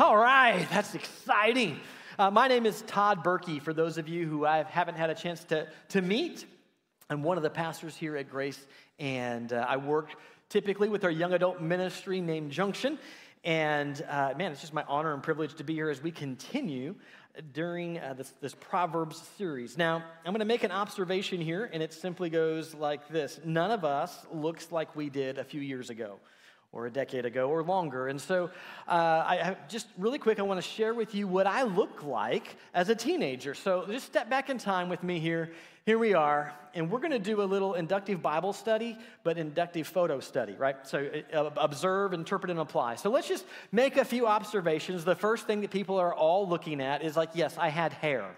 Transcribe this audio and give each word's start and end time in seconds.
All 0.00 0.16
right, 0.16 0.64
that's 0.70 0.94
exciting. 0.94 1.80
Uh, 2.20 2.30
my 2.30 2.46
name 2.46 2.66
is 2.66 2.82
Tod 2.82 3.24
Berkey. 3.24 3.60
For 3.60 3.72
those 3.72 3.98
of 3.98 4.08
you 4.08 4.28
who 4.28 4.46
I 4.46 4.62
haven't 4.62 4.94
had 4.94 5.10
a 5.10 5.14
chance 5.14 5.42
to, 5.46 5.66
to 5.88 6.00
meet, 6.00 6.46
I'm 7.10 7.24
one 7.24 7.36
of 7.36 7.42
the 7.42 7.50
pastors 7.50 7.96
here 7.96 8.16
at 8.16 8.30
Grace, 8.30 8.64
and 9.00 9.52
uh, 9.52 9.66
I 9.68 9.76
work 9.76 10.10
typically 10.50 10.88
with 10.88 11.02
our 11.02 11.10
young 11.10 11.32
adult 11.32 11.60
ministry 11.60 12.20
named 12.20 12.52
Junction. 12.52 12.96
And 13.42 14.00
uh, 14.08 14.34
man, 14.38 14.52
it's 14.52 14.60
just 14.60 14.72
my 14.72 14.84
honor 14.86 15.12
and 15.14 15.20
privilege 15.20 15.54
to 15.54 15.64
be 15.64 15.74
here 15.74 15.90
as 15.90 16.00
we 16.00 16.12
continue 16.12 16.94
during 17.52 17.98
uh, 17.98 18.14
this, 18.14 18.32
this 18.40 18.54
Proverbs 18.54 19.20
series. 19.36 19.76
Now, 19.76 20.04
I'm 20.24 20.32
going 20.32 20.38
to 20.38 20.44
make 20.44 20.62
an 20.62 20.70
observation 20.70 21.40
here, 21.40 21.68
and 21.72 21.82
it 21.82 21.92
simply 21.92 22.30
goes 22.30 22.72
like 22.72 23.08
this 23.08 23.40
None 23.44 23.72
of 23.72 23.84
us 23.84 24.26
looks 24.32 24.70
like 24.70 24.94
we 24.94 25.10
did 25.10 25.38
a 25.38 25.44
few 25.44 25.60
years 25.60 25.90
ago 25.90 26.20
or 26.72 26.86
a 26.86 26.90
decade 26.90 27.24
ago 27.24 27.48
or 27.48 27.62
longer. 27.62 28.08
And 28.08 28.20
so, 28.20 28.50
uh, 28.86 28.90
I, 28.90 29.56
just 29.68 29.86
really 29.96 30.18
quick, 30.18 30.38
I 30.38 30.42
want 30.42 30.62
to 30.62 30.68
share 30.68 30.92
with 30.92 31.14
you 31.14 31.26
what 31.26 31.46
I 31.46 31.62
look 31.62 32.02
like 32.02 32.56
as 32.74 32.90
a 32.90 32.94
teenager. 32.94 33.54
So, 33.54 33.86
just 33.86 34.06
step 34.06 34.28
back 34.28 34.50
in 34.50 34.58
time 34.58 34.88
with 34.88 35.02
me 35.02 35.18
here. 35.18 35.52
Here 35.86 35.98
we 35.98 36.12
are, 36.12 36.52
and 36.74 36.90
we're 36.90 36.98
going 36.98 37.12
to 37.12 37.18
do 37.18 37.40
a 37.40 37.44
little 37.44 37.72
inductive 37.72 38.20
Bible 38.20 38.52
study, 38.52 38.98
but 39.24 39.38
inductive 39.38 39.86
photo 39.86 40.20
study, 40.20 40.52
right? 40.52 40.76
So, 40.86 41.08
uh, 41.32 41.50
observe, 41.56 42.12
interpret, 42.12 42.50
and 42.50 42.60
apply. 42.60 42.96
So, 42.96 43.10
let's 43.10 43.28
just 43.28 43.46
make 43.72 43.96
a 43.96 44.04
few 44.04 44.26
observations. 44.26 45.04
The 45.06 45.16
first 45.16 45.46
thing 45.46 45.62
that 45.62 45.70
people 45.70 45.96
are 45.96 46.14
all 46.14 46.46
looking 46.46 46.82
at 46.82 47.02
is 47.02 47.16
like, 47.16 47.30
yes, 47.32 47.56
I 47.56 47.70
had 47.70 47.94
hair. 47.94 48.36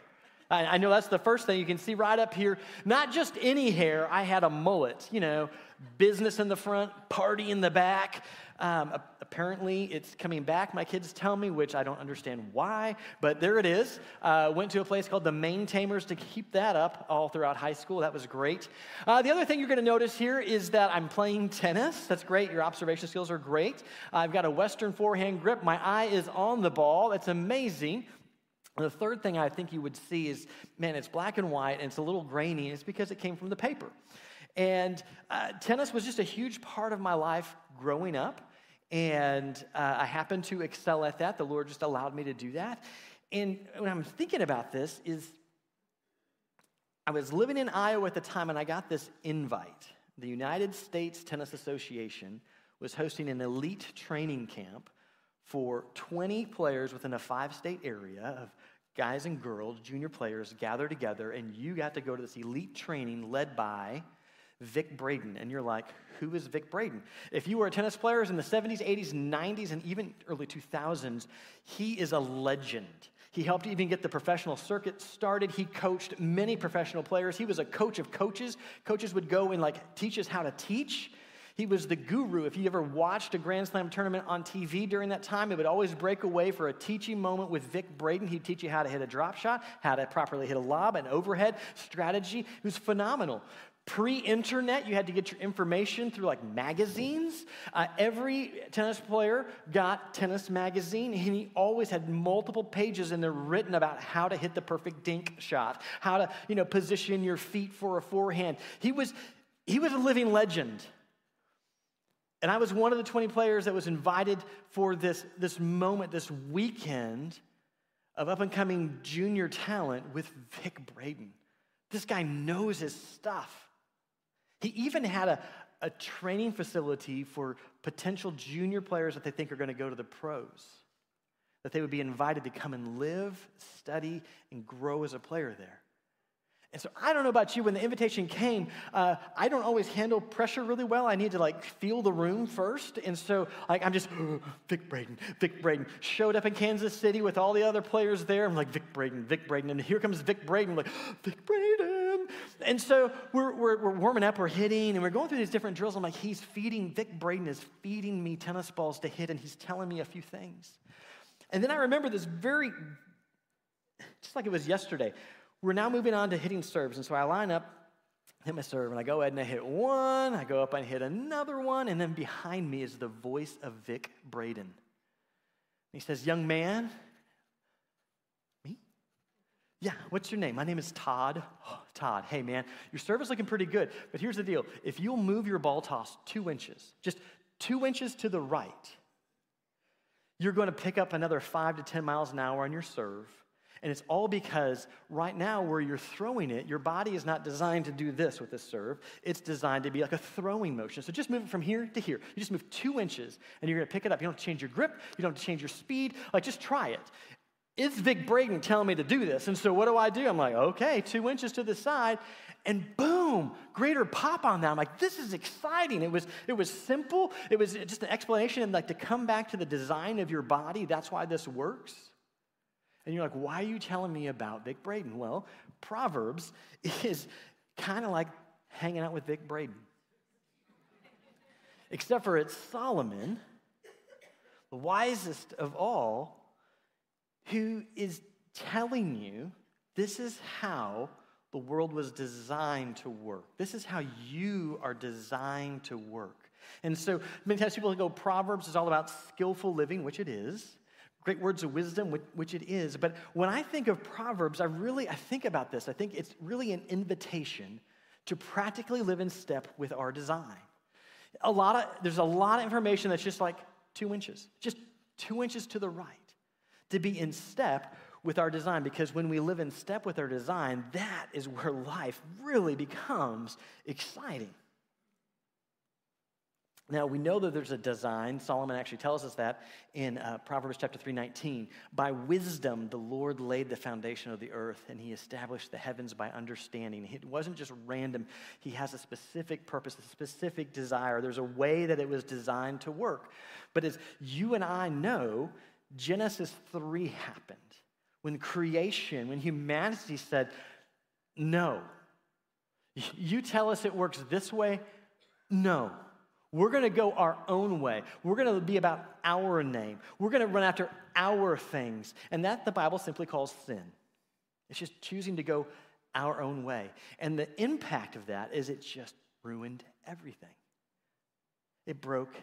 I 0.51 0.79
know 0.79 0.91
that's 0.91 1.07
the 1.07 1.19
first 1.19 1.47
thing 1.47 1.61
you 1.61 1.67
can 1.67 1.79
see 1.79 1.95
right 1.95 2.19
up 2.19 2.35
here. 2.35 2.59
Not 2.85 3.13
just 3.13 3.35
any 3.41 3.71
hair, 3.71 4.09
I 4.11 4.25
had 4.25 4.43
a 4.43 4.51
mullet, 4.51 5.09
you 5.13 5.21
know, 5.21 5.49
business 5.97 6.41
in 6.41 6.49
the 6.49 6.57
front, 6.57 6.91
party 7.09 7.51
in 7.51 7.61
the 7.61 7.71
back. 7.71 8.25
Um, 8.59 8.93
apparently, 9.23 9.85
it's 9.85 10.15
coming 10.17 10.43
back, 10.43 10.75
my 10.75 10.85
kids 10.85 11.15
tell 11.15 11.35
me, 11.35 11.49
which 11.49 11.75
I 11.75 11.83
don't 11.83 11.99
understand 11.99 12.51
why, 12.53 12.97
but 13.23 13.41
there 13.41 13.59
it 13.59 13.65
is. 13.65 14.01
Uh, 14.21 14.53
went 14.55 14.71
to 14.73 14.81
a 14.81 14.85
place 14.85 15.09
called 15.09 15.25
the 15.25 15.31
Maintamers 15.31 16.05
to 16.09 16.15
keep 16.17 16.53
that 16.53 16.77
up 16.77 17.07
all 17.09 17.31
throughout 17.31 17.57
high 17.57 17.73
school. 17.73 18.01
That 18.01 18.12
was 18.12 18.27
great. 18.27 18.69
Uh, 19.07 19.23
the 19.23 19.31
other 19.31 19.47
thing 19.47 19.61
you're 19.61 19.69
going 19.69 19.79
to 19.79 19.85
notice 19.85 20.19
here 20.19 20.41
is 20.41 20.70
that 20.70 20.91
I'm 20.92 21.09
playing 21.09 21.48
tennis. 21.48 22.07
That's 22.07 22.25
great. 22.25 22.51
Your 22.51 22.62
observation 22.62 23.09
skills 23.09 23.31
are 23.31 23.39
great. 23.39 23.83
I've 24.12 24.33
got 24.33 24.45
a 24.45 24.51
Western 24.51 24.92
forehand 24.92 25.41
grip. 25.41 25.62
My 25.62 25.83
eye 25.83 26.07
is 26.07 26.29
on 26.29 26.61
the 26.61 26.70
ball. 26.70 27.09
That's 27.09 27.29
amazing. 27.29 28.05
The 28.77 28.91
third 28.91 29.23
thing 29.23 29.37
I 29.37 29.49
think 29.49 29.73
you 29.73 29.81
would 29.83 29.97
see 29.97 30.29
is 30.29 30.47
man, 30.79 30.95
it's 30.95 31.09
black 31.09 31.39
and 31.39 31.51
white 31.51 31.75
and 31.75 31.83
it's 31.83 31.99
a 31.99 32.03
little 32.03 32.23
grainy, 32.23 32.67
and 32.67 32.75
it's 32.75 32.83
because 32.83 33.11
it 33.11 33.19
came 33.19 33.37
from 33.37 33.49
the 33.49 33.57
paper. 33.57 33.91
And 34.57 35.03
uh, 35.31 35.53
tennis 35.61 35.93
was 35.93 36.05
just 36.05 36.19
a 36.19 36.25
huge 36.25 36.61
part 36.61 36.93
of 36.93 37.01
my 37.01 37.15
life 37.15 37.57
growing 37.79 38.17
up. 38.17 38.51
And 38.91 39.63
uh, 39.75 39.98
I 40.01 40.05
happened 40.05 40.45
to 40.45 40.63
excel 40.63 41.05
at 41.05 41.19
that. 41.19 41.39
The 41.39 41.45
Lord 41.45 41.69
just 41.69 41.83
allowed 41.83 42.15
me 42.15 42.25
to 42.25 42.35
do 42.35 42.53
that. 42.53 42.85
And 43.31 43.59
when 43.79 43.89
I'm 43.89 44.03
thinking 44.03 44.43
about 44.43 44.73
this, 44.73 45.01
is 45.05 45.29
I 47.07 47.13
was 47.13 47.33
living 47.33 47.57
in 47.57 47.69
Iowa 47.69 48.07
at 48.07 48.15
the 48.15 48.21
time 48.21 48.51
and 48.51 48.59
I 48.59 48.65
got 48.65 48.89
this 48.89 49.09
invite. 49.23 49.87
The 50.19 50.29
United 50.29 50.75
States 50.75 51.23
Tennis 51.23 51.55
Association 51.55 52.41
was 52.81 52.95
hosting 52.95 53.29
an 53.29 53.41
elite 53.41 53.87
training 53.95 54.48
camp 54.48 54.91
for 55.51 55.84
20 55.95 56.47
players 56.47 56.93
within 56.93 57.12
a 57.15 57.19
five 57.19 57.53
state 57.53 57.81
area 57.83 58.37
of 58.41 58.55
guys 58.97 59.27
and 59.27 59.43
girls, 59.43 59.81
junior 59.81 60.09
players, 60.09 60.55
gather 60.61 60.87
together, 60.87 61.33
and 61.33 61.57
you 61.57 61.75
got 61.75 61.92
to 61.95 62.01
go 62.01 62.15
to 62.15 62.23
this 62.23 62.37
elite 62.37 62.73
training 62.77 63.33
led 63.33 63.57
by 63.57 64.01
Vic 64.61 64.97
Braden. 64.97 65.37
And 65.37 65.51
you're 65.51 65.61
like, 65.61 65.87
who 66.20 66.37
is 66.37 66.47
Vic 66.47 66.70
Braden? 66.70 67.03
If 67.33 67.48
you 67.48 67.59
were 67.59 67.67
a 67.67 67.70
tennis 67.70 67.97
player 67.97 68.23
in 68.23 68.37
the 68.37 68.45
70s, 68.45 68.79
80s, 68.79 69.12
90s, 69.12 69.73
and 69.73 69.84
even 69.84 70.15
early 70.29 70.47
2000s, 70.47 71.27
he 71.64 71.95
is 71.95 72.12
a 72.12 72.20
legend. 72.20 73.09
He 73.33 73.42
helped 73.42 73.67
even 73.67 73.89
get 73.89 74.03
the 74.03 74.09
professional 74.09 74.55
circuit 74.55 75.01
started. 75.01 75.51
He 75.51 75.64
coached 75.64 76.20
many 76.20 76.55
professional 76.55 77.03
players. 77.03 77.37
He 77.37 77.45
was 77.45 77.59
a 77.59 77.64
coach 77.64 77.98
of 77.98 78.12
coaches. 78.12 78.57
Coaches 78.85 79.14
would 79.14 79.29
go 79.29 79.51
and 79.51 79.61
like 79.61 79.97
teach 79.97 80.17
us 80.17 80.29
how 80.29 80.45
to 80.45 80.53
teach. 80.53 81.11
He 81.56 81.66
was 81.66 81.86
the 81.86 81.96
guru. 81.96 82.44
If 82.44 82.56
you 82.56 82.66
ever 82.66 82.83
watched 82.83 83.34
a 83.34 83.38
Grand 83.38 83.68
Slam 83.68 83.90
tournament 83.90 84.24
on 84.27 84.42
TV 84.42 84.88
during 84.88 85.08
that 85.11 85.22
time, 85.22 85.52
it 85.52 85.56
would 85.56 85.66
always 85.66 85.94
break 85.94 86.22
away 86.22 86.50
for 86.50 86.68
a 86.68 86.72
teaching 86.72 87.20
moment 87.20 87.50
with 87.50 87.62
Vic 87.64 87.98
Braden. 87.98 88.28
He'd 88.28 88.44
teach 88.44 88.62
you 88.62 88.70
how 88.70 88.83
to 88.83 88.88
hit 88.88 89.02
a 89.02 89.06
drop 89.06 89.36
shot, 89.36 89.62
how 89.80 89.96
to 89.96 90.06
properly 90.06 90.46
hit 90.46 90.56
a 90.56 90.61
lob, 90.61 90.96
an 90.96 91.06
overhead 91.06 91.56
strategy. 91.74 92.40
It 92.40 92.64
was 92.64 92.78
phenomenal. 92.78 93.42
Pre 93.86 94.18
internet, 94.18 94.86
you 94.86 94.94
had 94.94 95.06
to 95.08 95.12
get 95.12 95.33
your 95.33 95.40
information 95.40 96.11
through 96.11 96.27
like 96.27 96.44
magazines. 96.44 97.44
Uh, 97.72 97.86
every 97.98 98.52
tennis 98.70 99.00
player 99.00 99.46
got 99.72 100.14
tennis 100.14 100.48
magazine, 100.48 101.12
and 101.12 101.20
he 101.20 101.50
always 101.56 101.90
had 101.90 102.08
multiple 102.08 102.62
pages 102.62 103.11
in 103.11 103.20
there 103.20 103.32
written 103.32 103.74
about 103.74 104.00
how 104.00 104.28
to 104.28 104.36
hit 104.36 104.55
the 104.55 104.62
perfect 104.62 105.02
dink 105.02 105.34
shot, 105.38 105.82
how 106.00 106.18
to 106.18 106.28
you 106.46 106.55
know 106.55 106.64
position 106.64 107.24
your 107.24 107.38
feet 107.38 107.72
for 107.72 107.96
a 107.96 108.02
forehand. 108.02 108.58
He 108.78 108.92
was 108.92 109.12
he 109.67 109.80
was 109.80 109.92
a 109.92 109.98
living 109.98 110.30
legend. 110.30 110.84
And 112.42 112.51
I 112.51 112.56
was 112.56 112.73
one 112.73 112.92
of 112.92 112.98
the 112.98 113.05
20 113.05 113.28
players 113.28 113.67
that 113.67 113.74
was 113.74 113.86
invited 113.86 114.39
for 114.70 114.96
this, 114.96 115.24
this 115.39 115.61
moment, 115.61 116.11
this 116.11 116.30
weekend 116.30 117.39
of 118.17 118.28
up 118.28 118.40
and 118.40 118.51
coming 118.51 118.98
junior 119.02 119.48
talent 119.48 120.14
with 120.14 120.30
Vic 120.62 120.80
Braden. 120.95 121.33
This 121.90 122.05
guy 122.05 122.23
knows 122.23 122.79
his 122.79 122.95
stuff. 122.95 123.68
He 124.61 124.68
even 124.68 125.05
had 125.05 125.29
a, 125.29 125.39
a 125.83 125.90
training 125.90 126.52
facility 126.52 127.24
for 127.24 127.56
potential 127.83 128.31
junior 128.32 128.81
players 128.81 129.14
that 129.14 129.25
they 129.25 129.31
think 129.31 129.52
are 129.52 129.56
going 129.56 129.69
to 129.69 129.75
go 129.75 129.90
to 129.90 129.96
the 129.96 130.05
pros, 130.05 130.67
that 131.62 131.73
they 131.73 131.81
would 131.81 131.90
be 131.90 132.00
invited 132.00 132.44
to 132.44 132.50
come 132.50 132.75
and 132.75 132.99
live, 132.99 133.49
study, 133.79 134.23
and 134.50 134.67
grow 134.67 135.05
as 135.05 135.12
a 135.12 135.19
player 135.19 135.55
there. 135.58 135.80
And 136.73 136.81
so 136.81 136.88
I 137.03 137.12
don't 137.12 137.25
know 137.25 137.31
about 137.31 137.56
you, 137.56 137.64
when 137.64 137.75
the 137.75 137.82
invitation 137.82 138.29
came, 138.29 138.69
uh, 138.94 139.17
I 139.37 139.49
don't 139.49 139.64
always 139.64 139.88
handle 139.88 140.20
pressure 140.20 140.62
really 140.62 140.85
well. 140.85 141.05
I 141.05 141.17
need 141.17 141.32
to 141.32 141.38
like 141.41 141.64
feel 141.64 142.00
the 142.00 142.12
room 142.12 142.47
first. 142.47 142.99
And 142.99 143.19
so 143.19 143.49
like 143.69 143.85
I'm 143.85 143.93
just, 143.93 144.08
oh, 144.17 144.38
Vic 144.69 144.88
Braden, 144.88 145.19
Vic 145.41 145.61
Braden. 145.61 145.87
Showed 145.99 146.37
up 146.37 146.47
in 146.47 146.55
Kansas 146.55 146.94
City 146.94 147.23
with 147.23 147.38
all 147.38 147.53
the 147.55 147.64
other 147.64 147.82
players 147.82 148.25
there. 148.25 148.47
I'm 148.47 148.55
like, 148.55 148.69
Vic 148.69 148.85
Braden, 148.93 149.25
Vic 149.25 149.49
Braden. 149.49 149.69
And 149.69 149.81
here 149.81 149.99
comes 149.99 150.20
Vic 150.20 150.47
Braden. 150.47 150.70
I'm 150.70 150.76
like, 150.76 150.88
Vic 151.25 151.44
Braden. 151.44 152.29
And 152.62 152.81
so 152.81 153.11
we're, 153.32 153.53
we're, 153.53 153.82
we're 153.82 153.99
warming 153.99 154.23
up, 154.23 154.38
we're 154.38 154.47
hitting, 154.47 154.91
and 154.91 155.03
we're 155.03 155.11
going 155.11 155.29
through 155.29 155.38
these 155.38 155.50
different 155.50 155.76
drills. 155.76 155.97
I'm 155.97 156.05
like, 156.05 156.14
he's 156.14 156.41
feeding, 156.41 156.93
Vic 156.94 157.19
Braden 157.19 157.49
is 157.49 157.61
feeding 157.82 158.23
me 158.23 158.37
tennis 158.37 158.70
balls 158.70 159.00
to 159.00 159.09
hit, 159.09 159.31
and 159.31 159.41
he's 159.41 159.56
telling 159.56 159.88
me 159.88 159.99
a 159.99 160.05
few 160.05 160.23
things. 160.23 160.70
And 161.50 161.64
then 161.64 161.73
I 161.73 161.76
remember 161.76 162.09
this 162.09 162.25
very, 162.25 162.70
just 164.23 164.37
like 164.37 164.47
it 164.47 164.53
was 164.53 164.69
yesterday. 164.69 165.12
We're 165.62 165.73
now 165.75 165.91
moving 165.91 166.15
on 166.15 166.31
to 166.31 166.37
hitting 166.37 166.62
serves. 166.62 166.97
And 166.97 167.05
so 167.05 167.15
I 167.15 167.23
line 167.25 167.50
up, 167.50 167.71
hit 168.44 168.55
my 168.55 168.62
serve, 168.62 168.91
and 168.91 168.99
I 168.99 169.03
go 169.03 169.21
ahead 169.21 169.32
and 169.32 169.41
I 169.41 169.44
hit 169.44 169.65
one. 169.65 170.35
I 170.35 170.44
go 170.44 170.62
up 170.62 170.75
and 170.75 170.87
hit 170.87 171.03
another 171.03 171.61
one. 171.61 171.88
And 171.88 172.00
then 172.00 172.12
behind 172.12 172.71
me 172.71 172.82
is 172.82 172.97
the 172.97 173.09
voice 173.09 173.56
of 173.62 173.75
Vic 173.87 174.11
Braden. 174.31 174.73
He 175.93 176.00
says, 176.00 176.26
Young 176.26 176.47
man, 176.47 176.91
me? 178.65 178.79
Yeah, 179.81 179.93
what's 180.11 180.31
your 180.31 180.38
name? 180.38 180.55
My 180.55 180.65
name 180.65 180.79
is 180.79 180.93
Tod. 180.93 181.43
Oh, 181.69 181.81
Tod, 181.94 182.25
hey 182.31 182.41
man, 182.41 182.65
your 182.93 183.00
serve 183.00 183.21
is 183.21 183.29
looking 183.29 183.47
pretty 183.47 183.67
good. 183.67 183.91
But 184.12 184.21
here's 184.21 184.37
the 184.37 184.43
deal 184.43 184.65
if 184.82 184.99
you'll 185.00 185.17
move 185.17 185.47
your 185.47 185.59
ball 185.59 185.82
toss 185.82 186.17
two 186.25 186.49
inches, 186.49 186.94
just 187.03 187.19
two 187.59 187.85
inches 187.85 188.15
to 188.17 188.29
the 188.29 188.41
right, 188.41 188.71
you're 190.38 190.53
going 190.53 190.67
to 190.67 190.73
pick 190.73 190.97
up 190.97 191.12
another 191.12 191.41
five 191.41 191.77
to 191.77 191.82
10 191.82 192.03
miles 192.03 192.32
an 192.32 192.38
hour 192.38 192.65
on 192.65 192.73
your 192.73 192.82
serve. 192.82 193.29
And 193.82 193.91
it's 193.91 194.02
all 194.08 194.29
because 194.29 194.87
right 195.08 195.35
now, 195.35 195.62
where 195.62 195.81
you're 195.81 195.96
throwing 195.96 196.50
it, 196.50 196.67
your 196.67 196.79
body 196.79 197.14
is 197.14 197.25
not 197.25 197.44
designed 197.44 197.87
to 197.87 197.93
do 197.93 198.12
this 198.12 198.38
with 198.38 198.52
a 198.52 198.58
serve. 198.58 199.00
It's 199.23 199.41
designed 199.41 199.85
to 199.85 199.91
be 199.91 200.02
like 200.02 200.12
a 200.12 200.19
throwing 200.19 200.76
motion. 200.76 201.02
So 201.02 201.12
just 201.12 201.31
move 201.31 201.44
it 201.44 201.49
from 201.49 201.62
here 201.62 201.87
to 201.87 202.00
here. 202.00 202.20
You 202.35 202.41
just 202.41 202.50
move 202.50 202.69
two 202.69 203.00
inches 203.00 203.38
and 203.61 203.69
you're 203.69 203.79
going 203.79 203.88
to 203.88 203.93
pick 203.93 204.05
it 204.05 204.12
up. 204.12 204.20
You 204.20 204.29
don't 204.29 204.37
change 204.37 204.61
your 204.61 204.69
grip, 204.69 205.00
you 205.17 205.23
don't 205.23 205.37
change 205.37 205.62
your 205.62 205.70
speed. 205.70 206.14
Like, 206.35 206.43
just 206.43 206.61
try 206.61 206.88
it. 206.88 207.00
It's 207.79 207.99
Vic 207.99 208.27
Braden 208.27 208.61
telling 208.61 208.87
me 208.87 208.94
to 208.97 209.05
do 209.05 209.25
this. 209.25 209.49
And 209.49 209.56
so 209.56 209.73
what 209.73 209.87
do 209.87 209.97
I 209.97 210.11
do? 210.11 210.29
I'm 210.29 210.37
like, 210.37 210.55
okay, 210.55 211.00
two 211.00 211.31
inches 211.31 211.53
to 211.53 211.62
the 211.62 211.75
side. 211.75 212.19
And 212.67 212.85
boom, 212.99 213.53
greater 213.73 214.05
pop 214.05 214.44
on 214.44 214.61
that. 214.61 214.71
I'm 214.71 214.77
like, 214.77 214.99
this 214.99 215.19
is 215.19 215.32
exciting. 215.32 216.03
It 216.03 216.12
was, 216.12 216.27
it 216.47 216.53
was 216.53 216.71
simple. 216.71 217.32
It 217.49 217.59
was 217.59 217.73
just 217.73 218.03
an 218.03 218.11
explanation 218.11 218.62
and 218.62 218.73
like 218.73 218.88
to 218.88 218.94
come 218.94 219.25
back 219.25 219.53
to 219.53 219.56
the 219.56 219.65
design 219.65 220.19
of 220.19 220.31
your 220.31 220.43
body. 220.43 220.85
That's 220.85 221.11
why 221.11 221.25
this 221.25 221.49
works. 221.49 222.10
And 223.06 223.14
you're 223.14 223.25
like, 223.25 223.32
why 223.32 223.61
are 223.61 223.67
you 223.67 223.79
telling 223.79 224.12
me 224.12 224.26
about 224.26 224.64
Vic 224.64 224.82
Braden? 224.82 225.19
Well, 225.19 225.47
Proverbs 225.81 226.52
is 227.02 227.26
kind 227.76 228.05
of 228.05 228.11
like 228.11 228.29
hanging 228.69 229.00
out 229.00 229.12
with 229.12 229.25
Vic 229.26 229.47
Braden. 229.49 229.75
Except 231.91 232.25
for 232.25 232.37
it's 232.37 232.56
Solomon, 232.56 233.38
the 234.70 234.76
wisest 234.76 235.55
of 235.55 235.75
all, 235.75 236.37
who 237.47 237.82
is 237.97 238.20
telling 238.55 239.17
you 239.17 239.50
this 239.96 240.20
is 240.20 240.38
how 240.61 241.08
the 241.50 241.58
world 241.58 241.93
was 241.93 242.12
designed 242.12 242.96
to 242.99 243.11
work. 243.11 243.44
This 243.58 243.75
is 243.75 243.85
how 243.85 244.03
you 244.29 244.79
are 244.82 244.94
designed 244.94 245.82
to 245.85 245.99
work. 245.99 246.49
And 246.85 246.96
so 246.96 247.20
many 247.44 247.58
times 247.58 247.75
people 247.75 247.93
go, 247.94 248.08
Proverbs 248.08 248.69
is 248.69 248.76
all 248.76 248.87
about 248.87 249.11
skillful 249.29 249.75
living, 249.75 250.05
which 250.05 250.20
it 250.20 250.29
is. 250.29 250.76
Great 251.22 251.40
words 251.40 251.62
of 251.62 251.75
wisdom, 251.75 252.11
which, 252.11 252.22
which 252.34 252.55
it 252.55 252.69
is. 252.69 252.96
But 252.96 253.14
when 253.34 253.49
I 253.49 253.62
think 253.62 253.88
of 253.88 254.02
Proverbs, 254.02 254.61
I 254.61 254.64
really 254.64 255.08
I 255.08 255.14
think 255.14 255.44
about 255.44 255.70
this. 255.70 255.88
I 255.88 255.93
think 255.93 256.14
it's 256.14 256.34
really 256.40 256.72
an 256.72 256.82
invitation 256.88 257.81
to 258.26 258.37
practically 258.37 259.02
live 259.02 259.20
in 259.20 259.31
step 259.31 259.69
with 259.76 259.93
our 259.93 260.12
design. 260.12 260.56
A 261.43 261.50
lot 261.50 261.76
of 261.76 262.02
there's 262.02 262.19
a 262.19 262.25
lot 262.25 262.58
of 262.58 262.64
information 262.64 263.11
that's 263.11 263.22
just 263.22 263.40
like 263.40 263.56
two 263.94 264.14
inches, 264.14 264.49
just 264.61 264.76
two 265.17 265.43
inches 265.43 265.67
to 265.69 265.78
the 265.78 265.88
right, 265.88 266.06
to 266.90 266.99
be 266.99 267.19
in 267.19 267.32
step 267.32 267.94
with 268.22 268.38
our 268.38 268.50
design. 268.50 268.82
Because 268.82 269.14
when 269.14 269.28
we 269.28 269.40
live 269.40 269.61
in 269.61 269.70
step 269.70 270.06
with 270.06 270.19
our 270.19 270.28
design, 270.28 270.84
that 270.93 271.26
is 271.32 271.49
where 271.49 271.72
life 271.72 272.20
really 272.43 272.75
becomes 272.75 273.56
exciting. 273.87 274.55
Now 276.91 277.07
we 277.07 277.19
know 277.19 277.39
that 277.39 277.55
there's 277.55 277.71
a 277.71 277.79
design. 277.79 278.41
Solomon 278.41 278.77
actually 278.77 278.99
tells 278.99 279.25
us 279.25 279.35
that 279.35 279.63
in 279.95 280.19
uh, 280.19 280.39
Proverbs 280.45 280.77
chapter 280.77 280.99
3:19. 280.99 281.69
By 281.93 282.11
wisdom 282.11 282.89
the 282.89 282.97
Lord 282.97 283.39
laid 283.41 283.69
the 283.69 283.77
foundation 283.77 284.33
of 284.33 284.41
the 284.41 284.51
earth 284.51 284.83
and 284.89 284.99
he 285.01 285.13
established 285.13 285.71
the 285.71 285.79
heavens 285.79 286.15
by 286.15 286.31
understanding. 286.31 287.09
It 287.13 287.25
wasn't 287.25 287.57
just 287.57 287.73
random. 287.87 288.27
He 288.59 288.71
has 288.71 288.93
a 288.93 288.99
specific 288.99 289.67
purpose, 289.67 289.97
a 289.99 290.03
specific 290.03 290.73
desire. 290.73 291.21
There's 291.21 291.39
a 291.39 291.45
way 291.45 291.87
that 291.87 292.01
it 292.01 292.09
was 292.09 292.25
designed 292.25 292.81
to 292.83 292.91
work. 292.91 293.31
But 293.73 293.85
as 293.85 293.99
you 294.21 294.55
and 294.55 294.65
I 294.65 294.89
know, 294.89 295.51
Genesis 295.97 296.53
3 296.73 297.09
happened. 297.09 297.59
When 298.23 298.39
creation, 298.39 299.29
when 299.29 299.39
humanity 299.39 300.17
said, 300.17 300.51
"No. 301.37 301.83
You 303.15 303.41
tell 303.41 303.71
us 303.71 303.85
it 303.85 303.95
works 303.95 304.19
this 304.29 304.53
way? 304.53 304.81
No." 305.49 305.93
We're 306.52 306.70
going 306.70 306.82
to 306.82 306.91
go 306.91 307.12
our 307.12 307.38
own 307.47 307.81
way. 307.81 308.02
We're 308.25 308.35
going 308.35 308.52
to 308.52 308.61
be 308.61 308.76
about 308.76 309.05
our 309.25 309.62
name. 309.62 310.00
We're 310.19 310.31
going 310.31 310.41
to 310.41 310.49
run 310.49 310.64
after 310.64 310.91
our 311.14 311.56
things. 311.56 312.14
And 312.31 312.44
that 312.44 312.64
the 312.64 312.73
Bible 312.73 312.99
simply 312.99 313.26
calls 313.26 313.55
sin. 313.67 313.82
It's 314.69 314.79
just 314.79 315.00
choosing 315.00 315.37
to 315.37 315.43
go 315.43 315.67
our 316.14 316.41
own 316.41 316.64
way. 316.64 316.91
And 317.19 317.38
the 317.38 317.49
impact 317.61 318.17
of 318.17 318.26
that 318.26 318.50
is 318.52 318.69
it 318.69 318.82
just 318.82 319.14
ruined 319.43 319.85
everything. 320.06 320.49
It 321.87 322.00
broke 322.00 322.35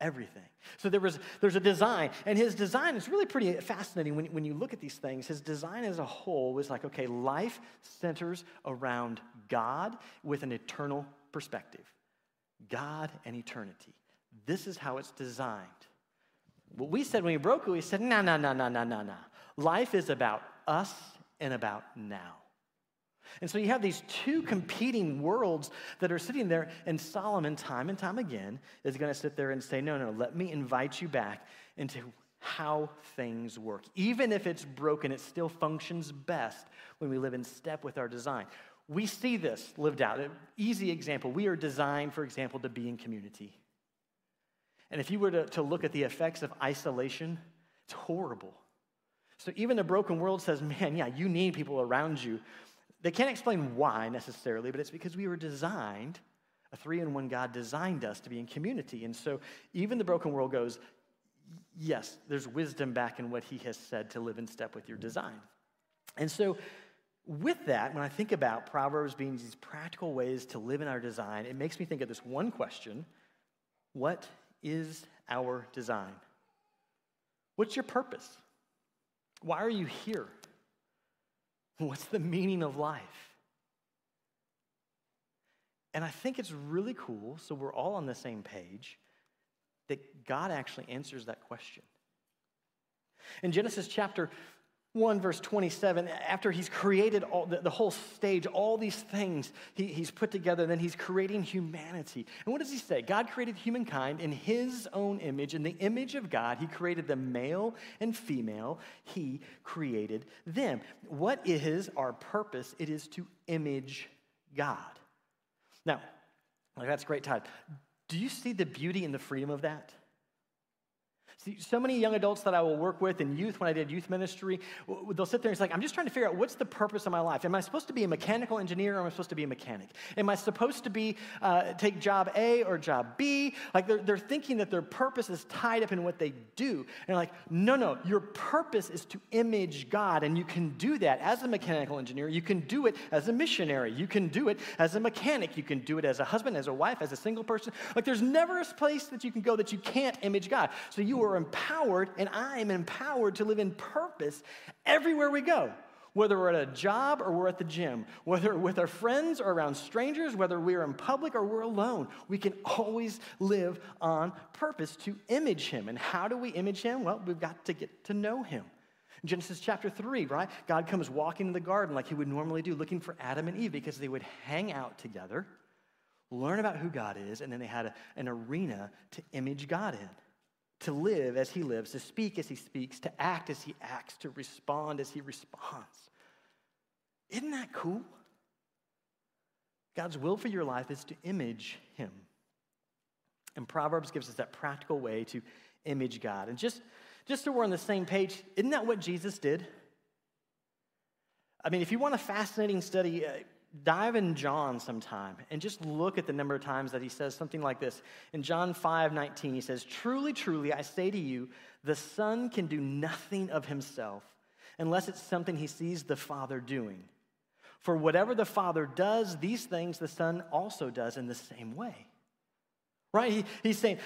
everything. 0.00 0.42
So 0.76 0.88
there 0.88 1.00
was 1.00 1.18
there's 1.40 1.56
a 1.56 1.60
design, 1.60 2.10
and 2.26 2.36
his 2.36 2.54
design 2.54 2.96
is 2.96 3.08
really 3.08 3.26
pretty 3.26 3.52
fascinating 3.54 4.16
when, 4.16 4.26
when 4.26 4.44
you 4.44 4.54
look 4.54 4.72
at 4.72 4.80
these 4.80 4.94
things. 4.94 5.26
His 5.26 5.40
design 5.40 5.84
as 5.84 5.98
a 5.98 6.04
whole 6.04 6.52
was 6.52 6.70
like, 6.70 6.84
okay, 6.84 7.06
life 7.06 7.60
centers 7.80 8.44
around 8.64 9.20
God 9.48 9.96
with 10.22 10.42
an 10.42 10.52
eternal 10.52 11.06
perspective. 11.32 11.90
God 12.68 13.10
and 13.24 13.36
eternity. 13.36 13.94
This 14.46 14.66
is 14.66 14.76
how 14.76 14.98
it's 14.98 15.12
designed. 15.12 15.68
What 16.76 16.90
we 16.90 17.04
said 17.04 17.22
when 17.22 17.34
we 17.34 17.38
broke 17.38 17.66
it, 17.66 17.70
we 17.70 17.80
said, 17.80 18.00
no, 18.00 18.20
no, 18.20 18.36
no, 18.36 18.52
no, 18.52 18.68
no, 18.68 18.84
no, 18.84 19.02
no. 19.02 19.14
Life 19.56 19.94
is 19.94 20.10
about 20.10 20.42
us 20.66 20.92
and 21.40 21.54
about 21.54 21.84
now. 21.96 22.36
And 23.40 23.50
so 23.50 23.58
you 23.58 23.68
have 23.68 23.82
these 23.82 24.02
two 24.08 24.42
competing 24.42 25.20
worlds 25.20 25.70
that 26.00 26.12
are 26.12 26.18
sitting 26.18 26.48
there, 26.48 26.70
and 26.86 27.00
Solomon, 27.00 27.56
time 27.56 27.88
and 27.88 27.98
time 27.98 28.18
again, 28.18 28.60
is 28.84 28.96
going 28.96 29.12
to 29.12 29.18
sit 29.18 29.36
there 29.36 29.50
and 29.50 29.62
say, 29.62 29.80
No, 29.80 29.98
no, 29.98 30.10
let 30.10 30.36
me 30.36 30.52
invite 30.52 31.00
you 31.00 31.08
back 31.08 31.46
into 31.76 32.00
how 32.38 32.90
things 33.16 33.58
work. 33.58 33.84
Even 33.94 34.30
if 34.30 34.46
it's 34.46 34.64
broken, 34.64 35.10
it 35.10 35.20
still 35.20 35.48
functions 35.48 36.12
best 36.12 36.66
when 36.98 37.10
we 37.10 37.18
live 37.18 37.34
in 37.34 37.42
step 37.42 37.82
with 37.82 37.96
our 37.96 38.06
design. 38.06 38.46
We 38.88 39.06
see 39.06 39.36
this 39.36 39.72
lived 39.76 40.02
out. 40.02 40.20
An 40.20 40.30
easy 40.56 40.90
example 40.90 41.30
we 41.30 41.46
are 41.46 41.56
designed, 41.56 42.12
for 42.12 42.24
example, 42.24 42.60
to 42.60 42.68
be 42.68 42.88
in 42.88 42.96
community. 42.96 43.52
And 44.90 45.00
if 45.00 45.10
you 45.10 45.18
were 45.18 45.30
to, 45.30 45.46
to 45.46 45.62
look 45.62 45.84
at 45.84 45.92
the 45.92 46.02
effects 46.02 46.42
of 46.42 46.52
isolation, 46.62 47.38
it's 47.86 47.94
horrible. 47.94 48.54
So 49.38 49.52
even 49.56 49.76
the 49.76 49.84
broken 49.84 50.20
world 50.20 50.42
says, 50.42 50.62
man, 50.62 50.96
yeah, 50.96 51.06
you 51.06 51.28
need 51.28 51.54
people 51.54 51.80
around 51.80 52.22
you. 52.22 52.40
They 53.02 53.10
can't 53.10 53.30
explain 53.30 53.74
why 53.76 54.08
necessarily, 54.08 54.70
but 54.70 54.80
it's 54.80 54.90
because 54.90 55.16
we 55.16 55.28
were 55.28 55.36
designed, 55.36 56.20
a 56.72 56.76
three 56.76 57.00
in 57.00 57.12
one 57.12 57.28
God 57.28 57.52
designed 57.52 58.04
us 58.04 58.20
to 58.20 58.30
be 58.30 58.38
in 58.38 58.46
community. 58.46 59.04
And 59.04 59.14
so 59.14 59.40
even 59.72 59.98
the 59.98 60.04
broken 60.04 60.32
world 60.32 60.52
goes, 60.52 60.78
yes, 61.78 62.16
there's 62.28 62.46
wisdom 62.46 62.92
back 62.92 63.18
in 63.18 63.30
what 63.30 63.44
he 63.44 63.58
has 63.58 63.76
said 63.76 64.10
to 64.10 64.20
live 64.20 64.38
in 64.38 64.46
step 64.46 64.74
with 64.74 64.88
your 64.88 64.98
design. 64.98 65.40
And 66.16 66.30
so 66.30 66.56
with 67.26 67.66
that, 67.66 67.94
when 67.94 68.02
I 68.02 68.08
think 68.08 68.32
about 68.32 68.66
Proverbs 68.70 69.14
being 69.14 69.32
these 69.32 69.54
practical 69.54 70.12
ways 70.12 70.44
to 70.46 70.58
live 70.58 70.80
in 70.80 70.88
our 70.88 71.00
design, 71.00 71.46
it 71.46 71.56
makes 71.56 71.78
me 71.78 71.86
think 71.86 72.00
of 72.00 72.08
this 72.08 72.24
one 72.24 72.50
question 72.50 73.04
What 73.92 74.26
is 74.62 75.06
our 75.28 75.66
design? 75.72 76.12
What's 77.56 77.76
your 77.76 77.84
purpose? 77.84 78.36
Why 79.42 79.58
are 79.58 79.70
you 79.70 79.86
here? 79.86 80.26
What's 81.78 82.04
the 82.04 82.18
meaning 82.18 82.62
of 82.62 82.76
life? 82.76 83.02
And 85.92 86.04
I 86.04 86.08
think 86.08 86.38
it's 86.38 86.50
really 86.50 86.94
cool, 86.94 87.38
so 87.38 87.54
we're 87.54 87.72
all 87.72 87.94
on 87.94 88.06
the 88.06 88.14
same 88.14 88.42
page, 88.42 88.98
that 89.88 90.26
God 90.26 90.50
actually 90.50 90.88
answers 90.88 91.26
that 91.26 91.40
question. 91.44 91.84
In 93.42 93.52
Genesis 93.52 93.86
chapter 93.86 94.30
1 94.94 95.20
verse 95.20 95.40
27 95.40 96.06
after 96.08 96.52
he's 96.52 96.68
created 96.68 97.24
all 97.24 97.46
the, 97.46 97.58
the 97.58 97.70
whole 97.70 97.90
stage 97.90 98.46
all 98.46 98.78
these 98.78 98.94
things 98.94 99.52
he, 99.74 99.86
he's 99.86 100.10
put 100.10 100.30
together 100.30 100.66
then 100.66 100.78
he's 100.78 100.94
creating 100.94 101.42
humanity. 101.42 102.24
And 102.44 102.52
what 102.52 102.60
does 102.60 102.70
he 102.70 102.78
say? 102.78 103.02
God 103.02 103.28
created 103.28 103.56
humankind 103.56 104.20
in 104.20 104.30
his 104.30 104.88
own 104.92 105.18
image. 105.18 105.54
In 105.54 105.64
the 105.64 105.76
image 105.80 106.14
of 106.14 106.30
god 106.30 106.58
he 106.58 106.68
created 106.68 107.08
the 107.08 107.16
male 107.16 107.74
and 108.00 108.16
female. 108.16 108.78
He 109.02 109.40
created 109.64 110.26
them. 110.46 110.80
What 111.08 111.40
is 111.44 111.90
our 111.96 112.12
purpose? 112.12 112.76
It 112.78 112.88
is 112.88 113.08
to 113.08 113.26
image 113.48 114.08
god. 114.56 114.78
Now 115.84 116.00
like 116.76 116.86
that's 116.86 117.04
great 117.04 117.24
tod 117.24 117.42
do 118.08 118.18
you 118.18 118.28
see 118.28 118.52
the 118.52 118.66
beauty 118.66 119.04
and 119.04 119.12
the 119.12 119.18
freedom 119.18 119.50
of 119.50 119.62
that 119.62 119.92
See, 121.44 121.58
so 121.58 121.78
many 121.78 121.98
young 121.98 122.14
adults 122.14 122.40
that 122.42 122.54
I 122.54 122.62
will 122.62 122.76
work 122.76 123.02
with 123.02 123.20
in 123.20 123.36
youth 123.36 123.60
when 123.60 123.68
I 123.68 123.74
did 123.74 123.90
youth 123.90 124.08
ministry, 124.08 124.60
they'll 125.14 125.26
sit 125.26 125.42
there 125.42 125.50
and 125.50 125.52
it's 125.52 125.60
like, 125.60 125.74
I'm 125.74 125.82
just 125.82 125.92
trying 125.92 126.06
to 126.06 126.12
figure 126.12 126.26
out 126.26 126.36
what's 126.36 126.54
the 126.54 126.64
purpose 126.64 127.04
of 127.04 127.12
my 127.12 127.20
life. 127.20 127.44
Am 127.44 127.54
I 127.54 127.60
supposed 127.60 127.86
to 127.88 127.92
be 127.92 128.04
a 128.04 128.08
mechanical 128.08 128.58
engineer 128.58 128.96
or 128.96 129.00
am 129.00 129.06
I 129.06 129.10
supposed 129.10 129.28
to 129.28 129.34
be 129.34 129.42
a 129.42 129.46
mechanic? 129.46 129.88
Am 130.16 130.30
I 130.30 130.36
supposed 130.36 130.84
to 130.84 130.90
be 130.90 131.16
uh, 131.42 131.74
take 131.74 132.00
job 132.00 132.30
A 132.34 132.62
or 132.62 132.78
job 132.78 133.18
B? 133.18 133.54
Like 133.74 133.86
they're, 133.86 133.98
they're 133.98 134.16
thinking 134.16 134.56
that 134.56 134.70
their 134.70 134.80
purpose 134.80 135.28
is 135.28 135.44
tied 135.44 135.82
up 135.82 135.92
in 135.92 136.02
what 136.02 136.18
they 136.18 136.32
do. 136.56 136.86
And 137.08 137.16
like, 137.16 137.30
no, 137.50 137.76
no, 137.76 137.98
your 138.06 138.20
purpose 138.20 138.88
is 138.88 139.04
to 139.06 139.20
image 139.32 139.90
God. 139.90 140.22
And 140.22 140.38
you 140.38 140.44
can 140.44 140.70
do 140.78 140.96
that 140.98 141.20
as 141.20 141.42
a 141.42 141.48
mechanical 141.48 141.98
engineer. 141.98 142.26
You 142.26 142.40
can 142.40 142.60
do 142.60 142.86
it 142.86 142.96
as 143.12 143.28
a 143.28 143.34
missionary. 143.34 143.92
You 143.92 144.06
can 144.06 144.28
do 144.28 144.48
it 144.48 144.60
as 144.78 144.94
a 144.94 145.00
mechanic. 145.00 145.58
You 145.58 145.62
can 145.62 145.80
do 145.80 145.98
it 145.98 146.06
as 146.06 146.20
a 146.20 146.24
husband, 146.24 146.56
as 146.56 146.68
a 146.68 146.72
wife, 146.72 147.02
as 147.02 147.12
a 147.12 147.16
single 147.16 147.44
person. 147.44 147.74
Like 147.94 148.06
there's 148.06 148.22
never 148.22 148.60
a 148.60 148.64
place 148.64 149.08
that 149.08 149.24
you 149.24 149.30
can 149.30 149.42
go 149.42 149.56
that 149.56 149.72
you 149.72 149.78
can't 149.78 150.16
image 150.22 150.48
God. 150.48 150.70
So 150.88 151.02
you 151.02 151.22
are 151.22 151.33
empowered, 151.36 152.10
and 152.18 152.28
I'm 152.32 152.70
empowered 152.70 153.36
to 153.36 153.44
live 153.44 153.58
in 153.58 153.72
purpose 153.72 154.42
everywhere 154.86 155.30
we 155.30 155.40
go. 155.40 155.72
Whether 156.14 156.38
we're 156.38 156.50
at 156.50 156.68
a 156.68 156.72
job 156.72 157.20
or 157.20 157.32
we're 157.32 157.48
at 157.48 157.58
the 157.58 157.64
gym, 157.64 158.06
whether 158.22 158.56
with 158.56 158.78
our 158.78 158.86
friends 158.86 159.40
or 159.40 159.50
around 159.50 159.74
strangers, 159.74 160.36
whether 160.36 160.60
we're 160.60 160.84
in 160.84 160.94
public 160.94 161.34
or 161.34 161.44
we're 161.44 161.62
alone, 161.62 162.06
we 162.28 162.38
can 162.38 162.52
always 162.64 163.18
live 163.40 163.80
on 164.00 164.32
purpose 164.52 164.94
to 164.96 165.16
image 165.28 165.68
Him. 165.70 165.88
And 165.88 165.98
how 165.98 166.28
do 166.28 166.36
we 166.36 166.50
image 166.50 166.82
Him? 166.82 167.02
Well, 167.02 167.20
we've 167.26 167.40
got 167.40 167.64
to 167.64 167.72
get 167.72 168.04
to 168.04 168.14
know 168.14 168.44
Him. 168.44 168.64
Genesis 169.24 169.58
chapter 169.58 169.90
3, 169.90 170.26
right? 170.26 170.48
God 170.68 170.86
comes 170.86 171.10
walking 171.10 171.48
in 171.48 171.52
the 171.52 171.58
garden 171.58 171.96
like 171.96 172.06
He 172.06 172.14
would 172.14 172.28
normally 172.28 172.62
do, 172.62 172.76
looking 172.76 173.00
for 173.00 173.16
Adam 173.18 173.48
and 173.48 173.58
Eve 173.58 173.72
because 173.72 173.98
they 173.98 174.08
would 174.08 174.24
hang 174.44 174.72
out 174.72 174.98
together, 174.98 175.48
learn 176.30 176.60
about 176.60 176.76
who 176.76 176.90
God 176.90 177.16
is, 177.18 177.40
and 177.40 177.52
then 177.52 177.58
they 177.58 177.66
had 177.66 177.86
a, 177.86 177.94
an 178.14 178.28
arena 178.28 178.92
to 179.12 179.22
image 179.32 179.66
God 179.66 179.94
in 179.94 180.08
to 180.84 180.92
live 180.92 181.36
as 181.36 181.50
he 181.50 181.62
lives, 181.62 181.90
to 181.92 182.00
speak 182.00 182.38
as 182.38 182.48
he 182.48 182.56
speaks, 182.56 183.00
to 183.00 183.20
act 183.20 183.50
as 183.50 183.62
he 183.62 183.74
acts, 183.82 184.16
to 184.18 184.30
respond 184.30 185.00
as 185.00 185.10
he 185.10 185.20
responds. 185.20 186.10
Isn't 187.30 187.50
that 187.50 187.72
cool? 187.72 188.02
God's 189.96 190.18
will 190.18 190.36
for 190.36 190.48
your 190.48 190.64
life 190.64 190.90
is 190.90 191.04
to 191.04 191.14
image 191.22 191.78
him. 191.94 192.10
And 193.56 193.68
Proverbs 193.68 194.10
gives 194.10 194.28
us 194.28 194.34
that 194.36 194.52
practical 194.52 194.98
way 194.98 195.24
to 195.24 195.40
image 195.84 196.20
God. 196.20 196.48
And 196.48 196.58
just, 196.58 196.80
just 197.26 197.44
so 197.44 197.52
we're 197.52 197.64
on 197.64 197.70
the 197.70 197.78
same 197.78 198.04
page, 198.04 198.42
isn't 198.56 198.70
that 198.70 198.86
what 198.86 199.00
Jesus 199.00 199.38
did? 199.38 199.66
I 201.64 201.70
mean, 201.70 201.80
if 201.80 201.92
you 201.92 201.98
want 201.98 202.14
a 202.14 202.18
fascinating 202.18 202.82
study, 202.82 203.26
uh, 203.26 203.32
dive 203.82 204.14
in 204.14 204.34
John 204.34 204.78
sometime 204.78 205.36
and 205.50 205.60
just 205.60 205.84
look 205.84 206.18
at 206.18 206.26
the 206.26 206.32
number 206.32 206.54
of 206.54 206.62
times 206.62 206.92
that 206.92 207.02
he 207.02 207.08
says 207.08 207.34
something 207.34 207.60
like 207.60 207.80
this. 207.80 208.00
In 208.32 208.42
John 208.42 208.74
5 208.74 209.12
19, 209.12 209.54
he 209.54 209.60
says, 209.60 209.82
Truly, 209.84 210.32
truly, 210.32 210.72
I 210.72 210.82
say 210.82 211.10
to 211.10 211.18
you, 211.18 211.48
the 211.82 211.96
Son 211.96 212.48
can 212.50 212.66
do 212.66 212.80
nothing 212.80 213.50
of 213.50 213.66
himself 213.66 214.22
unless 214.78 215.08
it's 215.08 215.22
something 215.22 215.56
he 215.56 215.66
sees 215.66 216.04
the 216.04 216.16
Father 216.16 216.60
doing. 216.60 217.02
For 217.80 217.96
whatever 217.96 218.34
the 218.34 218.46
Father 218.46 218.86
does, 218.86 219.36
these 219.38 219.64
things 219.64 219.98
the 219.98 220.08
Son 220.08 220.42
also 220.52 220.90
does 220.90 221.16
in 221.16 221.26
the 221.26 221.34
same 221.34 221.76
way. 221.76 221.94
Right? 223.12 223.32
He, 223.32 223.44
he's 223.62 223.78
saying, 223.78 223.98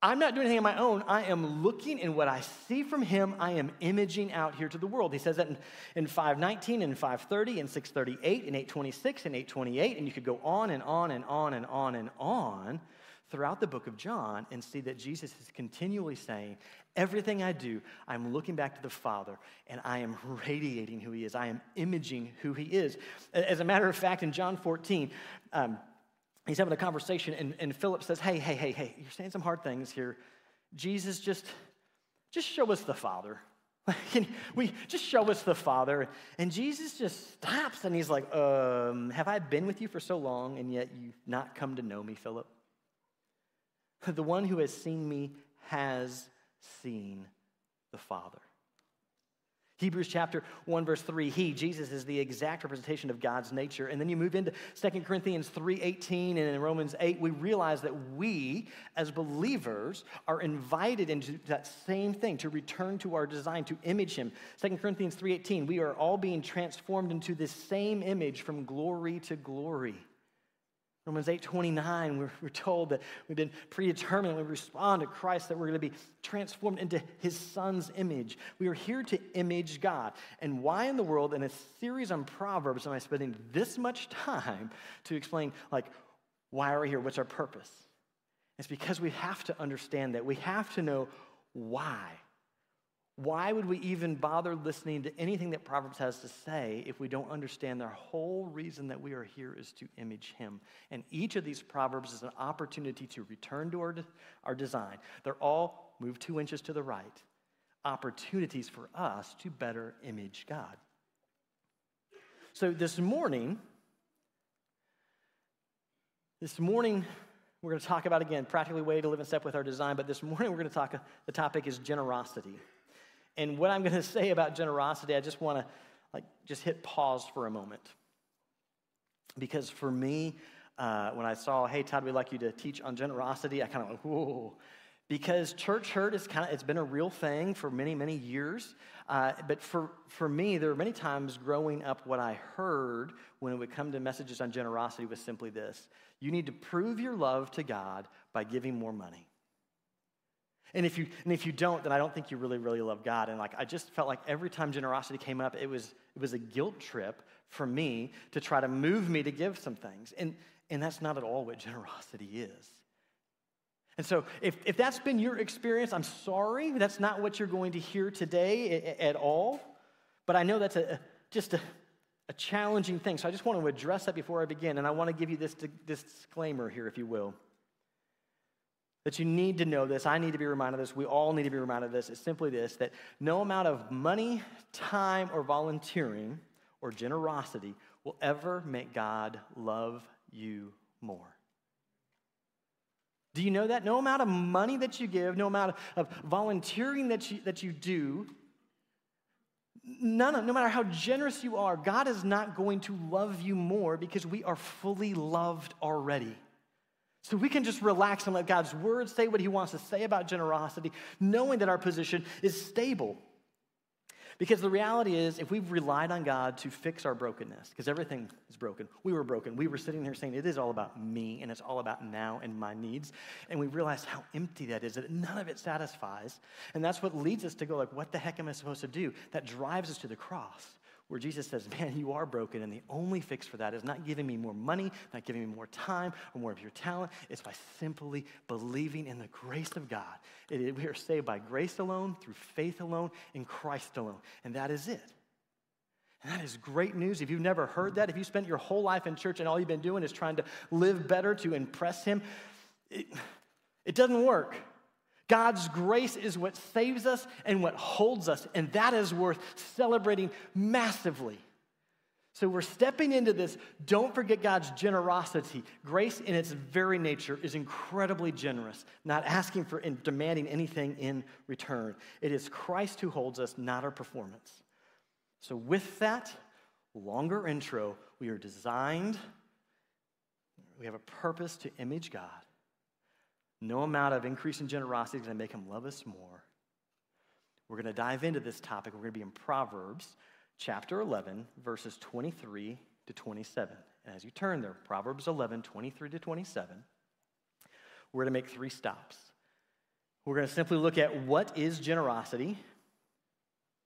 I'm 0.00 0.20
not 0.20 0.36
doing 0.36 0.46
anything 0.46 0.58
on 0.58 0.62
my 0.64 0.78
own. 0.78 1.02
I 1.08 1.24
am 1.24 1.64
looking 1.64 1.98
in 1.98 2.14
what 2.14 2.28
I 2.28 2.40
see 2.68 2.84
from 2.84 3.02
him. 3.02 3.34
I 3.40 3.52
am 3.52 3.72
imaging 3.80 4.32
out 4.32 4.54
here 4.54 4.68
to 4.68 4.78
the 4.78 4.86
world. 4.86 5.12
He 5.12 5.18
says 5.18 5.36
that 5.36 5.48
in, 5.48 5.58
in 5.96 6.06
519 6.06 6.82
and 6.82 6.96
530 6.96 7.58
and 7.58 7.68
638 7.68 8.44
and 8.44 8.54
826 8.54 9.26
and 9.26 9.34
828. 9.34 9.98
And 9.98 10.06
you 10.06 10.12
could 10.12 10.24
go 10.24 10.38
on 10.44 10.70
and 10.70 10.84
on 10.84 11.10
and 11.10 11.24
on 11.24 11.52
and 11.52 11.66
on 11.66 11.96
and 11.96 12.10
on 12.16 12.80
throughout 13.30 13.58
the 13.58 13.66
book 13.66 13.88
of 13.88 13.96
John 13.96 14.46
and 14.52 14.62
see 14.62 14.80
that 14.82 14.98
Jesus 14.98 15.32
is 15.32 15.48
continually 15.52 16.14
saying, 16.14 16.58
Everything 16.94 17.42
I 17.42 17.50
do, 17.50 17.80
I'm 18.06 18.32
looking 18.32 18.54
back 18.54 18.76
to 18.76 18.82
the 18.82 18.90
Father 18.90 19.36
and 19.66 19.80
I 19.84 19.98
am 19.98 20.16
radiating 20.46 21.00
who 21.00 21.10
He 21.10 21.24
is. 21.24 21.34
I 21.34 21.46
am 21.48 21.60
imaging 21.74 22.30
who 22.42 22.52
He 22.52 22.64
is. 22.64 22.96
As 23.34 23.58
a 23.58 23.64
matter 23.64 23.88
of 23.88 23.96
fact, 23.96 24.22
in 24.22 24.30
John 24.30 24.56
14, 24.56 25.10
um, 25.52 25.78
he's 26.48 26.58
having 26.58 26.72
a 26.72 26.76
conversation, 26.76 27.34
and, 27.34 27.54
and 27.58 27.76
Philip 27.76 28.02
says, 28.02 28.18
Hey, 28.18 28.38
hey, 28.38 28.54
hey, 28.54 28.72
hey, 28.72 28.94
you're 28.98 29.10
saying 29.10 29.30
some 29.30 29.42
hard 29.42 29.62
things 29.62 29.90
here. 29.90 30.16
Jesus, 30.74 31.20
just, 31.20 31.46
just 32.32 32.48
show 32.48 32.70
us 32.72 32.80
the 32.80 32.94
Father. 32.94 33.38
Can 34.12 34.26
we 34.54 34.72
just 34.86 35.04
show 35.04 35.24
us 35.30 35.42
the 35.42 35.54
Father? 35.54 36.08
And 36.38 36.50
Jesus 36.50 36.98
just 36.98 37.32
stops 37.34 37.84
and 37.84 37.94
he's 37.94 38.10
like, 38.10 38.34
um, 38.34 39.10
Have 39.10 39.28
I 39.28 39.38
been 39.38 39.66
with 39.66 39.80
you 39.80 39.88
for 39.88 40.00
so 40.00 40.18
long 40.18 40.58
and 40.58 40.72
yet 40.72 40.88
you've 40.98 41.16
not 41.26 41.54
come 41.54 41.76
to 41.76 41.82
know 41.82 42.02
me, 42.02 42.14
Philip? 42.14 42.46
The 44.06 44.22
one 44.22 44.44
who 44.44 44.58
has 44.58 44.72
seen 44.72 45.08
me 45.08 45.32
has 45.66 46.28
seen 46.82 47.26
the 47.90 47.98
Father. 47.98 48.38
Hebrews 49.78 50.08
chapter 50.08 50.42
1, 50.64 50.84
verse 50.84 51.02
3, 51.02 51.30
he, 51.30 51.52
Jesus, 51.52 51.92
is 51.92 52.04
the 52.04 52.18
exact 52.18 52.64
representation 52.64 53.10
of 53.10 53.20
God's 53.20 53.52
nature. 53.52 53.86
And 53.86 54.00
then 54.00 54.08
you 54.08 54.16
move 54.16 54.34
into 54.34 54.52
2 54.80 55.00
Corinthians 55.02 55.50
3.18 55.54 56.30
and 56.30 56.38
in 56.38 56.60
Romans 56.60 56.96
8, 56.98 57.20
we 57.20 57.30
realize 57.30 57.80
that 57.82 57.94
we, 58.16 58.66
as 58.96 59.12
believers, 59.12 60.04
are 60.26 60.40
invited 60.40 61.10
into 61.10 61.38
that 61.46 61.70
same 61.86 62.12
thing, 62.12 62.36
to 62.38 62.48
return 62.48 62.98
to 62.98 63.14
our 63.14 63.24
design, 63.24 63.62
to 63.64 63.78
image 63.84 64.16
him. 64.16 64.32
2 64.60 64.76
Corinthians 64.78 65.14
3.18, 65.14 65.68
we 65.68 65.78
are 65.78 65.94
all 65.94 66.18
being 66.18 66.42
transformed 66.42 67.12
into 67.12 67.36
this 67.36 67.52
same 67.52 68.02
image 68.02 68.42
from 68.42 68.64
glory 68.64 69.20
to 69.20 69.36
glory. 69.36 69.94
Romans 71.08 71.30
8 71.30 71.40
29, 71.40 72.18
we're, 72.18 72.30
we're 72.42 72.50
told 72.50 72.90
that 72.90 73.00
we've 73.28 73.36
been 73.36 73.50
predetermined 73.70 74.36
we 74.36 74.42
respond 74.42 75.00
to 75.00 75.06
Christ 75.06 75.48
that 75.48 75.56
we're 75.56 75.68
going 75.68 75.80
to 75.80 75.88
be 75.88 75.96
transformed 76.22 76.78
into 76.78 77.02
his 77.20 77.34
son's 77.34 77.90
image. 77.96 78.36
We 78.58 78.68
are 78.68 78.74
here 78.74 79.02
to 79.04 79.18
image 79.32 79.80
God. 79.80 80.12
And 80.40 80.62
why 80.62 80.84
in 80.84 80.98
the 80.98 81.02
world, 81.02 81.32
in 81.32 81.42
a 81.42 81.48
series 81.80 82.12
on 82.12 82.24
Proverbs, 82.24 82.86
am 82.86 82.92
I 82.92 82.98
spending 82.98 83.34
this 83.52 83.78
much 83.78 84.10
time 84.10 84.70
to 85.04 85.16
explain, 85.16 85.54
like, 85.72 85.86
why 86.50 86.74
are 86.74 86.80
we 86.80 86.90
here? 86.90 87.00
What's 87.00 87.16
our 87.16 87.24
purpose? 87.24 87.70
It's 88.58 88.68
because 88.68 89.00
we 89.00 89.08
have 89.12 89.42
to 89.44 89.58
understand 89.58 90.14
that. 90.14 90.26
We 90.26 90.34
have 90.34 90.74
to 90.74 90.82
know 90.82 91.08
why. 91.54 92.10
Why 93.20 93.50
would 93.50 93.64
we 93.64 93.78
even 93.78 94.14
bother 94.14 94.54
listening 94.54 95.02
to 95.02 95.18
anything 95.18 95.50
that 95.50 95.64
Proverbs 95.64 95.98
has 95.98 96.20
to 96.20 96.28
say 96.28 96.84
if 96.86 97.00
we 97.00 97.08
don't 97.08 97.28
understand 97.32 97.80
the 97.80 97.88
whole 97.88 98.46
reason 98.46 98.86
that 98.88 99.00
we 99.00 99.12
are 99.12 99.24
here 99.24 99.52
is 99.58 99.72
to 99.72 99.88
image 99.96 100.36
Him? 100.38 100.60
And 100.92 101.02
each 101.10 101.34
of 101.34 101.44
these 101.44 101.60
Proverbs 101.60 102.12
is 102.12 102.22
an 102.22 102.30
opportunity 102.38 103.08
to 103.08 103.26
return 103.28 103.72
to 103.72 103.80
our, 103.80 103.96
our 104.44 104.54
design. 104.54 104.98
They're 105.24 105.34
all 105.34 105.96
move 105.98 106.20
two 106.20 106.38
inches 106.38 106.60
to 106.62 106.72
the 106.72 106.82
right, 106.84 107.22
opportunities 107.84 108.68
for 108.68 108.88
us 108.94 109.34
to 109.40 109.50
better 109.50 109.96
image 110.04 110.46
God. 110.48 110.76
So 112.52 112.70
this 112.70 113.00
morning, 113.00 113.58
this 116.40 116.60
morning, 116.60 117.04
we're 117.62 117.72
going 117.72 117.80
to 117.80 117.86
talk 117.86 118.06
about 118.06 118.22
again 118.22 118.44
practically 118.44 118.82
way 118.82 119.00
to 119.00 119.08
live 119.08 119.18
in 119.18 119.26
step 119.26 119.44
with 119.44 119.56
our 119.56 119.64
design, 119.64 119.96
but 119.96 120.06
this 120.06 120.22
morning 120.22 120.52
we're 120.52 120.58
going 120.58 120.68
to 120.68 120.74
talk, 120.74 120.94
the 121.26 121.32
topic 121.32 121.66
is 121.66 121.78
generosity. 121.78 122.54
And 123.38 123.56
what 123.56 123.70
I'm 123.70 123.82
going 123.82 123.94
to 123.94 124.02
say 124.02 124.28
about 124.30 124.54
generosity, 124.54 125.14
I 125.14 125.20
just 125.20 125.40
want 125.40 125.58
to 125.58 125.64
like 126.12 126.24
just 126.44 126.62
hit 126.62 126.82
pause 126.82 127.24
for 127.32 127.46
a 127.46 127.50
moment. 127.50 127.88
Because 129.38 129.70
for 129.70 129.90
me, 129.90 130.36
uh, 130.78 131.10
when 131.12 131.24
I 131.24 131.34
saw, 131.34 131.66
hey, 131.66 131.82
Tod, 131.82 132.04
we'd 132.04 132.12
like 132.12 132.32
you 132.32 132.38
to 132.38 132.52
teach 132.52 132.82
on 132.82 132.96
generosity, 132.96 133.62
I 133.62 133.66
kind 133.66 133.82
of 133.82 133.88
went, 133.88 134.04
whoa. 134.04 134.56
Because 135.08 135.54
church 135.54 135.90
hurt 135.90 136.14
is 136.14 136.26
kind 136.26 136.46
of, 136.46 136.52
it's 136.52 136.62
been 136.62 136.76
a 136.76 136.84
real 136.84 137.08
thing 137.08 137.54
for 137.54 137.70
many, 137.70 137.94
many 137.94 138.14
years. 138.14 138.74
Uh, 139.08 139.32
but 139.46 139.62
for, 139.62 139.90
for 140.06 140.28
me, 140.28 140.58
there 140.58 140.68
were 140.68 140.76
many 140.76 140.92
times 140.92 141.38
growing 141.38 141.82
up, 141.82 142.06
what 142.06 142.18
I 142.18 142.34
heard 142.56 143.12
when 143.38 143.54
it 143.54 143.56
would 143.56 143.72
come 143.72 143.90
to 143.92 144.00
messages 144.00 144.40
on 144.40 144.52
generosity 144.52 145.06
was 145.06 145.20
simply 145.20 145.50
this 145.50 145.88
you 146.20 146.32
need 146.32 146.46
to 146.46 146.52
prove 146.52 146.98
your 146.98 147.14
love 147.14 147.50
to 147.52 147.62
God 147.62 148.08
by 148.32 148.42
giving 148.42 148.76
more 148.76 148.92
money. 148.92 149.27
And 150.74 150.84
if 150.84 150.98
you 150.98 151.06
and 151.24 151.32
if 151.32 151.46
you 151.46 151.52
don't, 151.52 151.82
then 151.82 151.92
I 151.92 151.98
don't 151.98 152.12
think 152.12 152.30
you 152.30 152.36
really, 152.36 152.58
really 152.58 152.82
love 152.82 153.02
God. 153.04 153.28
And 153.28 153.38
like 153.38 153.52
I 153.56 153.64
just 153.64 153.90
felt 153.90 154.08
like 154.08 154.20
every 154.28 154.50
time 154.50 154.72
generosity 154.72 155.18
came 155.18 155.40
up, 155.40 155.56
it 155.56 155.66
was 155.66 155.94
it 156.14 156.20
was 156.20 156.32
a 156.32 156.38
guilt 156.38 156.78
trip 156.78 157.22
for 157.48 157.66
me 157.66 158.12
to 158.32 158.40
try 158.40 158.60
to 158.60 158.68
move 158.68 159.08
me 159.08 159.22
to 159.22 159.30
give 159.30 159.58
some 159.58 159.74
things. 159.74 160.12
And 160.18 160.34
and 160.70 160.82
that's 160.82 161.00
not 161.00 161.16
at 161.16 161.22
all 161.22 161.44
what 161.44 161.58
generosity 161.68 162.28
is. 162.42 162.68
And 163.96 164.06
so, 164.06 164.24
if, 164.40 164.56
if 164.64 164.76
that's 164.76 165.00
been 165.00 165.18
your 165.18 165.38
experience, 165.38 165.92
I'm 165.92 166.04
sorry. 166.04 166.70
That's 166.70 167.00
not 167.00 167.20
what 167.20 167.40
you're 167.40 167.48
going 167.48 167.72
to 167.72 167.80
hear 167.80 168.12
today 168.12 168.96
at 169.00 169.16
all. 169.16 169.60
But 170.24 170.36
I 170.36 170.44
know 170.44 170.60
that's 170.60 170.76
a, 170.76 171.00
just 171.32 171.54
a, 171.54 171.60
a 172.28 172.32
challenging 172.34 173.00
thing. 173.00 173.18
So 173.18 173.26
I 173.26 173.32
just 173.32 173.44
want 173.44 173.58
to 173.60 173.66
address 173.66 174.04
that 174.04 174.14
before 174.14 174.40
I 174.40 174.44
begin. 174.44 174.78
And 174.78 174.86
I 174.86 174.92
want 174.92 175.08
to 175.08 175.12
give 175.12 175.30
you 175.30 175.36
this, 175.36 175.56
this 175.84 176.04
disclaimer 176.04 176.68
here, 176.68 176.86
if 176.86 176.96
you 176.96 177.06
will 177.06 177.34
that 179.04 179.18
you 179.18 179.24
need 179.24 179.58
to 179.58 179.64
know 179.64 179.86
this. 179.86 180.06
I 180.06 180.18
need 180.18 180.32
to 180.32 180.38
be 180.38 180.46
reminded 180.46 180.80
of 180.80 180.86
this. 180.86 180.96
We 180.96 181.04
all 181.04 181.32
need 181.32 181.44
to 181.44 181.50
be 181.50 181.58
reminded 181.58 181.86
of 181.86 181.92
this. 181.92 182.10
It's 182.10 182.20
simply 182.20 182.50
this 182.50 182.76
that 182.76 182.92
no 183.20 183.40
amount 183.40 183.68
of 183.68 183.90
money, 183.90 184.42
time, 184.72 185.30
or 185.32 185.42
volunteering 185.42 186.38
or 186.80 186.90
generosity 186.90 187.74
will 188.04 188.16
ever 188.20 188.62
make 188.66 188.92
God 188.92 189.40
love 189.56 190.02
you 190.30 190.72
more. 191.00 191.34
Do 193.34 193.42
you 193.42 193.50
know 193.50 193.66
that? 193.66 193.84
No 193.84 193.98
amount 193.98 194.22
of 194.22 194.28
money 194.28 194.76
that 194.78 194.98
you 195.00 195.06
give, 195.06 195.36
no 195.36 195.46
amount 195.46 195.76
of, 195.96 196.08
volunteering 196.24 197.08
that 197.08 197.30
you, 197.30 197.38
that 197.44 197.62
you 197.62 197.72
do, 197.72 198.26
none 199.84 200.34
of, 200.34 200.44
no 200.44 200.52
matter 200.52 200.68
how 200.68 200.82
generous 200.84 201.44
you 201.44 201.56
are, 201.56 201.76
God 201.76 202.08
is 202.08 202.24
not 202.24 202.56
going 202.56 202.80
to 202.80 202.98
love 203.10 203.40
you 203.40 203.54
more 203.54 203.96
because 203.96 204.26
we 204.26 204.42
are 204.44 204.56
fully 204.56 205.14
loved 205.14 205.74
already. 205.80 206.36
So 207.22 207.36
we 207.36 207.48
can 207.48 207.64
just 207.64 207.82
relax 207.82 208.26
and 208.26 208.34
let 208.34 208.46
God's 208.46 208.74
word 208.74 209.10
say 209.10 209.28
what 209.28 209.40
he 209.40 209.48
wants 209.48 209.72
to 209.72 209.78
say 209.78 210.04
about 210.04 210.28
generosity, 210.28 210.92
knowing 211.20 211.58
that 211.58 211.68
our 211.68 211.78
position 211.78 212.24
is 212.42 212.64
stable. 212.64 213.18
Because 214.38 214.60
the 214.60 214.70
reality 214.70 215.16
is, 215.16 215.40
if 215.40 215.50
we've 215.50 215.68
relied 215.72 216.12
on 216.12 216.22
God 216.22 216.58
to 216.58 216.70
fix 216.70 217.04
our 217.04 217.14
brokenness, 217.14 217.70
because 217.70 217.88
everything 217.88 218.30
is 218.48 218.56
broken, 218.56 218.86
we 219.02 219.12
were 219.12 219.24
broken. 219.24 219.56
We 219.56 219.66
were 219.66 219.78
sitting 219.78 220.04
here 220.04 220.14
saying, 220.14 220.34
it 220.34 220.46
is 220.46 220.58
all 220.58 220.70
about 220.70 221.02
me 221.02 221.42
and 221.42 221.50
it's 221.50 221.60
all 221.60 221.80
about 221.80 222.04
now 222.04 222.38
and 222.40 222.56
my 222.56 222.72
needs. 222.72 223.12
And 223.50 223.58
we 223.58 223.66
realized 223.66 224.04
how 224.04 224.22
empty 224.34 224.66
that 224.66 224.84
is, 224.84 224.94
that 224.94 225.10
none 225.10 225.38
of 225.38 225.48
it 225.48 225.58
satisfies. 225.58 226.38
And 226.74 226.84
that's 226.84 227.02
what 227.02 227.16
leads 227.16 227.44
us 227.44 227.54
to 227.54 227.66
go, 227.66 227.76
like, 227.76 227.92
what 227.92 228.12
the 228.12 228.18
heck 228.18 228.38
am 228.38 228.46
I 228.48 228.52
supposed 228.52 228.82
to 228.82 228.86
do? 228.86 229.12
That 229.32 229.44
drives 229.44 229.90
us 229.90 229.98
to 229.98 230.06
the 230.06 230.16
cross 230.16 230.64
where 231.08 231.18
Jesus 231.18 231.46
says, 231.46 231.68
Man, 231.78 231.96
you 231.96 232.12
are 232.12 232.26
broken, 232.26 232.62
and 232.62 232.72
the 232.72 232.82
only 232.88 233.20
fix 233.20 233.46
for 233.46 233.56
that 233.56 233.74
is 233.74 233.84
not 233.84 234.06
giving 234.06 234.26
me 234.26 234.36
more 234.36 234.54
money, 234.54 234.92
not 235.12 235.24
giving 235.24 235.48
me 235.48 235.54
more 235.54 235.66
time 235.68 236.12
or 236.34 236.40
more 236.40 236.52
of 236.52 236.60
your 236.60 236.70
talent. 236.70 237.10
It's 237.28 237.42
by 237.42 237.52
simply 237.80 238.26
believing 238.46 239.06
in 239.06 239.18
the 239.18 239.28
grace 239.28 239.72
of 239.76 239.88
God. 239.88 240.04
It, 240.50 240.76
we 240.76 240.84
are 240.84 240.94
saved 240.94 241.26
by 241.26 241.38
grace 241.38 241.78
alone, 241.78 242.16
through 242.20 242.34
faith 242.34 242.80
alone, 242.80 243.10
in 243.34 243.44
Christ 243.44 243.96
alone. 243.96 244.20
And 244.44 244.54
that 244.54 244.70
is 244.70 244.88
it. 244.88 245.02
And 246.22 246.32
that 246.32 246.44
is 246.44 246.56
great 246.56 246.94
news. 246.94 247.20
If 247.20 247.30
you've 247.30 247.40
never 247.40 247.66
heard 247.66 247.94
that, 247.94 248.10
if 248.10 248.16
you 248.16 248.24
spent 248.24 248.46
your 248.46 248.58
whole 248.58 248.82
life 248.82 249.06
in 249.06 249.14
church 249.14 249.40
and 249.40 249.48
all 249.48 249.58
you've 249.58 249.68
been 249.68 249.80
doing 249.80 250.02
is 250.02 250.12
trying 250.12 250.36
to 250.36 250.44
live 250.70 251.06
better 251.06 251.34
to 251.36 251.54
impress 251.54 252.04
Him, 252.04 252.22
it, 252.90 253.06
it 253.84 253.94
doesn't 253.94 254.24
work. 254.24 254.56
God's 255.28 255.68
grace 255.68 256.16
is 256.16 256.38
what 256.38 256.56
saves 256.56 257.06
us 257.06 257.26
and 257.44 257.62
what 257.62 257.74
holds 257.74 258.28
us, 258.28 258.46
and 258.54 258.72
that 258.72 258.94
is 258.94 259.12
worth 259.12 259.38
celebrating 259.76 260.30
massively. 260.54 261.38
So 262.32 262.48
we're 262.48 262.60
stepping 262.60 263.12
into 263.12 263.32
this. 263.32 263.58
Don't 263.84 264.14
forget 264.14 264.42
God's 264.42 264.70
generosity. 264.70 265.64
Grace, 265.84 266.20
in 266.20 266.36
its 266.36 266.52
very 266.52 266.98
nature, 266.98 267.38
is 267.42 267.56
incredibly 267.56 268.30
generous, 268.30 268.84
not 269.04 269.24
asking 269.26 269.64
for 269.64 269.78
and 269.78 270.00
demanding 270.04 270.46
anything 270.46 270.96
in 271.00 271.24
return. 271.48 271.96
It 272.20 272.30
is 272.30 272.48
Christ 272.48 273.00
who 273.00 273.10
holds 273.10 273.40
us, 273.40 273.56
not 273.58 273.82
our 273.82 273.90
performance. 273.90 274.62
So, 275.40 275.56
with 275.56 275.98
that 275.98 276.32
longer 276.94 277.48
intro, 277.48 277.96
we 278.20 278.28
are 278.28 278.38
designed, 278.38 279.18
we 280.78 280.86
have 280.86 280.94
a 280.94 281.00
purpose 281.00 281.56
to 281.56 281.70
image 281.78 282.12
God. 282.12 282.30
No 283.60 283.82
amount 283.82 284.14
of 284.14 284.24
increase 284.24 284.60
in 284.60 284.68
generosity 284.68 285.18
is 285.18 285.24
going 285.24 285.36
to 285.36 285.42
make 285.42 285.52
him 285.52 285.68
love 285.68 285.84
us 285.84 286.06
more. 286.06 286.44
We're 287.68 287.76
going 287.76 287.86
to 287.86 287.92
dive 287.92 288.24
into 288.24 288.40
this 288.40 288.60
topic. 288.60 288.94
We're 288.94 289.00
going 289.00 289.12
to 289.12 289.18
be 289.18 289.22
in 289.22 289.30
Proverbs 289.30 290.16
chapter 290.58 291.00
11, 291.00 291.46
verses 291.62 291.96
23 292.00 292.78
to 293.06 293.12
27. 293.12 293.76
And 294.06 294.16
as 294.16 294.24
you 294.24 294.30
turn 294.30 294.62
there, 294.62 294.76
Proverbs 294.84 295.26
11, 295.26 295.62
23 295.62 296.10
to 296.10 296.18
27, 296.18 296.76
we're 298.12 298.24
going 298.24 298.32
to 298.32 298.38
make 298.38 298.48
three 298.48 298.70
stops. 298.70 299.16
We're 300.24 300.36
going 300.36 300.46
to 300.46 300.52
simply 300.52 300.78
look 300.78 300.98
at 300.98 301.22
what 301.24 301.56
is 301.58 301.78
generosity, 301.78 302.58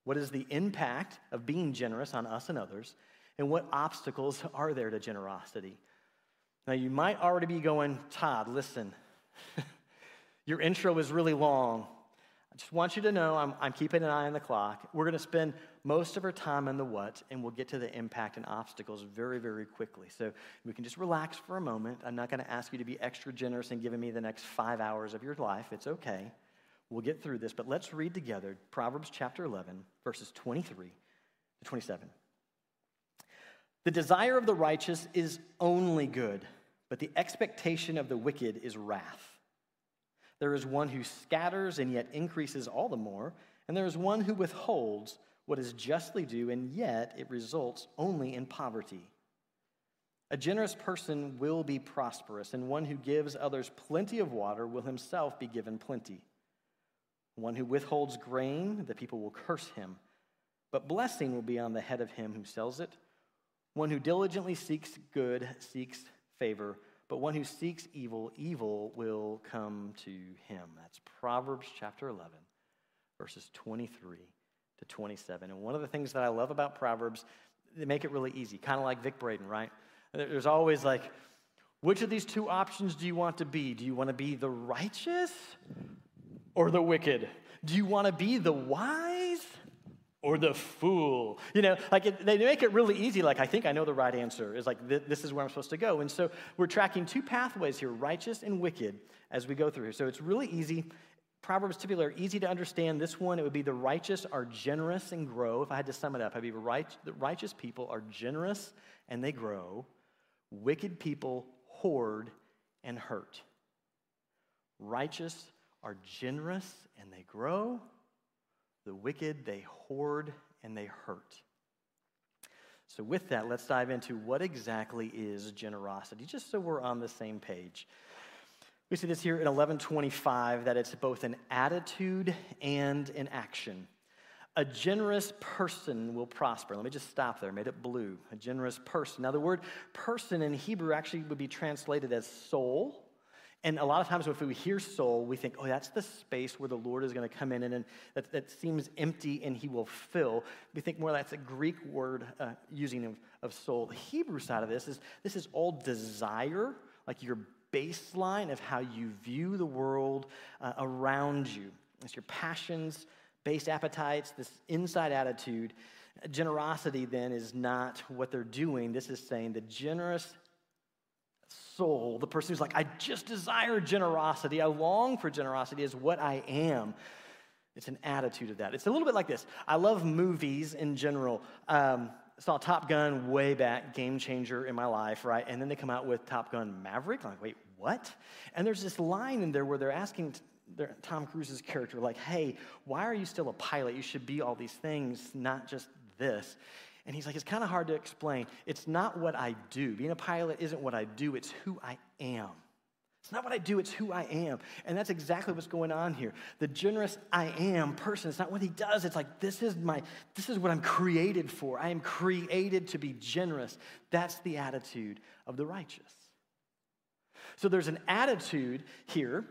what 0.04 0.16
is 0.16 0.30
the 0.30 0.46
impact 0.50 1.18
of 1.32 1.46
being 1.46 1.72
generous 1.72 2.14
on 2.14 2.26
us 2.26 2.48
and 2.48 2.58
others, 2.58 2.94
and 3.38 3.48
what 3.48 3.66
obstacles 3.72 4.42
are 4.54 4.74
there 4.74 4.90
to 4.90 5.00
generosity. 5.00 5.78
Now, 6.66 6.74
you 6.74 6.90
might 6.90 7.20
already 7.20 7.46
be 7.46 7.58
going, 7.58 7.98
Tod, 8.10 8.48
listen, 8.48 8.92
your 10.46 10.60
intro 10.60 10.98
is 10.98 11.12
really 11.12 11.34
long. 11.34 11.86
I 12.52 12.56
just 12.56 12.72
want 12.72 12.96
you 12.96 13.02
to 13.02 13.12
know 13.12 13.36
I'm, 13.36 13.54
I'm 13.60 13.72
keeping 13.72 14.02
an 14.02 14.10
eye 14.10 14.26
on 14.26 14.34
the 14.34 14.40
clock. 14.40 14.88
We're 14.92 15.04
going 15.04 15.14
to 15.14 15.18
spend 15.18 15.54
most 15.84 16.18
of 16.18 16.24
our 16.24 16.32
time 16.32 16.68
on 16.68 16.76
the 16.76 16.84
what, 16.84 17.22
and 17.30 17.42
we'll 17.42 17.52
get 17.52 17.68
to 17.68 17.78
the 17.78 17.92
impact 17.96 18.36
and 18.36 18.44
obstacles 18.46 19.02
very, 19.02 19.38
very 19.38 19.64
quickly. 19.64 20.08
So 20.10 20.32
we 20.66 20.74
can 20.74 20.84
just 20.84 20.98
relax 20.98 21.38
for 21.38 21.56
a 21.56 21.60
moment. 21.60 22.00
I'm 22.04 22.14
not 22.14 22.28
going 22.28 22.40
to 22.40 22.50
ask 22.50 22.70
you 22.72 22.78
to 22.78 22.84
be 22.84 23.00
extra 23.00 23.32
generous 23.32 23.70
in 23.70 23.80
giving 23.80 24.00
me 24.00 24.10
the 24.10 24.20
next 24.20 24.44
five 24.44 24.80
hours 24.80 25.14
of 25.14 25.22
your 25.22 25.34
life. 25.36 25.66
It's 25.72 25.86
okay. 25.86 26.30
We'll 26.90 27.00
get 27.00 27.22
through 27.22 27.38
this, 27.38 27.54
but 27.54 27.66
let's 27.66 27.94
read 27.94 28.12
together 28.12 28.58
Proverbs 28.70 29.08
chapter 29.10 29.44
11, 29.44 29.82
verses 30.04 30.30
23 30.34 30.88
to 30.88 31.64
27. 31.64 32.06
The 33.84 33.90
desire 33.90 34.36
of 34.36 34.44
the 34.44 34.54
righteous 34.54 35.08
is 35.14 35.38
only 35.58 36.06
good, 36.06 36.46
but 36.92 36.98
the 36.98 37.10
expectation 37.16 37.96
of 37.96 38.10
the 38.10 38.18
wicked 38.18 38.60
is 38.62 38.76
wrath. 38.76 39.26
There 40.40 40.52
is 40.52 40.66
one 40.66 40.90
who 40.90 41.04
scatters 41.04 41.78
and 41.78 41.90
yet 41.90 42.08
increases 42.12 42.68
all 42.68 42.90
the 42.90 42.98
more, 42.98 43.32
and 43.66 43.74
there 43.74 43.86
is 43.86 43.96
one 43.96 44.20
who 44.20 44.34
withholds 44.34 45.18
what 45.46 45.58
is 45.58 45.72
justly 45.72 46.26
due, 46.26 46.50
and 46.50 46.70
yet 46.70 47.14
it 47.16 47.30
results 47.30 47.86
only 47.96 48.34
in 48.34 48.44
poverty. 48.44 49.08
A 50.30 50.36
generous 50.36 50.74
person 50.74 51.38
will 51.38 51.64
be 51.64 51.78
prosperous, 51.78 52.52
and 52.52 52.68
one 52.68 52.84
who 52.84 52.96
gives 52.96 53.38
others 53.40 53.70
plenty 53.88 54.18
of 54.18 54.34
water 54.34 54.66
will 54.66 54.82
himself 54.82 55.40
be 55.40 55.46
given 55.46 55.78
plenty. 55.78 56.20
One 57.36 57.54
who 57.54 57.64
withholds 57.64 58.18
grain, 58.18 58.84
the 58.86 58.94
people 58.94 59.18
will 59.18 59.30
curse 59.30 59.68
him, 59.76 59.96
but 60.70 60.88
blessing 60.88 61.34
will 61.34 61.40
be 61.40 61.58
on 61.58 61.72
the 61.72 61.80
head 61.80 62.02
of 62.02 62.10
him 62.10 62.34
who 62.34 62.44
sells 62.44 62.80
it. 62.80 62.92
One 63.72 63.88
who 63.88 63.98
diligently 63.98 64.54
seeks 64.54 64.90
good 65.14 65.48
seeks 65.58 66.04
favor, 66.38 66.78
but 67.08 67.18
one 67.18 67.34
who 67.34 67.44
seeks 67.44 67.88
evil, 67.92 68.32
evil 68.36 68.92
will 68.96 69.42
come 69.50 69.92
to 70.04 70.10
him. 70.48 70.62
That's 70.80 71.00
Proverbs 71.20 71.66
chapter 71.78 72.08
11, 72.08 72.30
verses 73.18 73.50
23 73.54 74.18
to 74.78 74.84
27. 74.86 75.50
And 75.50 75.60
one 75.60 75.74
of 75.74 75.80
the 75.80 75.86
things 75.86 76.12
that 76.12 76.22
I 76.22 76.28
love 76.28 76.50
about 76.50 76.74
Proverbs, 76.74 77.24
they 77.76 77.84
make 77.84 78.04
it 78.04 78.10
really 78.10 78.32
easy, 78.34 78.58
kind 78.58 78.78
of 78.78 78.84
like 78.84 79.02
Vic 79.02 79.18
Braden, 79.18 79.46
right? 79.46 79.70
There's 80.14 80.46
always 80.46 80.84
like, 80.84 81.10
which 81.80 82.02
of 82.02 82.10
these 82.10 82.24
two 82.24 82.48
options 82.48 82.94
do 82.94 83.06
you 83.06 83.14
want 83.14 83.38
to 83.38 83.44
be? 83.44 83.74
Do 83.74 83.84
you 83.84 83.94
want 83.94 84.08
to 84.08 84.14
be 84.14 84.34
the 84.34 84.50
righteous 84.50 85.32
or 86.54 86.70
the 86.70 86.82
wicked? 86.82 87.28
Do 87.64 87.74
you 87.74 87.84
want 87.84 88.06
to 88.06 88.12
be 88.12 88.38
the 88.38 88.52
wise 88.52 89.44
or 90.22 90.38
the 90.38 90.54
fool? 90.54 91.38
You 91.52 91.62
know, 91.62 91.76
like 91.90 92.06
it, 92.06 92.24
they 92.24 92.38
make 92.38 92.62
it 92.62 92.72
really 92.72 92.96
easy. 92.96 93.22
Like, 93.22 93.40
I 93.40 93.46
think 93.46 93.66
I 93.66 93.72
know 93.72 93.84
the 93.84 93.94
right 93.94 94.14
answer 94.14 94.54
is 94.54 94.66
like, 94.66 94.88
th- 94.88 95.02
this 95.06 95.24
is 95.24 95.32
where 95.32 95.44
I'm 95.44 95.48
supposed 95.48 95.70
to 95.70 95.76
go. 95.76 96.00
And 96.00 96.10
so 96.10 96.30
we're 96.56 96.68
tracking 96.68 97.04
two 97.04 97.22
pathways 97.22 97.78
here, 97.78 97.90
righteous 97.90 98.42
and 98.42 98.60
wicked, 98.60 98.98
as 99.30 99.46
we 99.46 99.54
go 99.54 99.68
through 99.68 99.84
here. 99.84 99.92
So 99.92 100.06
it's 100.06 100.20
really 100.20 100.46
easy. 100.46 100.84
Proverbs 101.42 101.76
typically 101.76 102.04
are 102.04 102.14
easy 102.16 102.38
to 102.38 102.48
understand. 102.48 103.00
This 103.00 103.18
one, 103.18 103.40
it 103.40 103.42
would 103.42 103.52
be 103.52 103.62
the 103.62 103.74
righteous 103.74 104.24
are 104.30 104.44
generous 104.44 105.10
and 105.10 105.26
grow. 105.26 105.62
If 105.62 105.72
I 105.72 105.76
had 105.76 105.86
to 105.86 105.92
sum 105.92 106.14
it 106.14 106.22
up, 106.22 106.36
I'd 106.36 106.42
be 106.42 106.52
right, 106.52 106.86
the 107.04 107.12
righteous 107.14 107.52
people 107.52 107.88
are 107.90 108.02
generous 108.10 108.72
and 109.08 109.22
they 109.22 109.32
grow. 109.32 109.84
Wicked 110.52 111.00
people 111.00 111.46
hoard 111.66 112.30
and 112.84 112.96
hurt. 112.96 113.42
Righteous 114.78 115.50
are 115.82 115.96
generous 116.04 116.72
and 117.00 117.12
they 117.12 117.24
grow. 117.26 117.80
The 118.84 118.94
wicked, 118.94 119.44
they 119.44 119.64
hoard 119.66 120.32
and 120.62 120.76
they 120.76 120.86
hurt. 121.06 121.42
So, 122.88 123.02
with 123.02 123.28
that, 123.30 123.48
let's 123.48 123.66
dive 123.66 123.90
into 123.90 124.16
what 124.16 124.42
exactly 124.42 125.10
is 125.14 125.52
generosity, 125.52 126.26
just 126.26 126.50
so 126.50 126.60
we're 126.60 126.80
on 126.80 127.00
the 127.00 127.08
same 127.08 127.40
page. 127.40 127.88
We 128.90 128.96
see 128.98 129.06
this 129.06 129.22
here 129.22 129.36
in 129.36 129.46
1125 129.46 130.66
that 130.66 130.76
it's 130.76 130.94
both 130.94 131.24
an 131.24 131.36
attitude 131.50 132.34
and 132.60 133.08
an 133.10 133.28
action. 133.28 133.88
A 134.56 134.66
generous 134.66 135.32
person 135.40 136.14
will 136.14 136.26
prosper. 136.26 136.76
Let 136.76 136.84
me 136.84 136.90
just 136.90 137.08
stop 137.08 137.40
there. 137.40 137.48
I 137.48 137.52
made 137.54 137.68
it 137.68 137.80
blue. 137.80 138.18
A 138.30 138.36
generous 138.36 138.78
person. 138.84 139.22
Now, 139.22 139.30
the 139.30 139.40
word 139.40 139.60
person 139.94 140.42
in 140.42 140.52
Hebrew 140.52 140.92
actually 140.92 141.22
would 141.22 141.38
be 141.38 141.48
translated 141.48 142.12
as 142.12 142.26
soul 142.26 143.01
and 143.64 143.78
a 143.78 143.84
lot 143.84 144.00
of 144.00 144.08
times, 144.08 144.26
if 144.26 144.40
we 144.40 144.54
hear 144.54 144.80
soul, 144.80 145.24
we 145.24 145.36
think, 145.36 145.54
oh, 145.58 145.66
that's 145.66 145.88
the 145.88 146.02
space 146.02 146.58
where 146.58 146.68
the 146.68 146.76
Lord 146.76 147.04
is 147.04 147.12
going 147.12 147.28
to 147.28 147.34
come 147.34 147.52
in 147.52 147.62
and, 147.62 147.74
and 147.74 147.84
that, 148.14 148.32
that, 148.32 148.50
seems 148.50 148.90
empty 148.98 149.40
and 149.44 149.56
he 149.56 149.68
will 149.68 149.86
fill. 149.86 150.42
We 150.74 150.80
think 150.80 150.98
more 150.98 151.12
that's 151.12 151.32
a 151.32 151.36
Greek 151.36 151.76
word 151.84 152.26
uh, 152.40 152.50
using 152.72 153.04
of, 153.04 153.14
of 153.40 153.54
soul. 153.54 153.86
The 153.86 153.94
Hebrew 153.94 154.40
side 154.40 154.64
of 154.64 154.68
this 154.68 154.88
is 154.88 154.98
this 155.22 155.36
is 155.36 155.46
all 155.52 155.80
desire, 155.84 156.74
like 157.06 157.22
your 157.22 157.38
baseline 157.72 158.50
of 158.50 158.58
how 158.58 158.80
you 158.80 159.10
view 159.22 159.56
the 159.56 159.66
world 159.66 160.26
uh, 160.60 160.72
around 160.78 161.46
you. 161.46 161.70
It's 162.02 162.16
your 162.16 162.24
passions, 162.24 163.06
base 163.44 163.68
appetites, 163.68 164.32
this 164.32 164.50
inside 164.68 165.12
attitude. 165.12 165.72
Generosity, 166.30 167.04
then, 167.04 167.32
is 167.32 167.54
not 167.54 168.02
what 168.08 168.30
they're 168.30 168.44
doing. 168.44 168.92
This 168.92 169.08
is 169.08 169.18
saying 169.20 169.54
the 169.54 169.62
generous 169.62 170.34
soul, 171.76 172.18
the 172.18 172.26
person 172.26 172.52
who's 172.52 172.60
like, 172.60 172.76
I 172.76 172.84
just 172.98 173.26
desire 173.26 173.80
generosity, 173.80 174.60
I 174.60 174.66
long 174.66 175.18
for 175.18 175.30
generosity, 175.30 175.82
is 175.82 175.94
what 175.94 176.20
I 176.20 176.42
am. 176.48 176.94
It's 177.74 177.88
an 177.88 177.98
attitude 178.04 178.50
of 178.50 178.58
that. 178.58 178.74
It's 178.74 178.86
a 178.86 178.90
little 178.90 179.06
bit 179.06 179.14
like 179.14 179.26
this. 179.26 179.46
I 179.66 179.76
love 179.76 180.04
movies 180.04 180.74
in 180.74 180.96
general. 180.96 181.42
Um, 181.68 182.10
saw 182.38 182.58
Top 182.58 182.88
Gun 182.88 183.30
way 183.30 183.54
back, 183.54 183.94
game 183.94 184.18
changer 184.18 184.66
in 184.66 184.74
my 184.74 184.86
life, 184.86 185.24
right? 185.24 185.44
And 185.48 185.60
then 185.60 185.68
they 185.68 185.76
come 185.76 185.90
out 185.90 186.06
with 186.06 186.26
Top 186.26 186.52
Gun 186.52 186.82
Maverick. 186.82 187.24
I'm 187.24 187.30
like, 187.30 187.42
wait, 187.42 187.56
what? 187.78 188.12
And 188.54 188.66
there's 188.66 188.82
this 188.82 188.98
line 188.98 189.42
in 189.42 189.52
there 189.52 189.64
where 189.64 189.78
they're 189.78 189.92
asking 189.92 190.34
Tom 191.02 191.26
Cruise's 191.26 191.60
character, 191.60 192.00
like, 192.00 192.16
hey, 192.16 192.56
why 192.84 193.04
are 193.04 193.14
you 193.14 193.26
still 193.26 193.48
a 193.48 193.52
pilot? 193.54 193.94
You 193.94 194.02
should 194.02 194.26
be 194.26 194.42
all 194.42 194.54
these 194.54 194.72
things, 194.72 195.30
not 195.34 195.66
just 195.66 195.88
this. 196.18 196.56
And 197.04 197.16
he's 197.16 197.26
like, 197.26 197.34
it's 197.34 197.44
kind 197.44 197.64
of 197.64 197.70
hard 197.70 197.88
to 197.88 197.94
explain. 197.94 198.46
It's 198.64 198.86
not 198.86 199.18
what 199.18 199.34
I 199.34 199.56
do. 199.70 199.94
Being 199.94 200.10
a 200.10 200.16
pilot 200.16 200.58
isn't 200.60 200.80
what 200.80 200.94
I 200.94 201.04
do, 201.04 201.34
it's 201.34 201.52
who 201.64 201.80
I 201.82 201.98
am. 202.20 202.50
It's 203.22 203.30
not 203.30 203.44
what 203.44 203.52
I 203.52 203.58
do, 203.58 203.78
it's 203.78 203.92
who 203.92 204.12
I 204.12 204.22
am. 204.24 204.58
And 204.84 204.98
that's 204.98 205.10
exactly 205.10 205.54
what's 205.54 205.68
going 205.68 205.92
on 205.92 206.12
here. 206.12 206.32
The 206.58 206.66
generous 206.66 207.18
I 207.32 207.54
am 207.56 207.94
person, 207.94 208.28
it's 208.28 208.38
not 208.38 208.50
what 208.50 208.62
he 208.62 208.68
does. 208.68 209.04
It's 209.04 209.14
like 209.14 209.38
this 209.38 209.62
is 209.62 209.76
my 209.76 210.02
this 210.34 210.48
is 210.50 210.58
what 210.58 210.72
I'm 210.72 210.80
created 210.80 211.50
for. 211.50 211.78
I 211.78 211.90
am 211.90 212.00
created 212.00 212.88
to 212.88 212.98
be 212.98 213.14
generous. 213.20 213.78
That's 214.10 214.38
the 214.40 214.56
attitude 214.56 215.20
of 215.46 215.56
the 215.56 215.64
righteous. 215.64 216.12
So 217.56 217.68
there's 217.68 217.88
an 217.88 218.00
attitude 218.08 218.82
here, 219.06 219.44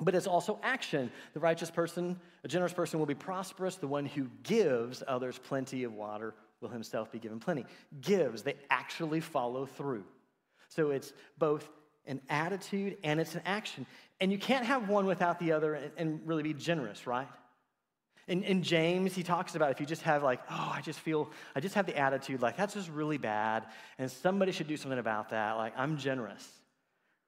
but 0.00 0.14
it's 0.14 0.26
also 0.26 0.58
action. 0.62 1.10
The 1.34 1.40
righteous 1.40 1.70
person, 1.70 2.18
a 2.44 2.48
generous 2.48 2.72
person 2.72 2.98
will 2.98 3.06
be 3.06 3.14
prosperous, 3.14 3.76
the 3.76 3.88
one 3.88 4.06
who 4.06 4.28
gives 4.42 5.02
others 5.06 5.38
plenty 5.38 5.84
of 5.84 5.92
water 5.92 6.34
will 6.62 6.70
himself 6.70 7.12
be 7.12 7.18
given 7.18 7.40
plenty. 7.40 7.66
Gives, 8.00 8.42
they 8.42 8.54
actually 8.70 9.20
follow 9.20 9.66
through. 9.66 10.04
So 10.68 10.90
it's 10.90 11.12
both 11.38 11.68
an 12.06 12.20
attitude 12.28 12.96
and 13.04 13.20
it's 13.20 13.34
an 13.34 13.42
action. 13.44 13.86
And 14.20 14.32
you 14.32 14.38
can't 14.38 14.64
have 14.64 14.88
one 14.88 15.06
without 15.06 15.38
the 15.38 15.52
other 15.52 15.74
and, 15.74 15.90
and 15.96 16.20
really 16.26 16.42
be 16.42 16.54
generous, 16.54 17.06
right? 17.06 17.28
In, 18.28 18.44
in, 18.44 18.62
James, 18.62 19.14
he 19.14 19.24
talks 19.24 19.56
about 19.56 19.72
if 19.72 19.80
you 19.80 19.86
just 19.86 20.02
have 20.02 20.22
like, 20.22 20.40
oh, 20.48 20.72
I 20.74 20.80
just 20.80 21.00
feel, 21.00 21.28
I 21.56 21.60
just 21.60 21.74
have 21.74 21.86
the 21.86 21.98
attitude 21.98 22.40
like 22.40 22.56
that's 22.56 22.74
just 22.74 22.88
really 22.88 23.18
bad, 23.18 23.64
and 23.98 24.08
somebody 24.08 24.52
should 24.52 24.68
do 24.68 24.76
something 24.76 25.00
about 25.00 25.30
that. 25.30 25.54
Like, 25.54 25.74
I'm 25.76 25.98
generous. 25.98 26.48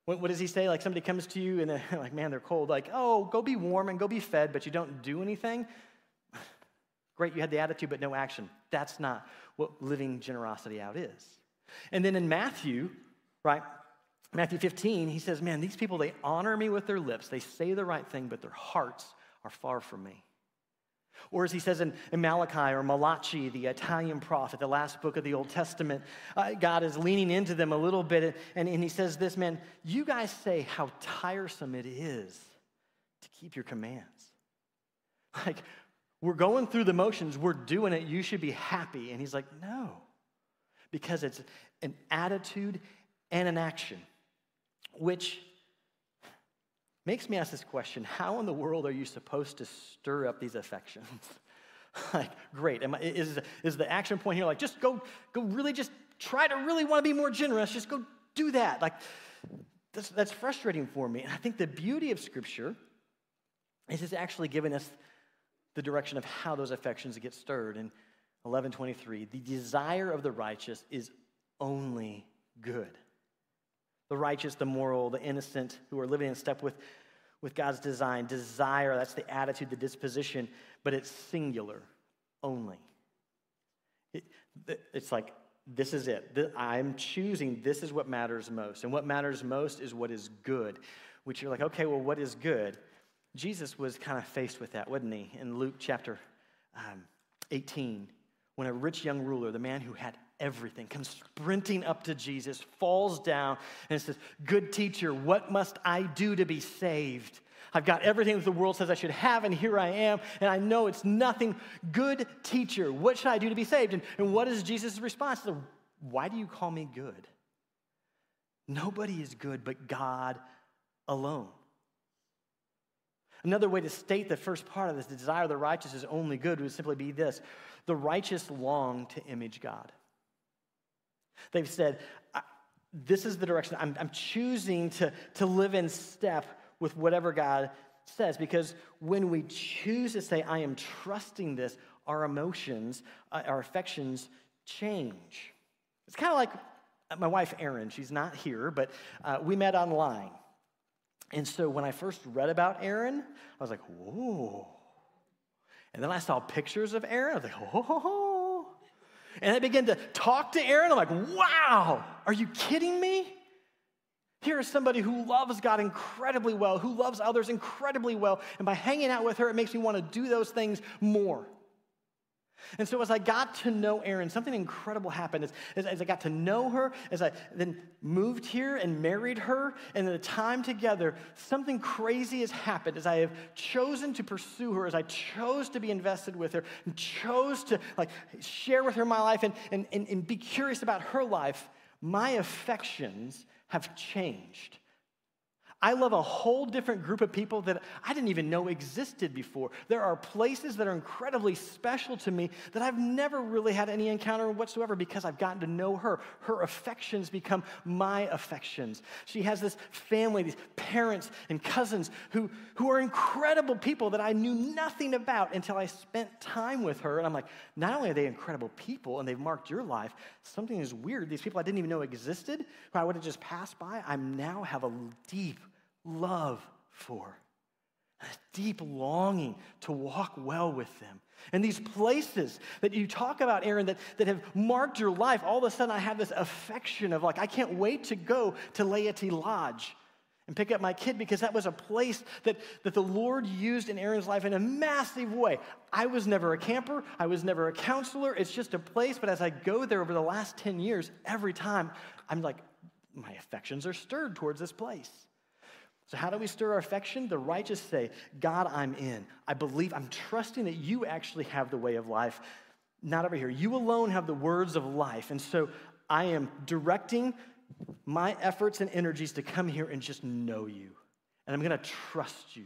What, 0.05 0.21
what 0.21 0.29
does 0.29 0.39
he 0.39 0.47
say? 0.47 0.69
Like, 0.69 0.83
somebody 0.83 1.01
comes 1.01 1.27
to 1.29 1.41
you 1.41 1.61
and 1.61 1.69
they're 1.69 1.83
like, 1.93 2.13
man, 2.13 2.31
they're 2.31 2.41
cold. 2.41 2.69
Like, 2.69 2.91
oh, 2.93 3.25
go 3.25 3.43
be 3.43 3.57
warm 3.57 3.89
and 3.89 3.99
go 3.99 4.07
be 4.07 4.21
fed, 4.21 4.53
but 4.53 4.67
you 4.67 4.73
don't 4.73 5.03
do 5.03 5.21
anything. 5.21 5.67
Great, 7.17 7.35
you 7.35 7.41
had 7.41 7.51
the 7.51 7.59
attitude, 7.59 7.91
but 7.91 8.01
no 8.01 8.15
action. 8.15 8.51
That's 8.71 8.99
not 8.99 9.27
what 9.57 9.81
living 9.81 10.21
generosity 10.21 10.81
out 10.81 10.97
is. 10.97 11.25
And 11.93 12.05
then 12.05 12.17
in 12.17 12.29
Matthew, 12.29 12.91
right, 13.45 13.63
Matthew 14.33 14.59
15, 14.59 15.09
he 15.09 15.21
says, 15.21 15.41
Man, 15.41 15.61
these 15.61 15.77
people, 15.77 15.99
they 15.99 16.13
honor 16.25 16.57
me 16.57 16.69
with 16.69 16.87
their 16.87 17.01
lips. 17.01 17.29
They 17.29 17.39
say 17.39 17.75
the 17.75 17.85
right 17.85 18.07
thing, 18.07 18.27
but 18.27 18.43
their 18.43 18.51
hearts 18.51 19.07
are 19.45 19.51
far 19.51 19.81
from 19.81 20.03
me. 20.03 20.25
Or 21.31 21.45
as 21.45 21.53
he 21.53 21.59
says 21.59 21.81
in, 21.81 21.95
in 22.13 22.21
Malachi 22.21 22.75
or 22.75 22.83
Malachi, 22.83 23.49
the 23.49 23.67
Italian 23.67 24.21
prophet, 24.21 24.61
the 24.61 24.67
last 24.67 25.01
book 25.01 25.17
of 25.17 25.25
the 25.25 25.35
Old 25.35 25.49
Testament, 25.49 26.03
uh, 26.37 26.53
God 26.53 26.83
is 26.83 26.97
leaning 26.97 27.31
into 27.31 27.55
them 27.55 27.73
a 27.73 27.77
little 27.77 28.03
bit, 28.03 28.37
and, 28.55 28.69
and 28.69 28.83
he 28.83 28.89
says 28.89 29.17
this, 29.17 29.37
man, 29.37 29.59
you 29.85 30.05
guys 30.05 30.31
say 30.31 30.63
how 30.63 30.91
tiresome 31.01 31.75
it 31.75 31.87
is 31.87 32.39
to 33.23 33.29
keep 33.41 33.57
your 33.57 33.65
commands. 33.65 34.05
Like, 35.45 35.65
we're 36.25 36.33
going 36.33 36.67
through 36.67 36.85
the 36.85 36.95
motions, 36.95 37.37
we're 37.37 37.53
doing 37.53 37.93
it, 37.93 38.05
you 38.05 38.23
should 38.23 38.41
be 38.41 38.53
happy. 38.53 39.11
And 39.11 39.21
he's 39.21 39.35
like, 39.35 39.45
No, 39.63 39.91
because 40.91 41.23
it's 41.23 41.43
an 41.83 41.95
attitude 42.11 42.81
and 43.31 43.47
an 43.47 43.59
action, 43.59 43.99
which 44.95 45.39
makes 47.05 47.29
me 47.29 47.37
ask 47.37 47.51
this 47.51 47.63
question 47.63 48.05
How 48.05 48.41
in 48.41 48.47
the 48.47 48.55
world 48.55 48.87
are 48.87 48.91
you 48.91 49.05
supposed 49.05 49.59
to 49.59 49.67
stir 49.67 50.27
up 50.27 50.41
these 50.41 50.55
affections? 50.55 51.07
like, 52.15 52.31
great. 52.55 52.83
I, 52.83 52.99
is, 53.01 53.39
is 53.63 53.77
the 53.77 53.93
action 53.93 54.17
point 54.17 54.39
here 54.39 54.47
like, 54.47 54.59
just 54.59 54.81
go, 54.81 55.03
go 55.35 55.43
really 55.43 55.75
just 55.75 55.91
try 56.19 56.49
to 56.49 56.55
really 56.55 56.87
want 56.87 57.05
to 57.05 57.09
be 57.09 57.13
more 57.13 57.31
generous? 57.31 57.71
Just 57.71 57.91
go 57.91 58.03
do 58.35 58.51
that. 58.53 58.81
Like, 58.81 58.95
that's, 59.93 60.09
that's 60.09 60.33
frustrating 60.33 60.87
for 60.87 61.07
me. 61.07 61.21
And 61.21 61.33
I 61.33 61.37
think 61.37 61.59
the 61.59 61.67
beauty 61.67 62.13
of 62.13 62.19
Scripture 62.19 62.75
is 63.91 64.03
it's 64.03 64.15
actually 64.15 64.49
giving 64.49 64.73
us 64.73 64.91
the 65.75 65.83
direction 65.83 66.19
of 66.19 66.25
how 66.25 66.55
those 66.55 66.71
affections 66.71 67.19
get 67.19 67.35
stirred. 67.35 67.77
In 67.77 67.91
1123, 68.43 69.29
the 69.31 69.39
desire 69.39 70.11
of 70.11 70.23
the 70.23 70.31
righteous 70.31 70.85
is 70.91 71.11
only 71.61 72.27
good. 72.61 72.99
The 74.11 74.17
righteous, 74.17 74.55
the 74.55 74.67
moral, 74.67 75.11
the 75.11 75.21
innocent 75.21 75.79
who 75.91 75.99
are 75.99 76.07
living 76.07 76.29
in 76.29 76.35
step 76.35 76.63
with, 76.63 76.75
with 77.41 77.55
God's 77.55 77.81
design. 77.81 78.27
Desire, 78.27 78.95
that's 78.97 79.15
the 79.15 79.29
attitude, 79.33 79.71
the 79.71 79.77
disposition, 79.77 80.49
but 80.83 80.95
it's 80.95 81.11
singular 81.11 81.83
only. 82.43 82.79
It, 84.13 84.25
it's 84.93 85.11
like, 85.11 85.33
this 85.67 85.95
is 85.95 86.09
it. 86.09 86.53
I'm 86.57 86.95
choosing, 86.95 87.61
this 87.63 87.83
is 87.83 87.93
what 87.93 88.09
matters 88.09 88.51
most. 88.51 88.85
And 88.85 88.93
what 88.93 89.07
matters 89.07 89.43
most 89.43 89.81
is 89.81 89.95
what 89.95 90.11
is 90.11 90.29
good, 90.43 90.79
which 91.25 91.41
you're 91.41 91.51
like, 91.51 91.63
okay, 91.63 91.87
well, 91.87 92.01
what 92.01 92.19
is 92.19 92.35
good? 92.35 92.77
Jesus 93.37 93.79
was 93.79 93.99
kind 93.99 94.19
of 94.19 94.25
faced 94.25 94.61
with 94.61 94.73
that, 94.73 94.89
wasn't 94.89 95.13
he? 95.13 95.31
In 95.41 95.59
Luke 95.59 95.75
chapter 95.79 96.19
um, 96.77 97.05
18, 97.51 98.09
when 98.57 98.69
a 98.69 98.73
rich 98.73 99.05
young 99.05 99.23
ruler, 99.23 99.51
the 99.51 99.59
man 99.59 99.81
who 99.81 99.93
had 99.93 100.17
everything, 100.39 100.87
comes 100.87 101.09
sprinting 101.09 101.85
up 101.85 102.05
to 102.05 102.15
Jesus, 102.15 102.61
falls 102.79 103.19
down, 103.21 103.59
and 103.91 104.01
says, 104.01 104.17
Good 104.45 104.73
teacher, 104.73 105.13
what 105.13 105.51
must 105.51 105.79
I 105.85 106.03
do 106.03 106.37
to 106.37 106.45
be 106.45 106.61
saved? 106.61 107.41
I've 107.73 107.85
got 107.85 108.03
everything 108.03 108.37
that 108.37 108.45
the 108.45 108.53
world 108.53 108.77
says 108.77 108.89
I 108.89 108.95
should 108.95 109.11
have, 109.11 109.43
and 109.43 109.53
here 109.53 109.79
I 109.81 109.89
am, 109.89 110.21
and 110.41 110.49
I 110.49 110.59
know 110.59 110.87
it's 110.87 111.05
nothing. 111.05 111.57
Good 111.91 112.29
teacher, 112.45 112.93
what 112.93 113.19
should 113.19 113.27
I 113.27 113.39
do 113.39 113.49
to 113.49 113.55
be 113.57 113.65
saved? 113.65 113.95
And, 113.95 114.03
and 114.17 114.33
what 114.33 114.47
is 114.47 114.63
Jesus' 114.63 115.01
response? 115.01 115.41
Why 116.01 116.29
do 116.29 116.37
you 116.37 116.47
call 116.47 116.71
me 116.71 116.89
good? 116.95 117.27
Nobody 118.69 119.21
is 119.21 119.35
good 119.35 119.65
but 119.65 119.89
God 119.89 120.39
alone. 121.09 121.49
Another 123.45 123.69
way 123.69 123.81
to 123.83 123.91
state 123.91 124.29
the 124.29 124.37
first 124.37 124.67
part 124.67 124.89
of 124.89 124.97
this, 124.97 125.07
the 125.07 125.17
desire 125.17 125.43
of 125.43 125.51
the 125.51 125.57
righteous 125.57 125.93
is 125.93 126.05
only 126.05 126.39
good, 126.39 126.61
would 126.61 126.73
simply 126.73 126.97
be 126.97 127.13
this 127.13 127.41
the 127.87 127.95
righteous 127.95 128.51
long 128.51 129.07
to 129.07 129.23
image 129.27 129.61
God. 129.61 129.93
They've 131.53 131.69
said, 131.69 131.99
This 132.93 133.27
is 133.27 133.37
the 133.37 133.45
direction 133.45 133.77
I'm, 133.79 133.95
I'm 134.01 134.09
choosing 134.11 134.89
to, 134.91 135.13
to 135.35 135.47
live 135.47 135.75
in 135.75 135.91
step 135.91 136.47
with 136.81 136.97
whatever 136.97 137.33
God 137.33 137.71
says, 138.07 138.37
because 138.37 138.75
when 139.01 139.31
we 139.31 139.43
choose 139.43 140.13
to 140.15 140.23
say, 140.23 140.43
I 140.43 140.59
am 140.59 140.75
trusting 140.75 141.57
this, 141.57 141.77
our 142.07 142.25
emotions, 142.25 143.03
uh, 143.33 143.43
our 143.47 143.61
affections 143.61 144.29
change. 144.65 145.53
It's 146.07 146.17
kind 146.17 146.33
of 146.33 146.37
like 146.37 146.51
my 147.19 147.27
wife, 147.27 147.55
Erin. 147.59 147.91
She's 147.91 148.11
not 148.11 148.35
here, 148.35 148.71
but 148.71 148.91
uh, 149.23 149.39
we 149.43 149.57
met 149.57 149.75
online. 149.75 150.31
And 151.35 151.47
so 151.47 151.69
when 151.69 151.85
I 151.85 151.91
first 151.91 152.21
read 152.27 152.49
about 152.49 152.79
Erin, 152.81 153.23
I 153.23 153.63
was 153.63 153.69
like, 153.69 153.81
whoa. 153.99 154.69
And 155.93 156.03
then 156.03 156.13
I 156.13 156.21
saw 156.21 156.39
pictures 156.39 156.95
of 156.95 157.05
Erin. 157.07 157.33
I 157.33 157.35
was 157.35 157.45
like, 157.45 157.75
oh. 157.75 158.69
And 159.43 159.55
I 159.55 159.59
began 159.59 159.87
to 159.87 159.97
talk 160.13 160.53
to 160.53 160.65
Erin. 160.65 160.93
I'm 160.93 160.97
like, 160.97 161.11
wow, 161.11 162.05
are 162.25 162.33
you 162.33 162.47
kidding 162.47 163.01
me? 163.01 163.35
Here 164.43 164.61
is 164.61 164.69
somebody 164.69 165.01
who 165.01 165.27
loves 165.27 165.61
God 165.61 165.81
incredibly 165.81 166.55
well, 166.55 166.79
who 166.79 166.95
loves 166.95 167.21
others 167.21 167.49
incredibly 167.49 168.15
well. 168.15 168.41
And 168.59 168.67
by 168.67 168.75
hanging 168.75 169.11
out 169.11 169.25
with 169.25 169.39
her, 169.39 169.49
it 169.49 169.55
makes 169.55 169.75
me 169.75 169.81
want 169.81 169.97
to 169.97 170.03
do 170.03 170.29
those 170.29 170.51
things 170.51 170.81
more. 171.01 171.45
And 172.79 172.89
so, 172.89 173.01
as 173.03 173.11
I 173.11 173.19
got 173.19 173.55
to 173.57 173.71
know 173.71 174.01
Erin, 174.01 174.31
something 174.31 174.55
incredible 174.55 175.11
happened. 175.11 175.45
As, 175.45 175.53
as, 175.77 175.87
as, 175.87 176.01
I 176.01 176.05
got 176.05 176.21
to 176.23 176.31
know 176.31 176.71
her, 176.71 176.93
as 177.11 177.23
I 177.23 177.33
then 177.55 177.77
moved 178.03 178.45
here 178.45 178.77
and 178.77 179.01
married 179.01 179.39
her, 179.39 179.75
and 179.95 180.07
in 180.07 180.13
the 180.13 180.19
time 180.19 180.63
together, 180.63 181.15
something 181.35 181.79
crazy 181.79 182.41
has 182.41 182.51
happened. 182.51 182.97
As 182.97 183.07
I 183.07 183.17
have 183.17 183.33
chosen 183.55 184.13
to 184.15 184.25
pursue 184.25 184.73
her, 184.73 184.87
as 184.87 184.95
I 184.95 185.03
chose 185.03 185.69
to 185.71 185.81
be 185.81 185.91
invested 185.91 186.35
with 186.35 186.53
her, 186.53 186.65
and 186.85 186.97
chose 186.97 187.65
to 187.65 187.79
like 187.97 188.09
share 188.41 188.83
with 188.83 188.95
her 188.97 189.05
my 189.05 189.21
life 189.21 189.43
and, 189.43 189.53
and, 189.71 189.87
and, 189.93 190.09
and 190.09 190.27
be 190.27 190.37
curious 190.37 190.83
about 190.83 191.01
her 191.03 191.25
life, 191.25 191.69
my 192.01 192.31
affections 192.31 193.47
have 193.69 193.95
changed. 193.95 194.79
I 195.85 195.93
love 195.93 196.15
a 196.15 196.23
whole 196.23 196.65
different 196.65 197.03
group 197.03 197.21
of 197.21 197.31
people 197.31 197.61
that 197.63 197.83
I 198.03 198.15
didn't 198.15 198.31
even 198.31 198.49
know 198.49 198.69
existed 198.69 199.35
before. 199.35 199.71
There 199.89 200.01
are 200.01 200.17
places 200.17 200.79
that 200.79 200.87
are 200.87 200.95
incredibly 200.95 201.55
special 201.55 202.17
to 202.17 202.31
me 202.31 202.49
that 202.73 202.83
I've 202.83 202.99
never 202.99 203.43
really 203.43 203.75
had 203.75 203.91
any 203.91 204.09
encounter 204.09 204.51
whatsoever 204.51 204.97
because 204.97 205.27
I've 205.27 205.37
gotten 205.37 205.61
to 205.61 205.67
know 205.67 205.97
her. 205.97 206.21
Her 206.41 206.63
affections 206.63 207.29
become 207.29 207.63
my 207.85 208.23
affections. 208.33 209.03
She 209.27 209.43
has 209.43 209.61
this 209.61 209.77
family, 209.91 210.43
these 210.43 210.57
parents 210.77 211.31
and 211.51 211.63
cousins 211.63 212.11
who, 212.31 212.49
who 212.77 212.91
are 212.91 212.99
incredible 212.99 213.77
people 213.77 214.09
that 214.09 214.23
I 214.23 214.33
knew 214.33 214.55
nothing 214.55 215.13
about 215.13 215.55
until 215.55 215.77
I 215.77 215.85
spent 215.85 216.41
time 216.41 216.83
with 216.83 217.03
her. 217.03 217.19
And 217.19 217.27
I'm 217.27 217.35
like, 217.35 217.49
not 217.77 217.95
only 217.95 218.09
are 218.09 218.15
they 218.15 218.25
incredible 218.25 218.71
people 218.77 219.21
and 219.21 219.29
they've 219.29 219.39
marked 219.39 219.69
your 219.69 219.83
life, 219.83 220.15
something 220.45 220.81
is 220.81 220.95
weird. 220.95 221.29
These 221.29 221.43
people 221.43 221.61
I 221.61 221.63
didn't 221.63 221.77
even 221.77 221.91
know 221.91 222.01
existed, 222.01 222.65
who 222.91 222.99
I 222.99 223.05
would 223.05 223.17
have 223.17 223.25
just 223.25 223.41
passed 223.41 223.79
by, 223.79 224.03
I 224.07 224.17
now 224.17 224.63
have 224.63 224.85
a 224.85 224.93
deep 225.29 225.61
love 226.05 226.67
for, 226.91 227.39
a 228.21 228.27
deep 228.53 228.81
longing 228.83 229.57
to 229.83 229.93
walk 229.93 230.35
well 230.37 230.73
with 230.73 230.89
them. 231.01 231.21
And 231.53 231.63
these 231.63 231.81
places 231.81 232.59
that 232.81 232.95
you 232.95 233.07
talk 233.07 233.41
about, 233.41 233.67
Erin, 233.67 233.87
that, 233.87 233.99
that 234.17 234.29
have 234.29 234.41
marked 234.55 234.99
your 234.99 235.11
life, 235.11 235.43
all 235.45 235.59
of 235.59 235.65
a 235.65 235.71
sudden 235.71 235.95
I 235.95 235.99
have 235.99 236.17
this 236.17 236.33
affection 236.35 237.13
of 237.13 237.23
like, 237.23 237.39
I 237.39 237.47
can't 237.47 237.75
wait 237.75 238.05
to 238.05 238.17
go 238.17 238.55
to 238.75 238.85
Laity 238.85 239.31
Lodge 239.31 239.95
and 240.47 240.55
pick 240.55 240.71
up 240.71 240.81
my 240.81 240.93
kid 240.93 241.17
because 241.17 241.41
that 241.41 241.55
was 241.55 241.67
a 241.67 241.73
place 241.73 242.23
that, 242.43 242.59
that 242.83 242.95
the 242.95 243.03
Lord 243.03 243.47
used 243.47 243.89
in 243.89 243.99
Erin's 243.99 244.27
life 244.27 244.45
in 244.45 244.53
a 244.53 244.59
massive 244.59 245.33
way. 245.33 245.59
I 245.93 246.07
was 246.07 246.27
never 246.27 246.53
a 246.53 246.59
camper, 246.59 247.03
I 247.19 247.27
was 247.27 247.45
never 247.45 247.69
a 247.69 247.73
counselor. 247.73 248.35
It's 248.35 248.53
just 248.53 248.75
a 248.75 248.79
place, 248.79 249.19
but 249.19 249.29
as 249.29 249.41
I 249.41 249.51
go 249.51 249.85
there 249.87 250.01
over 250.01 250.13
the 250.13 250.21
last 250.21 250.57
10 250.59 250.81
years, 250.81 251.11
every 251.25 251.53
time 251.53 251.91
I'm 252.29 252.43
like, 252.43 252.57
my 253.15 253.33
affections 253.33 253.87
are 253.87 253.95
stirred 253.95 254.37
towards 254.37 254.61
this 254.61 254.73
place. 254.73 255.11
So, 256.07 256.17
how 256.17 256.31
do 256.31 256.37
we 256.37 256.47
stir 256.47 256.73
our 256.73 256.79
affection? 256.79 257.29
The 257.29 257.39
righteous 257.39 257.81
say, 257.81 258.11
God, 258.41 258.71
I'm 258.71 258.95
in. 258.95 259.27
I 259.49 259.55
believe, 259.55 259.95
I'm 259.95 260.09
trusting 260.09 260.65
that 260.65 260.75
you 260.75 261.07
actually 261.07 261.45
have 261.45 261.71
the 261.71 261.79
way 261.79 261.95
of 261.97 262.09
life, 262.09 262.41
not 263.03 263.25
over 263.25 263.37
here. 263.37 263.49
You 263.49 263.75
alone 263.75 264.11
have 264.11 264.27
the 264.27 264.35
words 264.35 264.77
of 264.77 264.85
life. 264.85 265.31
And 265.31 265.41
so, 265.41 265.69
I 266.09 266.25
am 266.25 266.51
directing 266.67 267.33
my 268.05 268.37
efforts 268.43 268.83
and 268.83 268.91
energies 268.91 269.33
to 269.33 269.43
come 269.43 269.67
here 269.67 269.87
and 269.87 270.03
just 270.03 270.23
know 270.23 270.67
you. 270.67 270.91
And 271.47 271.55
I'm 271.55 271.61
going 271.61 271.79
to 271.79 271.91
trust 272.13 272.55
you. 272.55 272.65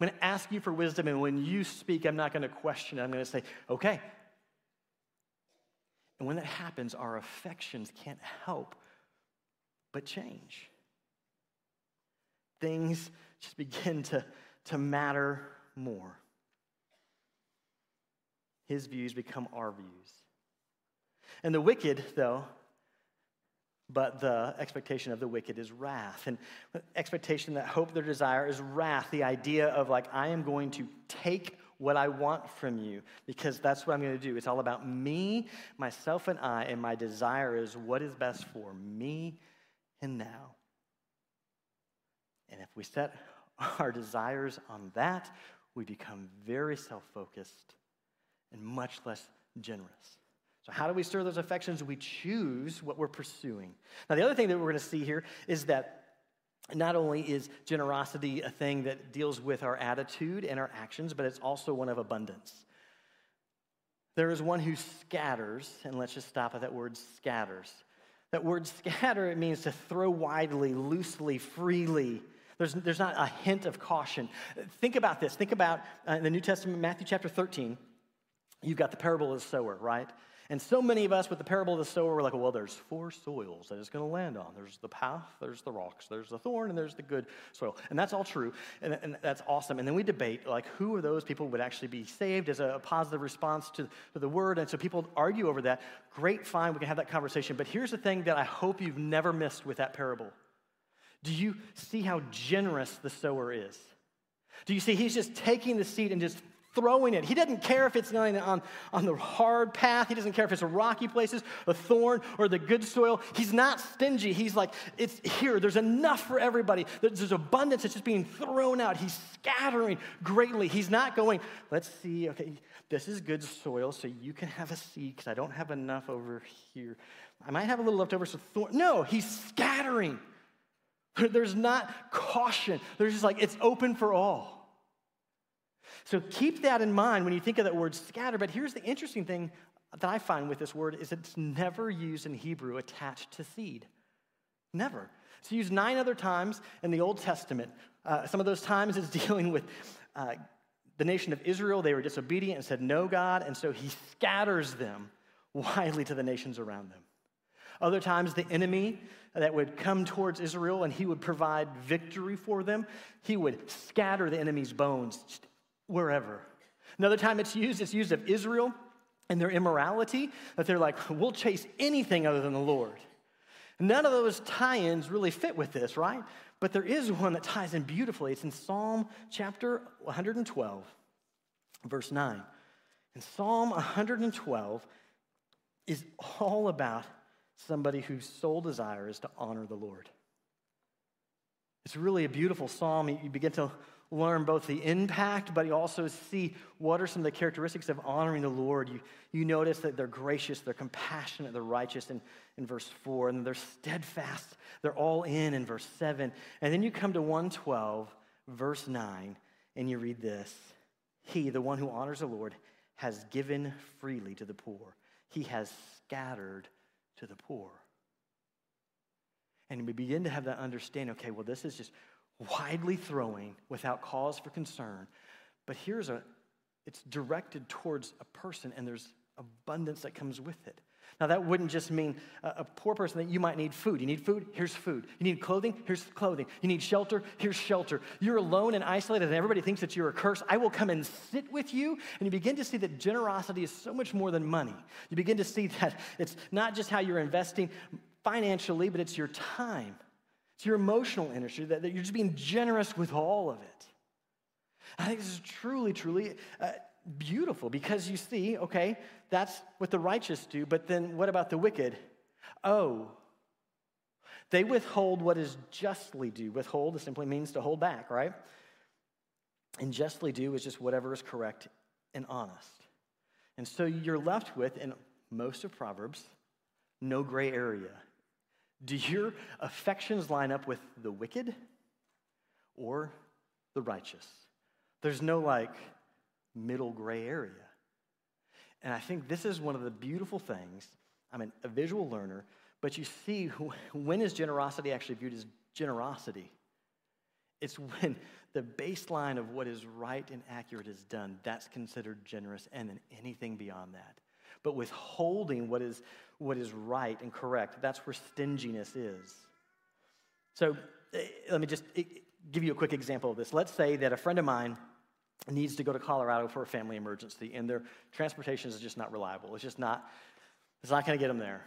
I'm 0.00 0.06
going 0.06 0.18
to 0.18 0.24
ask 0.24 0.50
you 0.50 0.60
for 0.60 0.72
wisdom. 0.72 1.08
And 1.08 1.20
when 1.20 1.44
you 1.44 1.64
speak, 1.64 2.06
I'm 2.06 2.16
not 2.16 2.32
going 2.32 2.42
to 2.42 2.48
question 2.48 2.98
it. 2.98 3.02
I'm 3.02 3.10
going 3.10 3.24
to 3.24 3.30
say, 3.30 3.42
okay. 3.68 4.00
And 6.18 6.26
when 6.26 6.36
that 6.36 6.46
happens, 6.46 6.94
our 6.94 7.16
affections 7.16 7.92
can't 8.02 8.18
help 8.44 8.74
but 9.92 10.06
change 10.06 10.70
things 12.60 13.10
just 13.40 13.56
begin 13.56 14.02
to, 14.04 14.24
to 14.66 14.78
matter 14.78 15.40
more. 15.76 16.18
His 18.68 18.86
views 18.86 19.14
become 19.14 19.48
our 19.52 19.72
views. 19.72 20.12
And 21.42 21.54
the 21.54 21.60
wicked, 21.60 22.04
though, 22.16 22.44
but 23.90 24.20
the 24.20 24.54
expectation 24.58 25.12
of 25.12 25.20
the 25.20 25.28
wicked 25.28 25.58
is 25.58 25.72
wrath. 25.72 26.26
And 26.26 26.36
expectation 26.94 27.54
that 27.54 27.66
hope, 27.66 27.94
their 27.94 28.02
desire 28.02 28.46
is 28.46 28.60
wrath. 28.60 29.08
The 29.10 29.24
idea 29.24 29.68
of, 29.68 29.88
like, 29.88 30.06
I 30.12 30.28
am 30.28 30.42
going 30.42 30.70
to 30.72 30.86
take 31.08 31.58
what 31.78 31.96
I 31.96 32.08
want 32.08 32.50
from 32.58 32.78
you 32.78 33.02
because 33.26 33.60
that's 33.60 33.86
what 33.86 33.94
I'm 33.94 34.02
going 34.02 34.18
to 34.18 34.22
do. 34.22 34.36
It's 34.36 34.46
all 34.46 34.60
about 34.60 34.86
me, 34.86 35.46
myself, 35.78 36.28
and 36.28 36.38
I, 36.40 36.64
and 36.64 36.82
my 36.82 36.94
desire 36.94 37.56
is 37.56 37.76
what 37.76 38.02
is 38.02 38.12
best 38.12 38.44
for 38.48 38.74
me 38.74 39.38
and 40.02 40.18
now. 40.18 40.57
And 42.50 42.60
if 42.60 42.68
we 42.74 42.84
set 42.84 43.14
our 43.78 43.92
desires 43.92 44.58
on 44.68 44.90
that, 44.94 45.30
we 45.74 45.84
become 45.84 46.28
very 46.46 46.76
self 46.76 47.02
focused 47.14 47.74
and 48.52 48.62
much 48.62 49.00
less 49.04 49.22
generous. 49.60 50.18
So, 50.62 50.72
how 50.72 50.86
do 50.86 50.92
we 50.92 51.02
stir 51.02 51.24
those 51.24 51.36
affections? 51.36 51.82
We 51.82 51.96
choose 51.96 52.82
what 52.82 52.98
we're 52.98 53.08
pursuing. 53.08 53.74
Now, 54.08 54.16
the 54.16 54.24
other 54.24 54.34
thing 54.34 54.48
that 54.48 54.58
we're 54.58 54.64
going 54.64 54.74
to 54.74 54.80
see 54.80 55.04
here 55.04 55.24
is 55.46 55.66
that 55.66 56.04
not 56.74 56.96
only 56.96 57.22
is 57.22 57.48
generosity 57.64 58.42
a 58.42 58.50
thing 58.50 58.82
that 58.84 59.12
deals 59.12 59.40
with 59.40 59.62
our 59.62 59.76
attitude 59.76 60.44
and 60.44 60.60
our 60.60 60.70
actions, 60.74 61.14
but 61.14 61.24
it's 61.24 61.38
also 61.38 61.72
one 61.72 61.88
of 61.88 61.96
abundance. 61.96 62.52
There 64.16 64.30
is 64.30 64.42
one 64.42 64.60
who 64.60 64.74
scatters, 64.76 65.72
and 65.84 65.96
let's 65.96 66.12
just 66.12 66.28
stop 66.28 66.54
at 66.54 66.62
that 66.62 66.74
word 66.74 66.96
scatters. 66.96 67.72
That 68.32 68.44
word 68.44 68.66
scatter, 68.66 69.30
it 69.30 69.38
means 69.38 69.62
to 69.62 69.72
throw 69.72 70.10
widely, 70.10 70.74
loosely, 70.74 71.38
freely 71.38 72.20
There's, 72.58 72.74
there's 72.74 72.98
not 72.98 73.14
a 73.16 73.26
hint 73.26 73.66
of 73.66 73.78
caution. 73.78 74.28
Think 74.80 74.96
about 74.96 75.20
this. 75.20 75.34
Think 75.34 75.52
about 75.52 75.80
uh, 76.08 76.12
in 76.14 76.24
the 76.24 76.30
New 76.30 76.40
Testament, 76.40 76.80
Matthew 76.80 77.06
chapter 77.06 77.28
13, 77.28 77.78
you've 78.62 78.76
got 78.76 78.90
the 78.90 78.96
parable 78.96 79.32
of 79.32 79.40
the 79.40 79.46
sower, 79.46 79.78
right? 79.80 80.08
And 80.50 80.60
so 80.60 80.80
many 80.80 81.04
of 81.04 81.12
us 81.12 81.28
with 81.28 81.38
the 81.38 81.44
parable 81.44 81.74
of 81.74 81.78
the 81.78 81.84
sower, 81.84 82.16
we're 82.16 82.22
like, 82.22 82.32
well, 82.32 82.50
there's 82.50 82.72
four 82.72 83.10
soils 83.10 83.68
that 83.68 83.78
it's 83.78 83.90
going 83.90 84.02
to 84.02 84.10
land 84.10 84.38
on. 84.38 84.46
There's 84.56 84.78
the 84.78 84.88
path, 84.88 85.26
there's 85.40 85.60
the 85.60 85.70
rocks, 85.70 86.06
there's 86.08 86.30
the 86.30 86.38
thorn, 86.38 86.70
and 86.70 86.78
there's 86.78 86.94
the 86.94 87.02
good 87.02 87.26
soil. 87.52 87.76
And 87.90 87.98
that's 87.98 88.14
all 88.14 88.24
true, 88.24 88.54
and, 88.80 88.98
and 89.02 89.18
that's 89.20 89.42
awesome. 89.46 89.78
And 89.78 89.86
then 89.86 89.94
we 89.94 90.02
debate, 90.02 90.46
like, 90.46 90.66
who 90.78 90.96
of 90.96 91.02
those 91.02 91.22
people 91.22 91.48
would 91.48 91.60
actually 91.60 91.88
be 91.88 92.04
saved 92.06 92.48
as 92.48 92.60
a 92.60 92.80
positive 92.82 93.20
response 93.20 93.68
to, 93.72 93.88
to 94.14 94.18
the 94.18 94.28
word. 94.28 94.58
And 94.58 94.68
so 94.68 94.78
people 94.78 95.06
argue 95.14 95.48
over 95.48 95.60
that. 95.62 95.82
Great, 96.14 96.46
fine, 96.46 96.72
we 96.72 96.78
can 96.78 96.88
have 96.88 96.96
that 96.96 97.10
conversation. 97.10 97.54
But 97.54 97.66
here's 97.66 97.90
the 97.90 97.98
thing 97.98 98.22
that 98.22 98.38
I 98.38 98.44
hope 98.44 98.80
you've 98.80 98.98
never 98.98 99.34
missed 99.34 99.66
with 99.66 99.76
that 99.76 99.92
parable. 99.92 100.32
Do 101.22 101.32
you 101.32 101.56
see 101.74 102.02
how 102.02 102.22
generous 102.30 102.90
the 103.02 103.10
sower 103.10 103.52
is? 103.52 103.76
Do 104.66 104.74
you 104.74 104.80
see 104.80 104.94
he's 104.94 105.14
just 105.14 105.34
taking 105.34 105.76
the 105.76 105.84
seed 105.84 106.12
and 106.12 106.20
just 106.20 106.38
throwing 106.74 107.14
it. 107.14 107.24
He 107.24 107.34
doesn't 107.34 107.62
care 107.62 107.86
if 107.86 107.96
it's 107.96 108.14
on, 108.14 108.36
on, 108.36 108.62
on 108.92 109.04
the 109.04 109.16
hard 109.16 109.74
path. 109.74 110.08
He 110.08 110.14
doesn't 110.14 110.32
care 110.32 110.44
if 110.44 110.52
it's 110.52 110.62
rocky 110.62 111.08
places, 111.08 111.42
a 111.66 111.74
thorn, 111.74 112.20
or 112.38 112.48
the 112.48 112.58
good 112.58 112.84
soil. 112.84 113.20
He's 113.34 113.52
not 113.52 113.80
stingy. 113.80 114.32
He's 114.32 114.54
like, 114.54 114.72
it's 114.96 115.18
here. 115.40 115.60
There's 115.60 115.76
enough 115.76 116.26
for 116.26 116.38
everybody. 116.38 116.86
There's 117.00 117.32
abundance 117.32 117.82
that's 117.82 117.94
just 117.94 118.04
being 118.04 118.24
thrown 118.24 118.80
out. 118.80 118.96
He's 118.96 119.18
scattering 119.34 119.98
greatly. 120.22 120.68
He's 120.68 120.90
not 120.90 121.16
going, 121.16 121.40
let's 121.70 121.90
see, 122.02 122.28
okay, 122.30 122.52
this 122.90 123.08
is 123.08 123.20
good 123.20 123.42
soil, 123.42 123.92
so 123.92 124.08
you 124.08 124.32
can 124.32 124.48
have 124.48 124.70
a 124.70 124.76
seed 124.76 125.16
because 125.16 125.28
I 125.28 125.34
don't 125.34 125.52
have 125.52 125.70
enough 125.70 126.08
over 126.08 126.42
here. 126.72 126.96
I 127.46 127.50
might 127.50 127.64
have 127.64 127.78
a 127.78 127.82
little 127.82 127.98
left 127.98 128.14
over, 128.14 128.24
so 128.24 128.38
thorn. 128.54 128.76
No, 128.76 129.02
he's 129.02 129.28
scattering. 129.48 130.18
There's 131.30 131.54
not 131.54 131.92
caution. 132.10 132.80
There's 132.96 133.12
just 133.12 133.24
like, 133.24 133.42
it's 133.42 133.56
open 133.60 133.94
for 133.94 134.12
all. 134.12 134.58
So 136.04 136.20
keep 136.20 136.62
that 136.62 136.80
in 136.80 136.92
mind 136.92 137.24
when 137.24 137.34
you 137.34 137.40
think 137.40 137.58
of 137.58 137.64
that 137.64 137.76
word 137.76 137.94
scatter. 137.94 138.38
But 138.38 138.50
here's 138.50 138.74
the 138.74 138.82
interesting 138.82 139.24
thing 139.24 139.50
that 139.98 140.08
I 140.08 140.18
find 140.18 140.48
with 140.48 140.58
this 140.58 140.74
word 140.74 140.96
is 141.00 141.12
it's 141.12 141.36
never 141.36 141.90
used 141.90 142.26
in 142.26 142.34
Hebrew 142.34 142.76
attached 142.76 143.32
to 143.32 143.44
seed. 143.44 143.86
Never. 144.72 145.10
It's 145.40 145.52
used 145.52 145.72
nine 145.72 145.96
other 145.96 146.14
times 146.14 146.60
in 146.82 146.90
the 146.90 147.00
Old 147.00 147.18
Testament. 147.18 147.70
Uh, 148.04 148.26
some 148.26 148.40
of 148.40 148.46
those 148.46 148.60
times 148.60 148.96
is 148.96 149.08
dealing 149.26 149.52
with 149.52 149.64
uh, 150.16 150.34
the 150.98 151.04
nation 151.04 151.32
of 151.32 151.40
Israel. 151.42 151.82
They 151.82 151.94
were 151.94 152.02
disobedient 152.02 152.56
and 152.56 152.64
said, 152.64 152.82
No, 152.82 153.08
God. 153.08 153.44
And 153.46 153.56
so 153.56 153.72
he 153.72 153.90
scatters 154.12 154.74
them 154.74 155.10
widely 155.52 156.04
to 156.04 156.14
the 156.14 156.22
nations 156.22 156.58
around 156.58 156.90
them. 156.90 157.00
Other 157.80 158.00
times, 158.00 158.34
the 158.34 158.46
enemy 158.50 159.00
that 159.34 159.54
would 159.54 159.76
come 159.76 160.04
towards 160.04 160.40
Israel 160.40 160.84
and 160.84 160.92
he 160.92 161.06
would 161.06 161.20
provide 161.20 161.68
victory 161.84 162.36
for 162.36 162.62
them, 162.62 162.86
he 163.22 163.36
would 163.36 163.70
scatter 163.70 164.30
the 164.30 164.38
enemy's 164.38 164.72
bones 164.72 165.18
wherever. 165.86 166.40
Another 166.98 167.16
time 167.16 167.38
it's 167.38 167.54
used, 167.54 167.80
it's 167.80 167.94
used 167.94 168.12
of 168.12 168.28
Israel 168.28 168.72
and 169.28 169.40
their 169.40 169.50
immorality, 169.50 170.30
that 170.56 170.66
they're 170.66 170.78
like, 170.78 170.96
we'll 171.10 171.32
chase 171.32 171.66
anything 171.78 172.26
other 172.26 172.40
than 172.40 172.52
the 172.52 172.58
Lord. 172.58 172.96
None 173.78 174.06
of 174.06 174.12
those 174.12 174.40
tie 174.40 174.78
ins 174.78 175.10
really 175.10 175.30
fit 175.30 175.56
with 175.56 175.72
this, 175.72 175.96
right? 175.96 176.22
But 176.60 176.72
there 176.72 176.82
is 176.82 177.12
one 177.12 177.34
that 177.34 177.44
ties 177.44 177.74
in 177.74 177.82
beautifully. 177.82 178.32
It's 178.32 178.42
in 178.42 178.50
Psalm 178.50 179.06
chapter 179.30 179.82
112, 180.00 180.84
verse 181.86 182.10
9. 182.10 182.42
And 183.14 183.22
Psalm 183.22 183.70
112 183.70 184.86
is 185.86 186.04
all 186.40 186.68
about 186.68 187.04
somebody 187.66 188.00
whose 188.00 188.28
sole 188.40 188.60
desire 188.60 189.08
is 189.08 189.18
to 189.20 189.30
honor 189.36 189.66
the 189.66 189.74
Lord. 189.74 190.08
It's 191.84 191.96
really 191.96 192.24
a 192.24 192.28
beautiful 192.28 192.68
psalm. 192.68 193.08
You 193.08 193.30
begin 193.30 193.52
to 193.52 193.70
learn 194.10 194.44
both 194.44 194.66
the 194.66 194.82
impact, 194.84 195.52
but 195.52 195.66
you 195.66 195.74
also 195.74 196.06
see 196.06 196.54
what 196.78 197.00
are 197.00 197.06
some 197.06 197.20
of 197.20 197.24
the 197.24 197.30
characteristics 197.30 197.88
of 197.88 198.00
honoring 198.04 198.42
the 198.42 198.48
Lord. 198.48 198.88
You, 198.88 199.00
you 199.32 199.44
notice 199.44 199.78
that 199.80 199.96
they're 199.96 200.06
gracious, 200.06 200.60
they're 200.60 200.74
compassionate, 200.74 201.52
they're 201.52 201.62
righteous 201.62 202.10
in, 202.10 202.20
in 202.56 202.66
verse 202.66 202.88
4, 203.02 203.30
and 203.30 203.44
they're 203.44 203.54
steadfast, 203.54 204.46
they're 204.82 204.94
all 204.94 205.24
in 205.24 205.52
in 205.52 205.66
verse 205.66 205.86
7. 205.98 206.32
And 206.62 206.72
then 206.72 206.82
you 206.82 206.90
come 206.90 207.12
to 207.12 207.22
112, 207.22 208.14
verse 208.48 208.88
9, 208.88 209.36
and 209.76 209.90
you 209.90 209.98
read 209.98 210.22
this 210.22 210.54
He, 211.22 211.50
the 211.50 211.60
one 211.60 211.78
who 211.78 211.90
honors 211.90 212.20
the 212.20 212.26
Lord, 212.26 212.54
has 212.96 213.24
given 213.30 213.74
freely 214.00 214.34
to 214.36 214.44
the 214.44 214.54
poor, 214.54 214.96
he 215.28 215.42
has 215.44 215.70
scattered 215.98 216.68
to 217.18 217.26
the 217.26 217.36
poor. 217.36 217.70
And 219.70 219.86
we 219.86 219.92
begin 219.92 220.24
to 220.24 220.30
have 220.30 220.44
that 220.44 220.58
understanding 220.58 221.14
okay, 221.16 221.30
well, 221.30 221.44
this 221.44 221.64
is 221.64 221.76
just 221.76 221.92
widely 222.58 222.96
throwing 222.96 223.54
without 223.68 224.00
cause 224.02 224.38
for 224.38 224.50
concern. 224.50 225.06
But 225.66 225.76
here's 225.76 226.08
a, 226.08 226.22
it's 226.86 227.02
directed 227.02 227.68
towards 227.68 228.14
a 228.20 228.24
person, 228.24 228.72
and 228.76 228.86
there's 228.86 229.08
abundance 229.36 230.02
that 230.02 230.14
comes 230.14 230.40
with 230.40 230.66
it. 230.66 230.80
Now, 231.20 231.26
that 231.26 231.44
wouldn't 231.44 231.70
just 231.70 231.90
mean 231.90 232.14
a, 232.44 232.62
poor 232.62 232.94
person 232.94 233.18
that 233.18 233.28
you 233.28 233.40
might 233.40 233.56
need 233.56 233.74
food. 233.74 234.00
You 234.00 234.06
need 234.06 234.24
food? 234.24 234.46
Here's 234.52 234.72
food. 234.72 235.08
You 235.18 235.24
need 235.24 235.40
clothing? 235.40 235.74
Here's 235.84 236.04
clothing. 236.14 236.46
You 236.62 236.68
need 236.68 236.80
shelter? 236.80 237.24
Here's 237.38 237.56
shelter. 237.56 238.00
You're 238.20 238.36
alone 238.36 238.74
and 238.74 238.84
isolated, 238.84 239.26
and 239.26 239.34
everybody 239.34 239.60
thinks 239.60 239.80
that 239.80 239.96
you're 239.96 240.10
a 240.10 240.12
curse. 240.12 240.44
I 240.48 240.58
will 240.58 240.70
come 240.70 240.90
and 240.90 241.04
sit 241.04 241.50
with 241.52 241.74
you. 241.74 241.92
And 241.92 242.26
you 242.26 242.30
begin 242.30 242.54
to 242.56 242.64
see 242.64 242.76
that 242.76 243.00
generosity 243.00 243.64
is 243.64 243.72
so 243.72 243.92
much 243.92 244.14
more 244.14 244.30
than 244.30 244.46
money. 244.46 244.74
You 245.10 245.16
begin 245.16 245.36
to 245.38 245.44
see 245.44 245.66
that 245.80 245.98
it's 246.20 246.36
not 246.52 246.76
just 246.76 246.88
how 246.88 247.00
you're 247.00 247.18
investing 247.18 247.68
financially, 248.22 248.88
but 248.88 249.00
it's 249.00 249.18
your 249.18 249.28
time. 249.28 249.96
It's 250.56 250.66
your 250.66 250.76
emotional 250.76 251.32
energy, 251.34 251.64
that, 251.64 251.82
that 251.82 251.92
you're 251.92 252.02
just 252.02 252.14
being 252.14 252.36
generous 252.36 252.96
with 252.96 253.12
all 253.12 253.50
of 253.50 253.60
it. 253.60 253.86
I 254.98 255.06
think 255.06 255.18
this 255.18 255.28
is 255.28 255.40
truly, 255.40 255.92
truly 255.92 256.34
uh, 256.60 256.70
beautiful 257.16 257.70
because 257.70 258.08
you 258.08 258.16
see, 258.16 258.58
okay, 258.58 258.96
that's 259.30 259.60
what 259.78 259.90
the 259.90 259.98
righteous 259.98 260.46
do, 260.46 260.66
but 260.66 260.86
then 260.86 261.16
what 261.16 261.28
about 261.28 261.50
the 261.50 261.58
wicked? 261.58 261.96
Oh, 262.62 263.10
they 264.50 264.64
withhold 264.64 265.22
what 265.22 265.38
is 265.38 265.56
justly 265.70 266.30
due. 266.30 266.50
Withhold 266.50 267.00
simply 267.00 267.26
means 267.26 267.52
to 267.52 267.60
hold 267.60 267.80
back, 267.80 268.10
right? 268.10 268.32
And 269.78 269.92
justly 269.92 270.32
due 270.32 270.54
is 270.54 270.64
just 270.64 270.80
whatever 270.80 271.12
is 271.12 271.22
correct 271.22 271.68
and 272.14 272.24
honest. 272.28 272.72
And 273.56 273.66
so 273.66 273.84
you're 273.84 274.18
left 274.18 274.56
with, 274.56 274.76
in 274.78 274.94
most 275.30 275.64
of 275.64 275.72
Proverbs, 275.72 276.24
no 277.00 277.22
gray 277.22 277.52
area. 277.52 277.90
Do 278.84 278.96
your 278.96 279.34
affections 279.60 280.30
line 280.30 280.52
up 280.52 280.66
with 280.66 280.78
the 281.02 281.10
wicked 281.10 281.54
or 282.76 283.12
the 283.74 283.82
righteous? 283.82 284.26
There's 285.02 285.20
no 285.20 285.40
like 285.40 285.74
middle 286.66 286.92
gray 286.92 287.26
area. 287.26 287.52
And 288.82 288.92
I 288.92 288.98
think 288.98 289.28
this 289.28 289.44
is 289.44 289.60
one 289.60 289.74
of 289.74 289.82
the 289.82 289.90
beautiful 289.90 290.38
things. 290.38 290.86
I'm 291.32 291.52
a 291.62 291.68
visual 291.68 292.08
learner, 292.08 292.44
but 292.80 292.96
you 292.96 293.04
see 293.04 293.46
when 293.92 294.20
is 294.20 294.32
generosity 294.32 294.92
actually 294.92 295.16
viewed 295.16 295.34
as 295.34 295.46
generosity? 295.74 296.50
It's 297.60 297.78
when 297.78 298.16
the 298.52 298.62
baseline 298.62 299.38
of 299.38 299.50
what 299.50 299.66
is 299.66 299.84
right 299.84 300.28
and 300.30 300.42
accurate 300.50 300.86
is 300.86 301.02
done. 301.04 301.38
That's 301.42 301.68
considered 301.68 302.24
generous, 302.24 302.68
and 302.72 302.88
then 302.88 303.00
anything 303.20 303.56
beyond 303.56 303.94
that. 303.94 304.18
But 304.62 304.74
withholding 304.74 305.68
what 305.68 305.82
is 305.82 306.02
what 306.38 306.56
is 306.56 306.72
right 306.72 307.20
and 307.20 307.32
correct. 307.32 307.82
That's 307.82 307.98
where 308.06 308.14
stinginess 308.14 308.94
is. 308.94 309.34
So 310.54 310.76
eh, 311.12 311.26
let 311.50 311.60
me 311.60 311.66
just 311.66 311.82
eh, 311.96 312.04
give 312.52 312.62
you 312.62 312.72
a 312.72 312.74
quick 312.74 312.92
example 312.92 313.30
of 313.30 313.36
this. 313.36 313.52
Let's 313.52 313.72
say 313.72 313.96
that 313.96 314.12
a 314.12 314.16
friend 314.16 314.38
of 314.38 314.44
mine 314.44 314.76
needs 315.48 315.76
to 315.76 315.82
go 315.82 315.92
to 315.92 315.98
Colorado 315.98 316.48
for 316.48 316.62
a 316.62 316.66
family 316.66 316.96
emergency, 316.96 317.52
and 317.54 317.68
their 317.68 317.82
transportation 318.12 318.70
is 318.70 318.80
just 318.80 318.96
not 318.96 319.12
reliable. 319.12 319.54
It's 319.54 319.62
just 319.62 319.78
not, 319.78 320.08
it's 320.82 320.90
not 320.90 321.06
going 321.06 321.18
to 321.18 321.22
get 321.22 321.28
them 321.28 321.38
there. 321.38 321.62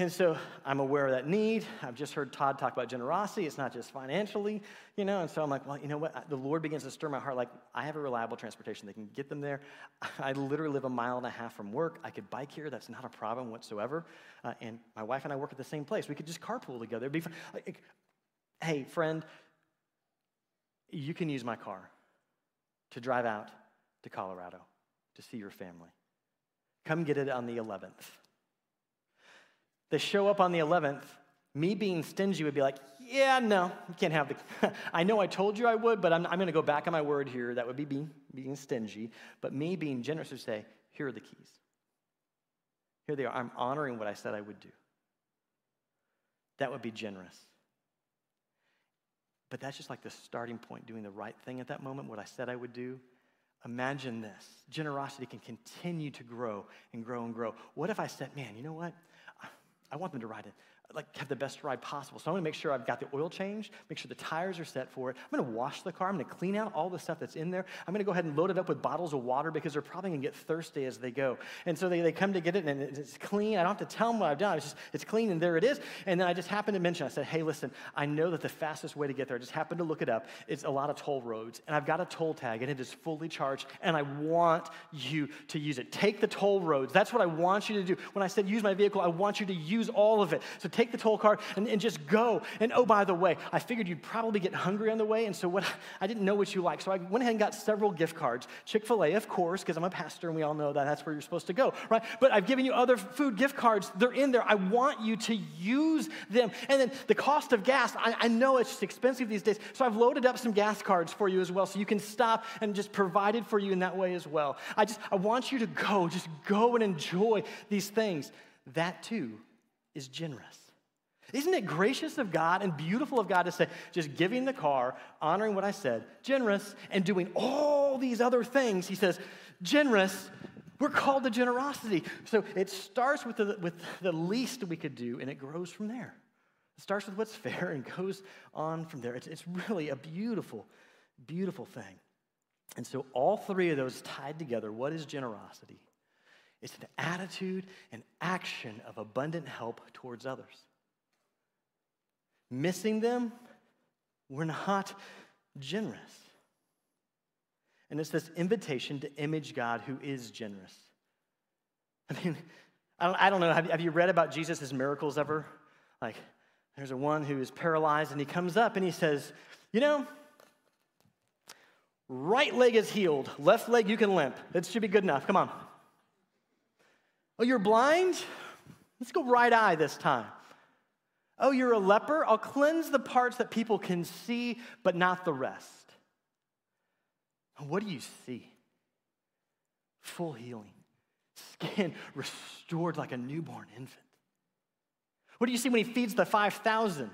And 0.00 0.12
so 0.12 0.36
I'm 0.64 0.78
aware 0.78 1.06
of 1.06 1.12
that 1.12 1.26
need. 1.26 1.64
I've 1.82 1.96
just 1.96 2.14
heard 2.14 2.32
Tod 2.32 2.56
talk 2.56 2.72
about 2.72 2.88
generosity. 2.88 3.46
It's 3.46 3.58
not 3.58 3.72
just 3.72 3.90
financially, 3.90 4.62
you 4.96 5.04
know. 5.04 5.22
And 5.22 5.28
so 5.28 5.42
I'm 5.42 5.50
like, 5.50 5.66
well, 5.66 5.76
you 5.76 5.88
know 5.88 5.98
what? 5.98 6.28
The 6.28 6.36
Lord 6.36 6.62
begins 6.62 6.84
to 6.84 6.90
stir 6.92 7.08
my 7.08 7.18
heart. 7.18 7.34
Like, 7.34 7.48
I 7.74 7.84
have 7.84 7.96
a 7.96 8.00
reliable 8.00 8.36
transportation. 8.36 8.86
They 8.86 8.92
can 8.92 9.08
get 9.16 9.28
them 9.28 9.40
there. 9.40 9.60
I 10.20 10.32
literally 10.32 10.72
live 10.72 10.84
a 10.84 10.88
mile 10.88 11.16
and 11.16 11.26
a 11.26 11.30
half 11.30 11.56
from 11.56 11.72
work. 11.72 11.98
I 12.04 12.10
could 12.10 12.30
bike 12.30 12.52
here. 12.52 12.70
That's 12.70 12.88
not 12.88 13.04
a 13.04 13.08
problem 13.08 13.50
whatsoever. 13.50 14.06
Uh, 14.44 14.54
and 14.60 14.78
my 14.94 15.02
wife 15.02 15.24
and 15.24 15.32
I 15.32 15.36
work 15.36 15.50
at 15.50 15.58
the 15.58 15.64
same 15.64 15.84
place. 15.84 16.08
We 16.08 16.14
could 16.14 16.26
just 16.26 16.40
carpool 16.40 16.78
together. 16.78 17.06
It'd 17.06 17.12
be 17.12 17.18
fun. 17.18 17.32
Like, 17.52 17.82
hey, 18.62 18.84
friend, 18.84 19.24
you 20.90 21.12
can 21.12 21.28
use 21.28 21.42
my 21.42 21.56
car 21.56 21.90
to 22.92 23.00
drive 23.00 23.26
out 23.26 23.48
to 24.02 24.10
Colorado 24.10 24.58
to 25.16 25.22
see 25.22 25.36
your 25.36 25.50
family. 25.50 25.90
Come 26.84 27.04
get 27.04 27.18
it 27.18 27.28
on 27.28 27.46
the 27.46 27.58
11th. 27.58 27.90
They 29.90 29.98
show 29.98 30.28
up 30.28 30.40
on 30.40 30.52
the 30.52 30.60
11th. 30.60 31.02
Me 31.54 31.74
being 31.74 32.02
stingy 32.02 32.44
would 32.44 32.54
be 32.54 32.62
like, 32.62 32.76
yeah, 33.00 33.38
no, 33.38 33.72
you 33.88 33.94
can't 33.98 34.12
have 34.12 34.28
the. 34.28 34.72
I 34.92 35.02
know 35.02 35.18
I 35.18 35.26
told 35.26 35.58
you 35.58 35.66
I 35.66 35.74
would, 35.74 36.00
but 36.00 36.12
I'm, 36.12 36.26
I'm 36.26 36.38
going 36.38 36.46
to 36.46 36.52
go 36.52 36.62
back 36.62 36.86
on 36.86 36.92
my 36.92 37.02
word 37.02 37.28
here. 37.28 37.54
That 37.54 37.66
would 37.66 37.76
be 37.76 37.86
being, 37.86 38.10
being 38.34 38.54
stingy. 38.54 39.10
But 39.40 39.54
me 39.54 39.76
being 39.76 40.02
generous 40.02 40.30
would 40.30 40.40
say, 40.40 40.64
here 40.92 41.08
are 41.08 41.12
the 41.12 41.20
keys. 41.20 41.50
Here 43.06 43.16
they 43.16 43.24
are. 43.24 43.34
I'm 43.34 43.50
honoring 43.56 43.98
what 43.98 44.06
I 44.06 44.12
said 44.12 44.34
I 44.34 44.40
would 44.42 44.60
do. 44.60 44.68
That 46.58 46.70
would 46.70 46.82
be 46.82 46.90
generous. 46.90 47.36
But 49.50 49.60
that's 49.60 49.76
just 49.76 49.90
like 49.90 50.02
the 50.02 50.10
starting 50.10 50.58
point, 50.58 50.86
doing 50.86 51.02
the 51.02 51.10
right 51.10 51.34
thing 51.44 51.60
at 51.60 51.68
that 51.68 51.82
moment, 51.82 52.08
what 52.08 52.18
I 52.18 52.24
said 52.24 52.48
I 52.48 52.56
would 52.56 52.72
do. 52.72 52.98
Imagine 53.64 54.20
this 54.20 54.64
generosity 54.70 55.26
can 55.26 55.40
continue 55.40 56.10
to 56.10 56.22
grow 56.22 56.66
and 56.92 57.04
grow 57.04 57.24
and 57.24 57.34
grow. 57.34 57.54
What 57.74 57.90
if 57.90 57.98
I 57.98 58.06
said, 58.06 58.34
man, 58.36 58.56
you 58.56 58.62
know 58.62 58.72
what? 58.72 58.92
I 59.90 59.96
want 59.96 60.12
them 60.12 60.20
to 60.20 60.26
ride 60.26 60.46
it 60.46 60.52
like 60.94 61.16
have 61.18 61.28
the 61.28 61.36
best 61.36 61.62
ride 61.64 61.82
possible. 61.82 62.18
So 62.18 62.30
I'm 62.30 62.34
gonna 62.34 62.42
make 62.42 62.54
sure 62.54 62.72
I've 62.72 62.86
got 62.86 62.98
the 62.98 63.06
oil 63.12 63.28
changed, 63.28 63.72
make 63.90 63.98
sure 63.98 64.08
the 64.08 64.14
tires 64.14 64.58
are 64.58 64.64
set 64.64 64.90
for 64.90 65.10
it. 65.10 65.16
I'm 65.30 65.38
gonna 65.38 65.50
wash 65.50 65.82
the 65.82 65.92
car, 65.92 66.08
I'm 66.08 66.14
gonna 66.14 66.24
clean 66.24 66.56
out 66.56 66.72
all 66.74 66.88
the 66.88 66.98
stuff 66.98 67.18
that's 67.18 67.36
in 67.36 67.50
there. 67.50 67.66
I'm 67.86 67.92
gonna 67.92 68.04
go 68.04 68.12
ahead 68.12 68.24
and 68.24 68.34
load 68.36 68.50
it 68.50 68.58
up 68.58 68.70
with 68.70 68.80
bottles 68.80 69.12
of 69.12 69.22
water 69.22 69.50
because 69.50 69.74
they're 69.74 69.82
probably 69.82 70.10
gonna 70.10 70.22
get 70.22 70.34
thirsty 70.34 70.86
as 70.86 70.96
they 70.96 71.10
go. 71.10 71.36
And 71.66 71.76
so 71.76 71.90
they, 71.90 72.00
they 72.00 72.10
come 72.10 72.32
to 72.32 72.40
get 72.40 72.56
it 72.56 72.64
and 72.64 72.80
it's 72.80 73.18
clean. 73.18 73.58
I 73.58 73.64
don't 73.64 73.78
have 73.78 73.88
to 73.88 73.96
tell 73.96 74.10
them 74.12 74.20
what 74.20 74.30
I've 74.30 74.38
done. 74.38 74.56
It's 74.56 74.66
just 74.66 74.76
it's 74.94 75.04
clean 75.04 75.30
and 75.30 75.40
there 75.42 75.58
it 75.58 75.64
is. 75.64 75.78
And 76.06 76.18
then 76.18 76.26
I 76.26 76.32
just 76.32 76.48
happened 76.48 76.74
to 76.74 76.80
mention, 76.80 77.04
I 77.04 77.10
said, 77.10 77.26
hey, 77.26 77.42
listen, 77.42 77.70
I 77.94 78.06
know 78.06 78.30
that 78.30 78.40
the 78.40 78.48
fastest 78.48 78.96
way 78.96 79.06
to 79.06 79.12
get 79.12 79.28
there, 79.28 79.36
I 79.36 79.40
just 79.40 79.52
happened 79.52 79.78
to 79.78 79.84
look 79.84 80.00
it 80.00 80.08
up, 80.08 80.26
it's 80.46 80.64
a 80.64 80.70
lot 80.70 80.88
of 80.88 80.96
toll 80.96 81.20
roads. 81.20 81.60
And 81.66 81.76
I've 81.76 81.86
got 81.86 82.00
a 82.00 82.06
toll 82.06 82.32
tag 82.32 82.62
and 82.62 82.70
it 82.70 82.80
is 82.80 82.90
fully 82.90 83.28
charged 83.28 83.66
and 83.82 83.94
I 83.94 84.02
want 84.02 84.70
you 84.92 85.28
to 85.48 85.58
use 85.58 85.78
it. 85.78 85.92
Take 85.92 86.22
the 86.22 86.26
toll 86.26 86.62
roads. 86.62 86.94
That's 86.94 87.12
what 87.12 87.20
I 87.20 87.26
want 87.26 87.68
you 87.68 87.76
to 87.76 87.84
do. 87.84 87.96
When 88.14 88.22
I 88.22 88.26
said 88.26 88.48
use 88.48 88.62
my 88.62 88.72
vehicle, 88.72 89.02
I 89.02 89.08
want 89.08 89.38
you 89.38 89.44
to 89.44 89.54
use 89.54 89.90
all 89.90 90.22
of 90.22 90.32
it. 90.32 90.40
So 90.58 90.68
take 90.78 90.92
the 90.92 90.98
toll 90.98 91.18
card 91.18 91.40
and, 91.56 91.66
and 91.68 91.80
just 91.80 92.06
go. 92.06 92.42
And 92.60 92.72
oh, 92.72 92.86
by 92.86 93.04
the 93.04 93.14
way, 93.14 93.36
I 93.52 93.58
figured 93.58 93.88
you'd 93.88 94.02
probably 94.02 94.40
get 94.40 94.54
hungry 94.54 94.90
on 94.90 94.98
the 94.98 95.04
way. 95.04 95.26
And 95.26 95.34
so 95.34 95.48
what 95.48 95.64
I 96.00 96.06
didn't 96.06 96.24
know 96.24 96.34
what 96.34 96.54
you 96.54 96.62
like. 96.62 96.80
So 96.80 96.92
I 96.92 96.96
went 96.96 97.22
ahead 97.22 97.32
and 97.32 97.38
got 97.38 97.54
several 97.54 97.90
gift 97.90 98.14
cards. 98.14 98.46
Chick 98.64 98.86
fil 98.86 99.04
A, 99.04 99.12
of 99.14 99.28
course, 99.28 99.62
because 99.62 99.76
I'm 99.76 99.84
a 99.84 99.90
pastor 99.90 100.28
and 100.28 100.36
we 100.36 100.42
all 100.42 100.54
know 100.54 100.72
that 100.72 100.84
that's 100.84 101.04
where 101.04 101.12
you're 101.12 101.22
supposed 101.22 101.48
to 101.48 101.52
go, 101.52 101.74
right? 101.90 102.02
But 102.20 102.32
I've 102.32 102.46
given 102.46 102.64
you 102.64 102.72
other 102.72 102.96
food 102.96 103.36
gift 103.36 103.56
cards. 103.56 103.90
They're 103.96 104.12
in 104.12 104.30
there. 104.30 104.44
I 104.46 104.54
want 104.54 105.00
you 105.00 105.16
to 105.16 105.34
use 105.34 106.08
them. 106.30 106.50
And 106.68 106.80
then 106.80 106.92
the 107.08 107.14
cost 107.14 107.52
of 107.52 107.64
gas, 107.64 107.94
I, 107.96 108.14
I 108.20 108.28
know 108.28 108.58
it's 108.58 108.70
just 108.70 108.82
expensive 108.82 109.28
these 109.28 109.42
days. 109.42 109.58
So 109.72 109.84
I've 109.84 109.96
loaded 109.96 110.24
up 110.26 110.38
some 110.38 110.52
gas 110.52 110.80
cards 110.80 111.12
for 111.12 111.28
you 111.28 111.40
as 111.40 111.50
well. 111.50 111.66
So 111.66 111.78
you 111.78 111.86
can 111.86 111.98
stop 111.98 112.44
and 112.60 112.74
just 112.74 112.92
provide 112.92 113.34
it 113.34 113.46
for 113.46 113.58
you 113.58 113.72
in 113.72 113.80
that 113.80 113.96
way 113.96 114.14
as 114.14 114.26
well. 114.26 114.56
I 114.76 114.84
just, 114.84 115.00
I 115.10 115.16
want 115.16 115.50
you 115.50 115.58
to 115.60 115.66
go, 115.66 116.08
just 116.08 116.28
go 116.46 116.74
and 116.74 116.84
enjoy 116.84 117.42
these 117.68 117.88
things. 117.88 118.30
That 118.74 119.02
too 119.02 119.38
is 119.94 120.08
generous. 120.08 120.67
Isn't 121.32 121.52
it 121.52 121.66
gracious 121.66 122.16
of 122.16 122.32
God 122.32 122.62
and 122.62 122.74
beautiful 122.76 123.20
of 123.20 123.28
God 123.28 123.42
to 123.42 123.52
say, 123.52 123.66
just 123.92 124.14
giving 124.14 124.46
the 124.46 124.52
car, 124.52 124.94
honoring 125.20 125.54
what 125.54 125.64
I 125.64 125.72
said, 125.72 126.04
generous, 126.22 126.74
and 126.90 127.04
doing 127.04 127.30
all 127.34 127.98
these 127.98 128.20
other 128.20 128.42
things? 128.42 128.88
He 128.88 128.94
says, 128.94 129.18
generous, 129.60 130.30
we're 130.78 130.88
called 130.88 131.24
to 131.24 131.30
generosity. 131.30 132.02
So 132.24 132.44
it 132.56 132.70
starts 132.70 133.26
with 133.26 133.36
the, 133.36 133.58
with 133.60 133.74
the 134.00 134.12
least 134.12 134.64
we 134.64 134.76
could 134.76 134.94
do, 134.94 135.20
and 135.20 135.28
it 135.28 135.34
grows 135.34 135.70
from 135.70 135.88
there. 135.88 136.14
It 136.78 136.82
starts 136.82 137.06
with 137.06 137.18
what's 137.18 137.34
fair 137.34 137.70
and 137.72 137.84
goes 137.96 138.22
on 138.54 138.86
from 138.86 139.02
there. 139.02 139.14
It's, 139.14 139.26
it's 139.26 139.44
really 139.68 139.90
a 139.90 139.96
beautiful, 139.96 140.66
beautiful 141.26 141.66
thing. 141.66 141.98
And 142.76 142.86
so 142.86 143.04
all 143.12 143.36
three 143.36 143.68
of 143.70 143.76
those 143.76 144.00
tied 144.00 144.38
together, 144.38 144.72
what 144.72 144.94
is 144.94 145.04
generosity? 145.04 145.80
It's 146.62 146.76
an 146.76 146.86
attitude 146.96 147.66
and 147.92 148.02
action 148.20 148.80
of 148.86 148.96
abundant 148.96 149.46
help 149.46 149.80
towards 149.92 150.24
others 150.24 150.64
missing 152.50 153.00
them, 153.00 153.32
we're 154.28 154.44
not 154.44 154.92
generous. 155.58 155.98
And 157.90 157.98
it's 158.00 158.10
this 158.10 158.30
invitation 158.36 159.00
to 159.00 159.14
image 159.16 159.54
God 159.54 159.80
who 159.86 159.98
is 160.02 160.30
generous. 160.30 160.74
I 162.10 162.24
mean, 162.24 162.36
I 162.98 163.06
don't, 163.06 163.16
I 163.16 163.30
don't 163.30 163.40
know, 163.40 163.52
have 163.52 163.70
have 163.70 163.80
you 163.80 163.90
read 163.90 164.08
about 164.08 164.32
Jesus' 164.32 164.72
miracles 164.72 165.18
ever? 165.18 165.46
Like, 166.02 166.16
there's 166.76 166.90
a 166.90 166.96
one 166.96 167.24
who 167.24 167.40
is 167.40 167.50
paralyzed 167.50 168.12
and 168.12 168.20
he 168.20 168.26
comes 168.26 168.56
up 168.56 168.76
and 168.76 168.84
he 168.84 168.90
says, 168.90 169.32
You 169.72 169.80
know, 169.80 170.06
right 172.08 172.54
leg 172.54 172.76
is 172.76 172.90
healed, 172.90 173.30
left 173.38 173.68
leg 173.68 173.88
you 173.88 173.96
can 173.96 174.14
limp. 174.14 174.36
That 174.52 174.66
should 174.66 174.82
be 174.82 174.88
good 174.88 175.04
enough. 175.04 175.26
Come 175.26 175.36
on. 175.36 175.50
Oh, 177.38 177.44
you're 177.44 177.58
blind? 177.58 178.22
Let's 179.00 179.12
go 179.12 179.24
right 179.24 179.52
eye 179.52 179.76
this 179.76 179.96
time. 179.96 180.26
Oh, 181.40 181.50
you're 181.50 181.72
a 181.72 181.78
leper? 181.78 182.24
I'll 182.24 182.38
cleanse 182.38 182.90
the 182.90 182.98
parts 182.98 183.36
that 183.36 183.50
people 183.50 183.78
can 183.78 184.04
see, 184.04 184.58
but 184.82 184.96
not 184.96 185.24
the 185.24 185.32
rest. 185.32 185.92
What 187.58 187.82
do 187.82 187.90
you 187.90 188.00
see? 188.26 188.50
Full 190.00 190.32
healing, 190.32 190.72
skin 191.54 191.94
restored 192.14 192.96
like 192.96 193.12
a 193.12 193.16
newborn 193.16 193.66
infant. 193.76 194.00
What 195.38 195.46
do 195.46 195.52
you 195.52 195.58
see 195.58 195.68
when 195.68 195.84
he 195.84 195.92
feeds 195.92 196.14
the 196.14 196.26
5,000? 196.26 197.10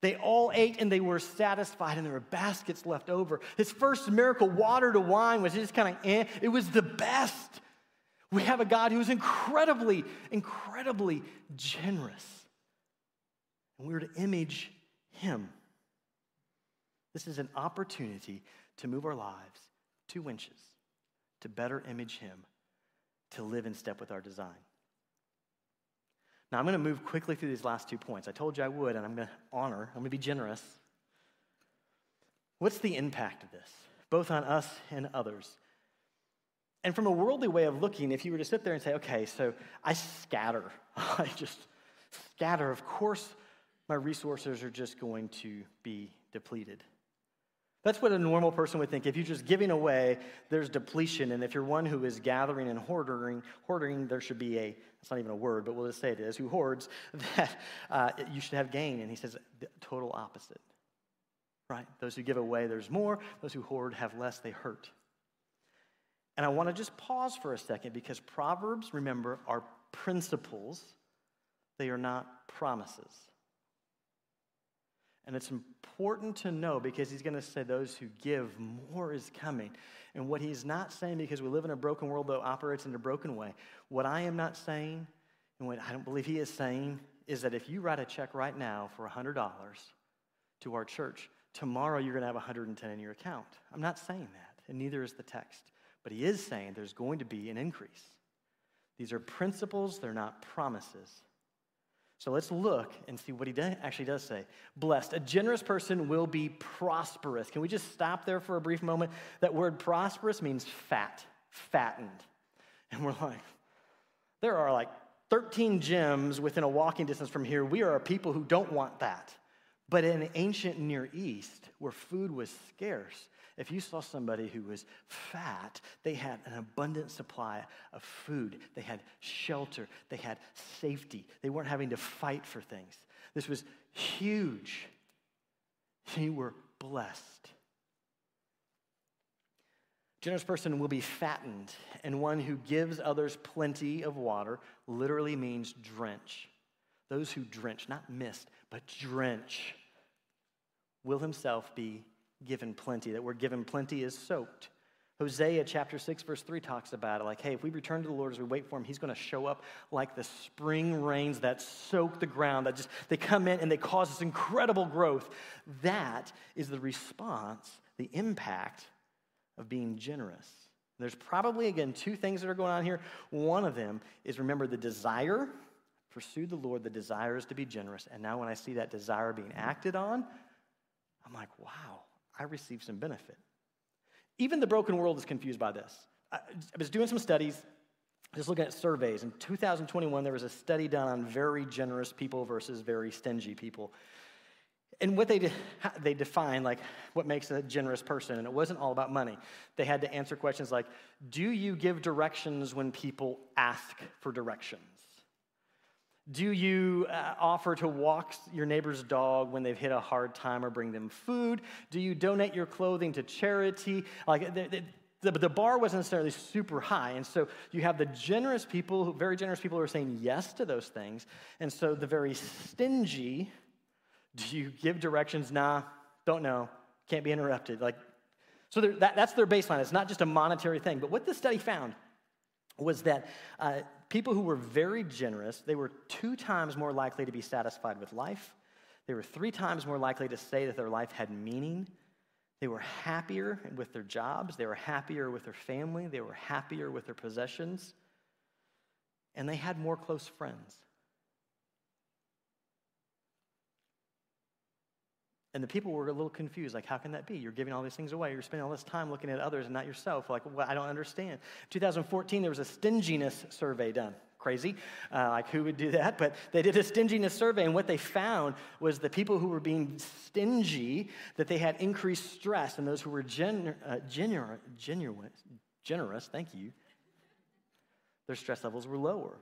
They 0.00 0.14
all 0.14 0.52
ate 0.54 0.80
and 0.80 0.92
they 0.92 1.00
were 1.00 1.18
satisfied, 1.18 1.96
and 1.96 2.06
there 2.06 2.12
were 2.12 2.20
baskets 2.20 2.86
left 2.86 3.10
over. 3.10 3.40
His 3.56 3.72
first 3.72 4.08
miracle, 4.10 4.48
water 4.48 4.92
to 4.92 5.00
wine, 5.00 5.42
was 5.42 5.54
just 5.54 5.74
kind 5.74 5.96
of 5.96 6.06
eh. 6.06 6.24
It 6.40 6.48
was 6.48 6.68
the 6.68 6.82
best. 6.82 7.60
We 8.30 8.42
have 8.42 8.60
a 8.60 8.64
God 8.64 8.92
who 8.92 9.00
is 9.00 9.08
incredibly, 9.08 10.04
incredibly 10.30 11.22
generous. 11.56 12.24
And 13.78 13.88
we're 13.88 14.00
to 14.00 14.10
image 14.16 14.70
Him. 15.10 15.48
This 17.12 17.26
is 17.26 17.38
an 17.38 17.48
opportunity 17.56 18.42
to 18.78 18.88
move 18.88 19.04
our 19.04 19.14
lives 19.14 19.60
two 20.08 20.28
inches 20.30 20.58
to 21.40 21.48
better 21.48 21.82
image 21.88 22.18
Him, 22.18 22.44
to 23.32 23.42
live 23.42 23.66
in 23.66 23.74
step 23.74 24.00
with 24.00 24.10
our 24.10 24.20
design. 24.20 24.48
Now, 26.50 26.58
I'm 26.58 26.64
going 26.64 26.72
to 26.72 26.78
move 26.78 27.04
quickly 27.04 27.34
through 27.34 27.50
these 27.50 27.64
last 27.64 27.88
two 27.88 27.98
points. 27.98 28.26
I 28.26 28.32
told 28.32 28.56
you 28.56 28.64
I 28.64 28.68
would, 28.68 28.96
and 28.96 29.04
I'm 29.04 29.14
going 29.14 29.28
to 29.28 29.34
honor, 29.52 29.88
I'm 29.94 30.00
going 30.00 30.04
to 30.04 30.10
be 30.10 30.18
generous. 30.18 30.62
What's 32.58 32.78
the 32.78 32.96
impact 32.96 33.44
of 33.44 33.50
this, 33.52 33.68
both 34.10 34.30
on 34.30 34.44
us 34.44 34.66
and 34.90 35.08
others? 35.12 35.48
And 36.84 36.94
from 36.94 37.06
a 37.06 37.10
worldly 37.10 37.48
way 37.48 37.64
of 37.64 37.82
looking, 37.82 38.12
if 38.12 38.24
you 38.24 38.32
were 38.32 38.38
to 38.38 38.44
sit 38.44 38.64
there 38.64 38.72
and 38.72 38.82
say, 38.82 38.94
okay, 38.94 39.26
so 39.26 39.52
I 39.84 39.92
scatter, 39.92 40.72
I 40.96 41.28
just 41.36 41.58
scatter, 42.34 42.70
of 42.70 42.84
course, 42.86 43.28
my 43.88 43.94
resources 43.94 44.62
are 44.62 44.70
just 44.70 45.00
going 45.00 45.28
to 45.28 45.62
be 45.82 46.12
depleted. 46.32 46.82
That's 47.84 48.02
what 48.02 48.12
a 48.12 48.18
normal 48.18 48.50
person 48.50 48.80
would 48.80 48.90
think. 48.90 49.06
If 49.06 49.16
you're 49.16 49.24
just 49.24 49.46
giving 49.46 49.70
away, 49.70 50.18
there's 50.50 50.68
depletion. 50.68 51.32
And 51.32 51.44
if 51.44 51.54
you're 51.54 51.64
one 51.64 51.86
who 51.86 52.04
is 52.04 52.18
gathering 52.18 52.68
and 52.68 52.78
hoarding, 52.78 53.42
hoarding, 53.66 54.08
there 54.08 54.20
should 54.20 54.38
be 54.38 54.58
a, 54.58 54.76
it's 55.00 55.10
not 55.10 55.20
even 55.20 55.30
a 55.30 55.36
word, 55.36 55.64
but 55.64 55.74
we'll 55.74 55.86
just 55.86 56.00
say 56.00 56.10
it 56.10 56.20
is, 56.20 56.36
who 56.36 56.48
hoards, 56.48 56.88
that 57.36 57.56
uh, 57.90 58.10
you 58.32 58.40
should 58.40 58.54
have 58.54 58.70
gain. 58.70 59.00
And 59.00 59.08
he 59.08 59.16
says 59.16 59.36
the 59.60 59.68
total 59.80 60.10
opposite, 60.12 60.60
right? 61.70 61.86
Those 62.00 62.16
who 62.16 62.22
give 62.22 62.36
away, 62.36 62.66
there's 62.66 62.90
more. 62.90 63.20
Those 63.42 63.52
who 63.52 63.62
hoard 63.62 63.94
have 63.94 64.18
less, 64.18 64.38
they 64.38 64.50
hurt. 64.50 64.90
And 66.36 66.44
I 66.44 66.50
want 66.50 66.68
to 66.68 66.72
just 66.72 66.96
pause 66.96 67.36
for 67.36 67.54
a 67.54 67.58
second 67.58 67.92
because 67.92 68.20
Proverbs, 68.20 68.92
remember, 68.92 69.38
are 69.46 69.62
principles, 69.92 70.82
they 71.78 71.90
are 71.90 71.98
not 71.98 72.48
promises. 72.48 73.28
And 75.28 75.36
it's 75.36 75.50
important 75.50 76.36
to 76.36 76.50
know 76.50 76.80
because 76.80 77.10
he's 77.10 77.20
going 77.20 77.34
to 77.34 77.42
say 77.42 77.62
those 77.62 77.94
who 77.94 78.06
give, 78.22 78.50
more 78.58 79.12
is 79.12 79.30
coming. 79.38 79.70
And 80.14 80.26
what 80.26 80.40
he's 80.40 80.64
not 80.64 80.90
saying, 80.90 81.18
because 81.18 81.42
we 81.42 81.50
live 81.50 81.66
in 81.66 81.70
a 81.70 81.76
broken 81.76 82.08
world 82.08 82.28
that 82.28 82.38
operates 82.38 82.86
in 82.86 82.94
a 82.94 82.98
broken 82.98 83.36
way, 83.36 83.52
what 83.90 84.06
I 84.06 84.22
am 84.22 84.36
not 84.36 84.56
saying, 84.56 85.06
and 85.58 85.68
what 85.68 85.80
I 85.86 85.92
don't 85.92 86.02
believe 86.02 86.24
he 86.24 86.38
is 86.38 86.48
saying, 86.48 86.98
is 87.26 87.42
that 87.42 87.52
if 87.52 87.68
you 87.68 87.82
write 87.82 87.98
a 87.98 88.06
check 88.06 88.32
right 88.32 88.56
now 88.56 88.88
for 88.96 89.06
$100 89.06 89.50
to 90.62 90.74
our 90.74 90.84
church, 90.86 91.28
tomorrow 91.52 91.98
you're 91.98 92.14
going 92.14 92.22
to 92.22 92.26
have 92.26 92.34
110 92.34 92.90
in 92.90 92.98
your 92.98 93.12
account. 93.12 93.44
I'm 93.74 93.82
not 93.82 93.98
saying 93.98 94.28
that, 94.32 94.62
and 94.66 94.78
neither 94.78 95.02
is 95.02 95.12
the 95.12 95.22
text. 95.22 95.72
But 96.04 96.12
he 96.12 96.24
is 96.24 96.42
saying 96.42 96.72
there's 96.74 96.94
going 96.94 97.18
to 97.18 97.26
be 97.26 97.50
an 97.50 97.58
increase. 97.58 98.16
These 98.96 99.12
are 99.12 99.20
principles, 99.20 99.98
they're 99.98 100.14
not 100.14 100.40
promises. 100.40 101.22
So 102.18 102.32
let's 102.32 102.50
look 102.50 102.92
and 103.06 103.18
see 103.18 103.30
what 103.30 103.46
he 103.46 103.54
actually 103.60 104.04
does 104.06 104.24
say. 104.24 104.44
Blessed. 104.76 105.12
A 105.12 105.20
generous 105.20 105.62
person 105.62 106.08
will 106.08 106.26
be 106.26 106.48
prosperous. 106.48 107.48
Can 107.48 107.62
we 107.62 107.68
just 107.68 107.92
stop 107.92 108.26
there 108.26 108.40
for 108.40 108.56
a 108.56 108.60
brief 108.60 108.82
moment? 108.82 109.12
That 109.40 109.54
word 109.54 109.78
prosperous 109.78 110.42
means 110.42 110.64
fat, 110.64 111.24
fattened. 111.50 112.08
And 112.90 113.04
we're 113.04 113.14
like, 113.20 113.38
there 114.40 114.56
are 114.56 114.72
like 114.72 114.88
13 115.30 115.80
gyms 115.80 116.40
within 116.40 116.64
a 116.64 116.68
walking 116.68 117.06
distance 117.06 117.30
from 117.30 117.44
here. 117.44 117.64
We 117.64 117.82
are 117.82 117.94
a 117.94 118.00
people 118.00 118.32
who 118.32 118.44
don't 118.44 118.72
want 118.72 118.98
that. 118.98 119.32
But 119.88 120.04
in 120.04 120.28
ancient 120.34 120.78
Near 120.78 121.08
East, 121.12 121.70
where 121.78 121.92
food 121.92 122.30
was 122.30 122.52
scarce, 122.68 123.28
if 123.58 123.72
you 123.72 123.80
saw 123.80 124.00
somebody 124.00 124.46
who 124.46 124.62
was 124.62 124.84
fat, 125.08 125.80
they 126.04 126.14
had 126.14 126.38
an 126.46 126.54
abundant 126.54 127.10
supply 127.10 127.64
of 127.92 128.02
food, 128.02 128.58
they 128.76 128.82
had 128.82 129.02
shelter, 129.18 129.88
they 130.08 130.16
had 130.16 130.38
safety, 130.80 131.26
they 131.42 131.50
weren't 131.50 131.68
having 131.68 131.90
to 131.90 131.96
fight 131.96 132.46
for 132.46 132.60
things. 132.60 132.96
This 133.34 133.48
was 133.48 133.64
huge. 133.92 134.86
They 136.14 136.30
were 136.30 136.54
blessed. 136.78 137.50
Generous 140.20 140.44
person 140.44 140.78
will 140.78 140.88
be 140.88 141.00
fattened, 141.00 141.72
and 142.04 142.20
one 142.20 142.40
who 142.40 142.56
gives 142.56 143.00
others 143.02 143.36
plenty 143.42 144.02
of 144.02 144.16
water 144.16 144.60
literally 144.86 145.36
means 145.36 145.72
drench. 145.72 146.48
Those 147.08 147.32
who 147.32 147.42
drench, 147.42 147.88
not 147.88 148.08
mist, 148.08 148.50
but 148.70 148.86
drench 148.86 149.74
will 151.04 151.18
himself 151.18 151.74
be 151.74 152.04
given 152.46 152.74
plenty. 152.74 153.12
That 153.12 153.22
word 153.22 153.38
given 153.38 153.64
plenty 153.64 154.02
is 154.02 154.16
soaked. 154.16 154.68
Hosea 155.20 155.64
chapter 155.64 155.98
6, 155.98 156.22
verse 156.22 156.42
3 156.42 156.60
talks 156.60 156.92
about 156.92 157.20
it 157.20 157.24
like, 157.24 157.40
hey, 157.40 157.52
if 157.52 157.64
we 157.64 157.70
return 157.70 158.02
to 158.02 158.08
the 158.08 158.14
Lord 158.14 158.32
as 158.32 158.38
we 158.38 158.44
wait 158.44 158.68
for 158.70 158.76
him, 158.76 158.84
he's 158.84 158.98
going 158.98 159.12
to 159.12 159.20
show 159.20 159.46
up 159.46 159.64
like 159.90 160.14
the 160.14 160.22
spring 160.22 161.02
rains 161.02 161.40
that 161.40 161.60
soak 161.60 162.20
the 162.20 162.26
ground, 162.26 162.66
that 162.66 162.76
just 162.76 162.88
they 163.08 163.16
come 163.16 163.48
in 163.48 163.58
and 163.58 163.70
they 163.70 163.76
cause 163.76 164.10
this 164.10 164.20
incredible 164.20 164.86
growth. 164.86 165.28
That 165.82 166.32
is 166.54 166.68
the 166.68 166.78
response, 166.78 167.68
the 167.96 168.08
impact 168.12 168.84
of 169.58 169.68
being 169.68 169.96
generous. 169.96 170.48
There's 171.00 171.16
probably, 171.16 171.66
again, 171.66 171.92
two 171.92 172.14
things 172.14 172.40
that 172.40 172.48
are 172.48 172.54
going 172.54 172.72
on 172.72 172.84
here. 172.84 173.00
One 173.30 173.64
of 173.64 173.74
them 173.74 174.00
is 174.24 174.38
remember 174.38 174.68
the 174.68 174.76
desire, 174.76 175.48
pursue 176.12 176.46
the 176.46 176.56
Lord, 176.56 176.84
the 176.84 176.90
desire 176.90 177.36
is 177.36 177.44
to 177.46 177.54
be 177.54 177.64
generous. 177.64 178.06
And 178.12 178.22
now 178.22 178.38
when 178.38 178.48
I 178.48 178.54
see 178.54 178.74
that 178.74 178.90
desire 178.90 179.32
being 179.32 179.52
acted 179.56 179.96
on, 179.96 180.24
I'm 181.26 181.34
like, 181.34 181.50
wow, 181.58 182.02
I 182.38 182.44
received 182.44 182.84
some 182.84 182.96
benefit. 182.96 183.36
Even 184.38 184.60
the 184.60 184.66
broken 184.66 184.96
world 184.96 185.18
is 185.18 185.24
confused 185.24 185.58
by 185.58 185.72
this. 185.72 185.94
I 186.30 186.38
was 186.78 186.90
doing 186.90 187.06
some 187.06 187.18
studies, 187.18 187.60
just 188.36 188.48
looking 188.48 188.64
at 188.64 188.72
surveys. 188.72 189.22
In 189.22 189.32
2021, 189.38 190.22
there 190.22 190.32
was 190.32 190.42
a 190.42 190.48
study 190.48 190.86
done 190.86 191.08
on 191.08 191.24
very 191.24 191.64
generous 191.66 192.12
people 192.12 192.44
versus 192.44 192.80
very 192.80 193.10
stingy 193.10 193.54
people. 193.54 193.92
And 195.00 195.16
what 195.16 195.28
they, 195.28 195.50
they 196.02 196.14
defined, 196.14 196.64
like 196.64 196.78
what 197.14 197.26
makes 197.26 197.50
a 197.50 197.62
generous 197.62 198.02
person, 198.02 198.38
and 198.38 198.46
it 198.46 198.52
wasn't 198.52 198.80
all 198.80 198.92
about 198.92 199.12
money. 199.12 199.38
They 199.76 199.84
had 199.84 200.00
to 200.02 200.12
answer 200.12 200.36
questions 200.36 200.70
like 200.70 200.86
Do 201.30 201.50
you 201.50 201.76
give 201.76 202.02
directions 202.02 202.74
when 202.74 202.92
people 202.92 203.38
ask 203.56 203.96
for 204.20 204.32
directions? 204.32 204.82
Do 206.30 206.52
you 206.52 207.06
uh, 207.08 207.34
offer 207.40 207.74
to 207.76 207.88
walk 207.88 208.34
your 208.52 208.66
neighbor's 208.66 209.02
dog 209.02 209.50
when 209.50 209.62
they've 209.62 209.78
hit 209.78 209.92
a 209.92 210.00
hard 210.00 210.34
time 210.34 210.64
or 210.64 210.70
bring 210.70 210.92
them 210.92 211.08
food? 211.08 211.62
Do 211.90 212.00
you 212.00 212.14
donate 212.14 212.54
your 212.54 212.66
clothing 212.66 213.12
to 213.14 213.22
charity? 213.22 214.04
Like 214.26 214.54
the, 214.54 214.82
the, 215.22 215.30
the 215.30 215.48
bar 215.48 215.78
wasn't 215.78 216.00
necessarily 216.00 216.30
super 216.30 216.80
high. 216.80 217.12
And 217.12 217.26
so 217.26 217.48
you 217.70 217.80
have 217.82 217.96
the 217.96 218.06
generous 218.06 218.66
people, 218.66 219.12
very 219.12 219.36
generous 219.36 219.58
people 219.58 219.78
who 219.78 219.84
are 219.84 219.88
saying 219.88 220.18
yes 220.20 220.52
to 220.54 220.66
those 220.66 220.88
things. 220.88 221.26
And 221.60 221.72
so 221.72 221.94
the 221.94 222.06
very 222.06 222.34
stingy, 222.34 223.50
do 224.36 224.56
you 224.56 224.70
give 224.82 225.00
directions? 225.00 225.50
Nah, 225.50 225.82
don't 226.26 226.42
know, 226.42 226.68
can't 227.08 227.24
be 227.24 227.32
interrupted. 227.32 227.80
Like, 227.80 227.96
so 228.70 228.82
that, 228.82 229.16
that's 229.16 229.32
their 229.32 229.46
baseline. 229.46 229.80
It's 229.80 229.92
not 229.92 230.08
just 230.08 230.20
a 230.20 230.26
monetary 230.26 230.78
thing. 230.78 230.98
But 230.98 231.10
what 231.10 231.24
the 231.24 231.32
study 231.32 231.56
found 231.56 231.94
was 232.78 233.02
that 233.02 233.26
uh, 233.58 233.80
people 234.08 234.34
who 234.34 234.40
were 234.40 234.56
very 234.56 235.04
generous, 235.04 235.62
they 235.66 235.74
were 235.74 235.90
two 236.08 236.36
times 236.36 236.76
more 236.76 236.92
likely 236.92 237.24
to 237.26 237.32
be 237.32 237.40
satisfied 237.40 237.98
with 237.98 238.12
life. 238.12 238.54
They 239.06 239.14
were 239.14 239.22
three 239.22 239.50
times 239.50 239.86
more 239.86 239.98
likely 239.98 240.28
to 240.28 240.36
say 240.36 240.66
that 240.66 240.76
their 240.76 240.88
life 240.88 241.12
had 241.12 241.30
meaning. 241.30 241.88
They 242.60 242.68
were 242.68 242.78
happier 242.78 243.60
with 243.76 243.92
their 243.92 244.02
jobs. 244.02 244.56
They 244.56 244.66
were 244.66 244.74
happier 244.74 245.30
with 245.30 245.44
their 245.44 245.54
family. 245.54 246.06
They 246.06 246.20
were 246.20 246.34
happier 246.34 246.90
with 246.90 247.06
their 247.06 247.14
possessions. 247.14 247.94
And 249.34 249.48
they 249.48 249.56
had 249.56 249.78
more 249.78 249.96
close 249.96 250.26
friends. 250.26 250.76
And 255.58 255.62
the 255.64 255.66
people 255.66 255.90
were 255.90 256.06
a 256.06 256.12
little 256.12 256.30
confused, 256.30 256.72
like, 256.72 256.86
how 256.86 256.98
can 256.98 257.10
that 257.10 257.26
be? 257.26 257.36
You're 257.36 257.50
giving 257.50 257.72
all 257.72 257.82
these 257.82 257.96
things 257.96 258.12
away. 258.12 258.30
You're 258.30 258.42
spending 258.42 258.62
all 258.62 258.70
this 258.70 258.84
time 258.84 259.10
looking 259.10 259.28
at 259.28 259.40
others 259.40 259.64
and 259.64 259.74
not 259.74 259.86
yourself. 259.86 260.30
Like, 260.30 260.42
well, 260.46 260.64
I 260.70 260.72
don't 260.72 260.86
understand. 260.86 261.40
2014, 261.70 262.42
there 262.42 262.48
was 262.52 262.60
a 262.60 262.64
stinginess 262.64 263.44
survey 263.48 263.90
done. 263.90 264.14
Crazy, 264.38 264.76
uh, 265.12 265.30
like 265.30 265.48
who 265.48 265.64
would 265.64 265.76
do 265.76 265.90
that? 265.90 266.16
But 266.16 266.36
they 266.52 266.62
did 266.62 266.76
a 266.76 266.84
stinginess 266.84 267.34
survey, 267.34 267.64
and 267.64 267.74
what 267.74 267.88
they 267.88 267.96
found 267.96 268.54
was 268.78 269.00
the 269.00 269.10
people 269.10 269.40
who 269.40 269.48
were 269.48 269.58
being 269.58 269.98
stingy, 270.26 271.08
that 271.34 271.48
they 271.48 271.58
had 271.58 271.74
increased 271.80 272.34
stress, 272.34 272.78
and 272.78 272.86
those 272.86 273.02
who 273.02 273.10
were 273.10 273.24
gen- 273.24 273.74
uh, 273.84 273.96
genuine, 274.08 274.60
generous, 275.82 276.28
thank 276.30 276.54
you, 276.54 276.70
their 278.28 278.36
stress 278.36 278.62
levels 278.62 278.86
were 278.86 278.96
lower. 278.96 279.40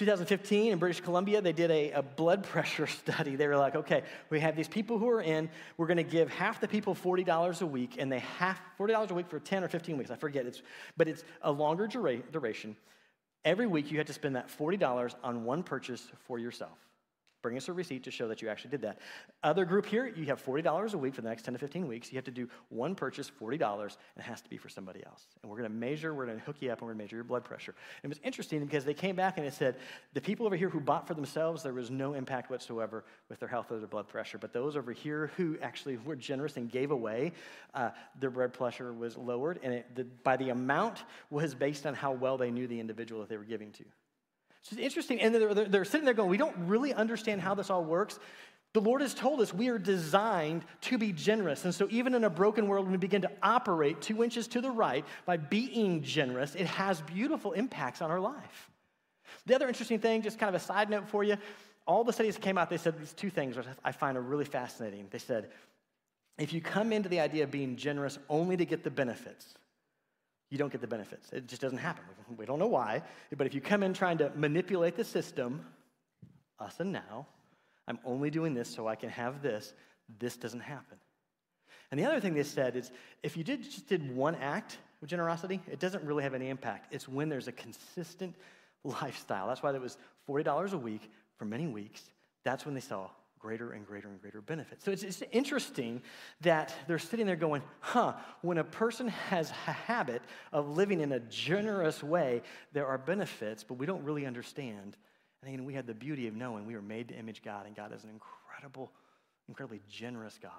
2015 0.00 0.72
in 0.72 0.78
British 0.78 1.02
Columbia, 1.02 1.42
they 1.42 1.52
did 1.52 1.70
a, 1.70 1.90
a, 1.92 2.02
blood 2.02 2.42
pressure 2.52 2.86
study. 2.86 3.36
They 3.36 3.46
were 3.46 3.58
like, 3.58 3.76
okay, 3.76 4.02
we 4.30 4.40
have 4.40 4.56
these 4.56 4.66
people 4.66 4.98
who 4.98 5.08
are 5.10 5.20
in, 5.20 5.50
we're 5.76 5.86
going 5.86 5.98
to 5.98 6.02
give 6.02 6.30
half 6.30 6.58
the 6.58 6.66
people 6.66 6.94
$40 6.94 7.60
a 7.60 7.66
week, 7.66 7.96
and 7.98 8.10
they 8.10 8.20
have 8.20 8.58
$40 8.78 9.10
a 9.10 9.14
week 9.14 9.28
for 9.28 9.38
10 9.38 9.62
or 9.62 9.68
15 9.68 9.98
weeks. 9.98 10.10
I 10.10 10.16
forget, 10.16 10.46
it's, 10.46 10.62
but 10.96 11.06
it's 11.06 11.22
a 11.42 11.52
longer 11.52 11.86
dura- 11.86 12.16
duration. 12.32 12.76
Every 13.44 13.66
week, 13.66 13.90
you 13.90 13.98
had 13.98 14.06
to 14.06 14.14
spend 14.14 14.36
that 14.36 14.48
$40 14.48 15.14
on 15.22 15.44
one 15.44 15.62
purchase 15.62 16.08
for 16.26 16.38
yourself. 16.38 16.78
Bring 17.42 17.56
us 17.56 17.68
a 17.68 17.72
receipt 17.72 18.04
to 18.04 18.10
show 18.10 18.28
that 18.28 18.42
you 18.42 18.48
actually 18.48 18.70
did 18.70 18.82
that. 18.82 18.98
Other 19.42 19.64
group 19.64 19.86
here, 19.86 20.06
you 20.06 20.26
have 20.26 20.44
$40 20.44 20.94
a 20.94 20.98
week 20.98 21.14
for 21.14 21.22
the 21.22 21.28
next 21.28 21.44
10 21.44 21.54
to 21.54 21.58
15 21.58 21.88
weeks. 21.88 22.12
You 22.12 22.16
have 22.16 22.24
to 22.26 22.30
do 22.30 22.48
one 22.68 22.94
purchase, 22.94 23.30
$40, 23.40 23.82
and 23.82 23.90
it 24.18 24.22
has 24.22 24.42
to 24.42 24.50
be 24.50 24.58
for 24.58 24.68
somebody 24.68 25.02
else. 25.06 25.26
And 25.42 25.50
we're 25.50 25.56
going 25.56 25.70
to 25.70 25.74
measure, 25.74 26.14
we're 26.14 26.26
going 26.26 26.38
to 26.38 26.44
hook 26.44 26.56
you 26.60 26.70
up, 26.70 26.78
and 26.78 26.86
we're 26.86 26.92
going 26.92 26.98
to 26.98 27.04
measure 27.04 27.16
your 27.16 27.24
blood 27.24 27.44
pressure. 27.44 27.74
And 28.02 28.12
it 28.12 28.16
was 28.16 28.20
interesting 28.24 28.64
because 28.64 28.84
they 28.84 28.94
came 28.94 29.16
back 29.16 29.38
and 29.38 29.46
it 29.46 29.54
said 29.54 29.76
the 30.12 30.20
people 30.20 30.46
over 30.46 30.56
here 30.56 30.68
who 30.68 30.80
bought 30.80 31.06
for 31.06 31.14
themselves, 31.14 31.62
there 31.62 31.72
was 31.72 31.90
no 31.90 32.14
impact 32.14 32.50
whatsoever 32.50 33.04
with 33.28 33.40
their 33.40 33.48
health 33.48 33.70
or 33.70 33.78
their 33.78 33.88
blood 33.88 34.08
pressure. 34.08 34.38
But 34.38 34.52
those 34.52 34.76
over 34.76 34.92
here 34.92 35.30
who 35.36 35.56
actually 35.62 35.96
were 35.98 36.16
generous 36.16 36.56
and 36.56 36.70
gave 36.70 36.90
away, 36.90 37.32
uh, 37.74 37.90
their 38.18 38.30
blood 38.30 38.52
pressure 38.52 38.92
was 38.92 39.16
lowered. 39.16 39.60
And 39.62 39.72
it, 39.74 39.94
the, 39.94 40.04
by 40.04 40.36
the 40.36 40.50
amount 40.50 41.04
was 41.30 41.54
based 41.54 41.86
on 41.86 41.94
how 41.94 42.12
well 42.12 42.36
they 42.36 42.50
knew 42.50 42.66
the 42.66 42.80
individual 42.80 43.20
that 43.22 43.30
they 43.30 43.36
were 43.36 43.44
giving 43.44 43.72
to. 43.72 43.84
It's 44.62 44.78
interesting. 44.78 45.20
And 45.20 45.34
they're, 45.34 45.54
they're, 45.54 45.84
sitting 45.84 46.04
there 46.04 46.14
going, 46.14 46.30
We 46.30 46.36
don't 46.36 46.56
really 46.58 46.92
understand 46.92 47.40
how 47.40 47.54
this 47.54 47.70
all 47.70 47.84
works. 47.84 48.18
The 48.72 48.80
Lord 48.80 49.00
has 49.00 49.14
told 49.14 49.40
us 49.40 49.52
we 49.52 49.68
are 49.68 49.78
designed 49.78 50.64
to 50.82 50.96
be 50.96 51.12
generous. 51.12 51.64
And 51.64 51.74
so, 51.74 51.88
even 51.90 52.14
in 52.14 52.22
a 52.22 52.30
broken 52.30 52.68
world, 52.68 52.84
when 52.84 52.92
we 52.92 52.98
begin 52.98 53.22
to 53.22 53.30
operate 53.42 54.00
two 54.00 54.22
inches 54.22 54.46
to 54.48 54.60
the 54.60 54.70
right 54.70 55.04
by 55.26 55.38
being 55.38 56.02
generous, 56.02 56.54
it 56.54 56.66
has 56.66 57.00
beautiful 57.00 57.52
impacts 57.52 58.00
on 58.00 58.10
our 58.10 58.20
life. 58.20 58.70
The 59.46 59.54
other 59.54 59.66
interesting 59.66 59.98
thing, 59.98 60.22
just 60.22 60.38
kind 60.38 60.54
of 60.54 60.60
a 60.60 60.64
side 60.64 60.88
note 60.88 61.08
for 61.08 61.24
you, 61.24 61.36
all 61.86 62.04
the 62.04 62.12
studies 62.12 62.36
came 62.36 62.58
out, 62.58 62.70
they 62.70 62.76
said 62.76 62.98
these 63.00 63.12
two 63.12 63.30
things, 63.30 63.56
which 63.56 63.66
I 63.84 63.90
find 63.90 64.16
are 64.16 64.22
really 64.22 64.44
fascinating. 64.44 65.06
They 65.10 65.18
said, 65.18 65.48
if 66.38 66.52
you 66.52 66.60
come 66.60 66.92
into 66.92 67.08
the 67.08 67.20
idea 67.20 67.44
of 67.44 67.50
being 67.50 67.76
generous 67.76 68.18
only 68.28 68.56
to 68.56 68.64
get 68.64 68.84
the 68.84 68.90
benefits, 68.90 69.54
you 70.50 70.58
don't 70.58 70.70
get 70.70 70.80
the 70.80 70.86
benefits. 70.86 71.30
It 71.32 71.46
just 71.46 71.62
doesn't 71.62 71.78
happen. 71.78 72.04
We 72.36 72.44
don't 72.44 72.58
know 72.58 72.66
why. 72.66 73.02
But 73.36 73.46
if 73.46 73.54
you 73.54 73.60
come 73.60 73.82
in 73.82 73.94
trying 73.94 74.18
to 74.18 74.30
manipulate 74.34 74.96
the 74.96 75.04
system, 75.04 75.64
us 76.58 76.80
and 76.80 76.92
now, 76.92 77.26
I'm 77.86 77.98
only 78.04 78.30
doing 78.30 78.52
this 78.52 78.68
so 78.68 78.86
I 78.86 78.96
can 78.96 79.08
have 79.08 79.42
this, 79.42 79.72
this 80.18 80.36
doesn't 80.36 80.60
happen. 80.60 80.98
And 81.90 81.98
the 81.98 82.04
other 82.04 82.20
thing 82.20 82.34
they 82.34 82.42
said 82.42 82.76
is 82.76 82.90
if 83.22 83.36
you 83.36 83.44
did, 83.44 83.62
just 83.64 83.88
did 83.88 84.14
one 84.14 84.34
act 84.36 84.78
of 85.02 85.08
generosity, 85.08 85.60
it 85.70 85.80
doesn't 85.80 86.04
really 86.04 86.22
have 86.22 86.34
any 86.34 86.48
impact. 86.48 86.92
It's 86.92 87.08
when 87.08 87.28
there's 87.28 87.48
a 87.48 87.52
consistent 87.52 88.34
lifestyle. 88.84 89.46
That's 89.46 89.62
why 89.62 89.72
there 89.72 89.80
was 89.80 89.98
$40 90.28 90.72
a 90.72 90.78
week 90.78 91.10
for 91.36 91.44
many 91.44 91.66
weeks. 91.66 92.02
That's 92.44 92.64
when 92.64 92.74
they 92.74 92.80
saw 92.80 93.08
greater 93.40 93.72
and 93.72 93.86
greater 93.86 94.08
and 94.08 94.20
greater 94.20 94.40
benefits. 94.40 94.84
So 94.84 94.90
it's, 94.90 95.02
it's 95.02 95.22
interesting 95.32 96.02
that 96.42 96.74
they're 96.86 96.98
sitting 96.98 97.26
there 97.26 97.36
going, 97.36 97.62
huh, 97.80 98.14
when 98.42 98.58
a 98.58 98.64
person 98.64 99.08
has 99.08 99.50
a 99.50 99.72
habit 99.72 100.22
of 100.52 100.76
living 100.76 101.00
in 101.00 101.12
a 101.12 101.20
generous 101.20 102.02
way, 102.02 102.42
there 102.72 102.86
are 102.86 102.98
benefits, 102.98 103.64
but 103.64 103.74
we 103.74 103.86
don't 103.86 104.04
really 104.04 104.26
understand. 104.26 104.96
And 105.42 105.52
again, 105.52 105.64
we 105.64 105.74
had 105.74 105.86
the 105.86 105.94
beauty 105.94 106.28
of 106.28 106.36
knowing 106.36 106.66
we 106.66 106.74
were 106.74 106.82
made 106.82 107.08
to 107.08 107.14
image 107.14 107.42
God, 107.42 107.66
and 107.66 107.74
God 107.74 107.94
is 107.94 108.04
an 108.04 108.10
incredible, 108.10 108.92
incredibly 109.48 109.80
generous 109.88 110.38
God. 110.40 110.52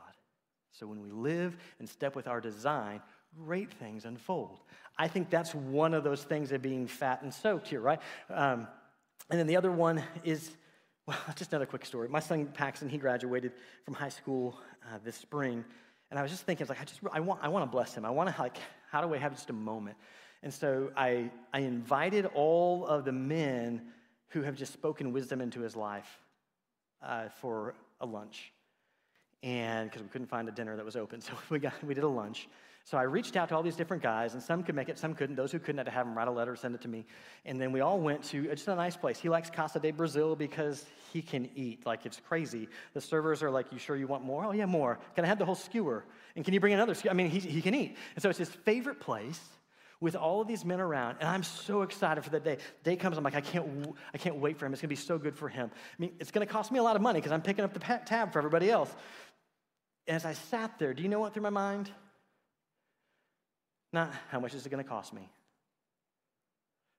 So 0.72 0.88
when 0.88 1.02
we 1.02 1.12
live 1.12 1.56
and 1.80 1.88
step 1.88 2.16
with 2.16 2.28
our 2.28 2.42
design, 2.42 3.02
great 3.38 3.72
things 3.72 4.06
unfold. 4.06 4.60
I 4.98 5.08
think 5.08 5.30
that's 5.30 5.54
one 5.54 5.94
of 5.94 6.04
those 6.04 6.24
things 6.24 6.52
of 6.52 6.62
being 6.62 6.88
fat 6.88 7.22
and 7.22 7.34
soaked 7.34 7.68
here, 7.68 7.82
right? 7.82 8.00
Um, 8.30 8.68
and 9.30 9.40
then 9.40 9.48
the 9.48 9.58
other 9.58 9.72
one 9.72 10.04
is 10.24 10.52
well, 11.06 11.18
just 11.36 11.52
another 11.52 11.66
quick 11.66 11.86
story. 11.86 12.08
My 12.08 12.20
son 12.20 12.48
Paxton, 12.48 12.90
he 12.90 12.98
graduated 12.98 13.54
from 13.84 13.94
high 13.94 14.10
school 14.10 14.58
uh, 14.86 15.00
this 15.04 15.16
spring, 15.16 15.64
and 16.10 16.20
I 16.20 16.22
was 16.22 16.32
just 16.32 16.44
thinking, 16.44 16.64
I 16.64 16.66
was 16.66 16.70
like, 16.70 16.82
I 16.82 16.86
just, 16.86 17.02
I 17.12 17.20
want, 17.20 17.40
I 17.44 17.50
want 17.50 17.64
to 17.64 17.72
bless 17.72 17.94
him. 17.94 18.06
I 18.06 18.10
want 18.10 18.34
to 18.34 18.42
like, 18.42 18.58
how 18.92 19.02
do 19.02 19.08
we 19.08 19.18
have 19.18 19.34
just 19.34 19.50
a 19.50 19.54
moment? 19.54 19.98
And 20.44 20.54
so 20.54 20.92
I, 20.98 21.30
I 21.54 21.60
invited 21.60 22.26
all 22.26 22.86
of 22.86 23.06
the 23.06 23.12
men 23.12 23.84
who 24.30 24.42
have 24.42 24.56
just 24.56 24.74
spoken 24.74 25.14
wisdom 25.14 25.42
into 25.42 25.62
his 25.62 25.76
life 25.76 26.20
uh, 27.02 27.30
for 27.30 27.76
a 28.00 28.06
lunch, 28.06 28.52
and 29.44 29.90
because 29.90 30.04
we 30.04 30.10
couldn't 30.10 30.28
find 30.28 30.48
a 30.50 30.52
dinner 30.52 30.76
that 30.76 30.86
was 30.86 30.96
open, 30.96 31.22
so 31.22 31.34
we 31.50 31.60
got, 31.60 31.74
we 31.84 31.94
did 31.94 32.04
a 32.04 32.10
lunch. 32.10 32.48
So 32.84 32.98
I 32.98 33.04
reached 33.04 33.38
out 33.38 33.50
to 33.50 33.56
all 33.56 33.64
these 33.64 33.76
different 33.76 34.02
guys, 34.02 34.34
and 34.34 34.42
some 34.42 34.64
could 34.64 34.76
make 34.76 34.90
it, 34.90 34.98
some 34.98 35.14
couldn't. 35.14 35.36
Those 35.36 35.52
who 35.52 35.60
couldn't 35.60 35.78
had 35.78 35.86
to 35.86 35.92
have 35.92 36.06
them 36.06 36.18
write 36.18 36.28
a 36.28 36.32
letter, 36.32 36.56
send 36.56 36.76
it 36.76 36.82
to 36.82 36.88
me. 36.88 37.06
And 37.46 37.62
then 37.62 37.72
we 37.72 37.80
all 37.82 38.00
went 38.00 38.24
to 38.26 38.48
just 38.48 38.68
a 38.68 38.76
nice 38.76 38.98
place. 38.98 39.20
He 39.20 39.30
likes 39.30 39.50
Casa 39.50 39.80
de 39.80 39.92
Brazil 39.92 40.36
because 40.36 40.86
he 41.14 41.22
can 41.22 41.50
eat. 41.56 41.86
Like, 41.86 42.06
it's 42.06 42.20
crazy. 42.28 42.68
The 42.94 43.02
servers 43.02 43.44
are 43.44 43.52
like, 43.52 43.72
You 43.72 43.80
sure 43.80 43.96
you 43.96 44.08
want 44.08 44.24
more? 44.24 44.46
Oh, 44.46 44.52
yeah, 44.52 44.66
more. 44.66 45.00
Can 45.16 45.24
I 45.24 45.28
have 45.28 45.40
the 45.40 45.46
whole 45.46 45.56
skewer? 45.56 46.04
And 46.36 46.44
can 46.44 46.54
you 46.54 46.60
bring 46.60 46.74
another 46.74 46.96
skewer? 46.96 47.12
I 47.12 47.14
mean, 47.14 47.30
he, 47.30 47.40
he 47.40 47.62
can 47.62 47.76
eat. 47.76 47.98
And 48.16 48.24
so 48.24 48.30
it's 48.30 48.40
his 48.40 48.50
favorite 48.50 49.00
place 49.00 49.40
with 50.02 50.16
all 50.16 50.42
of 50.42 50.48
these 50.48 50.66
men 50.66 50.82
around, 50.82 51.18
and 51.20 51.30
I'm 51.30 51.44
so 51.44 51.84
excited 51.84 52.24
for 52.24 52.32
that 52.32 52.44
day. 52.44 52.58
Day 52.84 52.96
comes, 52.96 53.20
I'm 53.20 53.24
like, 53.24 53.36
I 53.36 53.42
can't, 53.42 53.96
I 54.14 54.18
can't 54.18 54.38
wait 54.38 54.58
for 54.58 54.66
him. 54.66 54.74
It's 54.74 54.82
gonna 54.82 54.90
be 54.90 54.96
so 54.96 55.20
good 55.20 55.38
for 55.38 55.48
him. 55.48 55.70
I 55.74 55.96
mean, 56.00 56.14
it's 56.20 56.32
gonna 56.32 56.48
cost 56.48 56.72
me 56.72 56.80
a 56.80 56.84
lot 56.84 56.96
of 56.96 57.04
money 57.04 57.20
because 57.20 57.32
I'm 57.32 57.44
picking 57.44 57.64
up 57.64 57.74
the 57.74 57.80
tab 57.80 58.34
for 58.34 58.40
everybody 58.40 58.72
else. 58.72 58.94
And 60.08 60.16
as 60.16 60.26
I 60.26 60.34
sat 60.34 60.80
there, 60.80 60.96
do 60.96 61.04
you 61.04 61.10
know 61.10 61.20
what 61.20 61.36
through 61.36 61.44
my 61.44 61.52
mind? 61.52 61.92
Not 63.94 64.12
how 64.30 64.40
much 64.40 64.54
is 64.54 64.66
it 64.66 64.70
going 64.70 64.84
to 64.84 64.90
cost 64.90 65.14
me? 65.14 65.30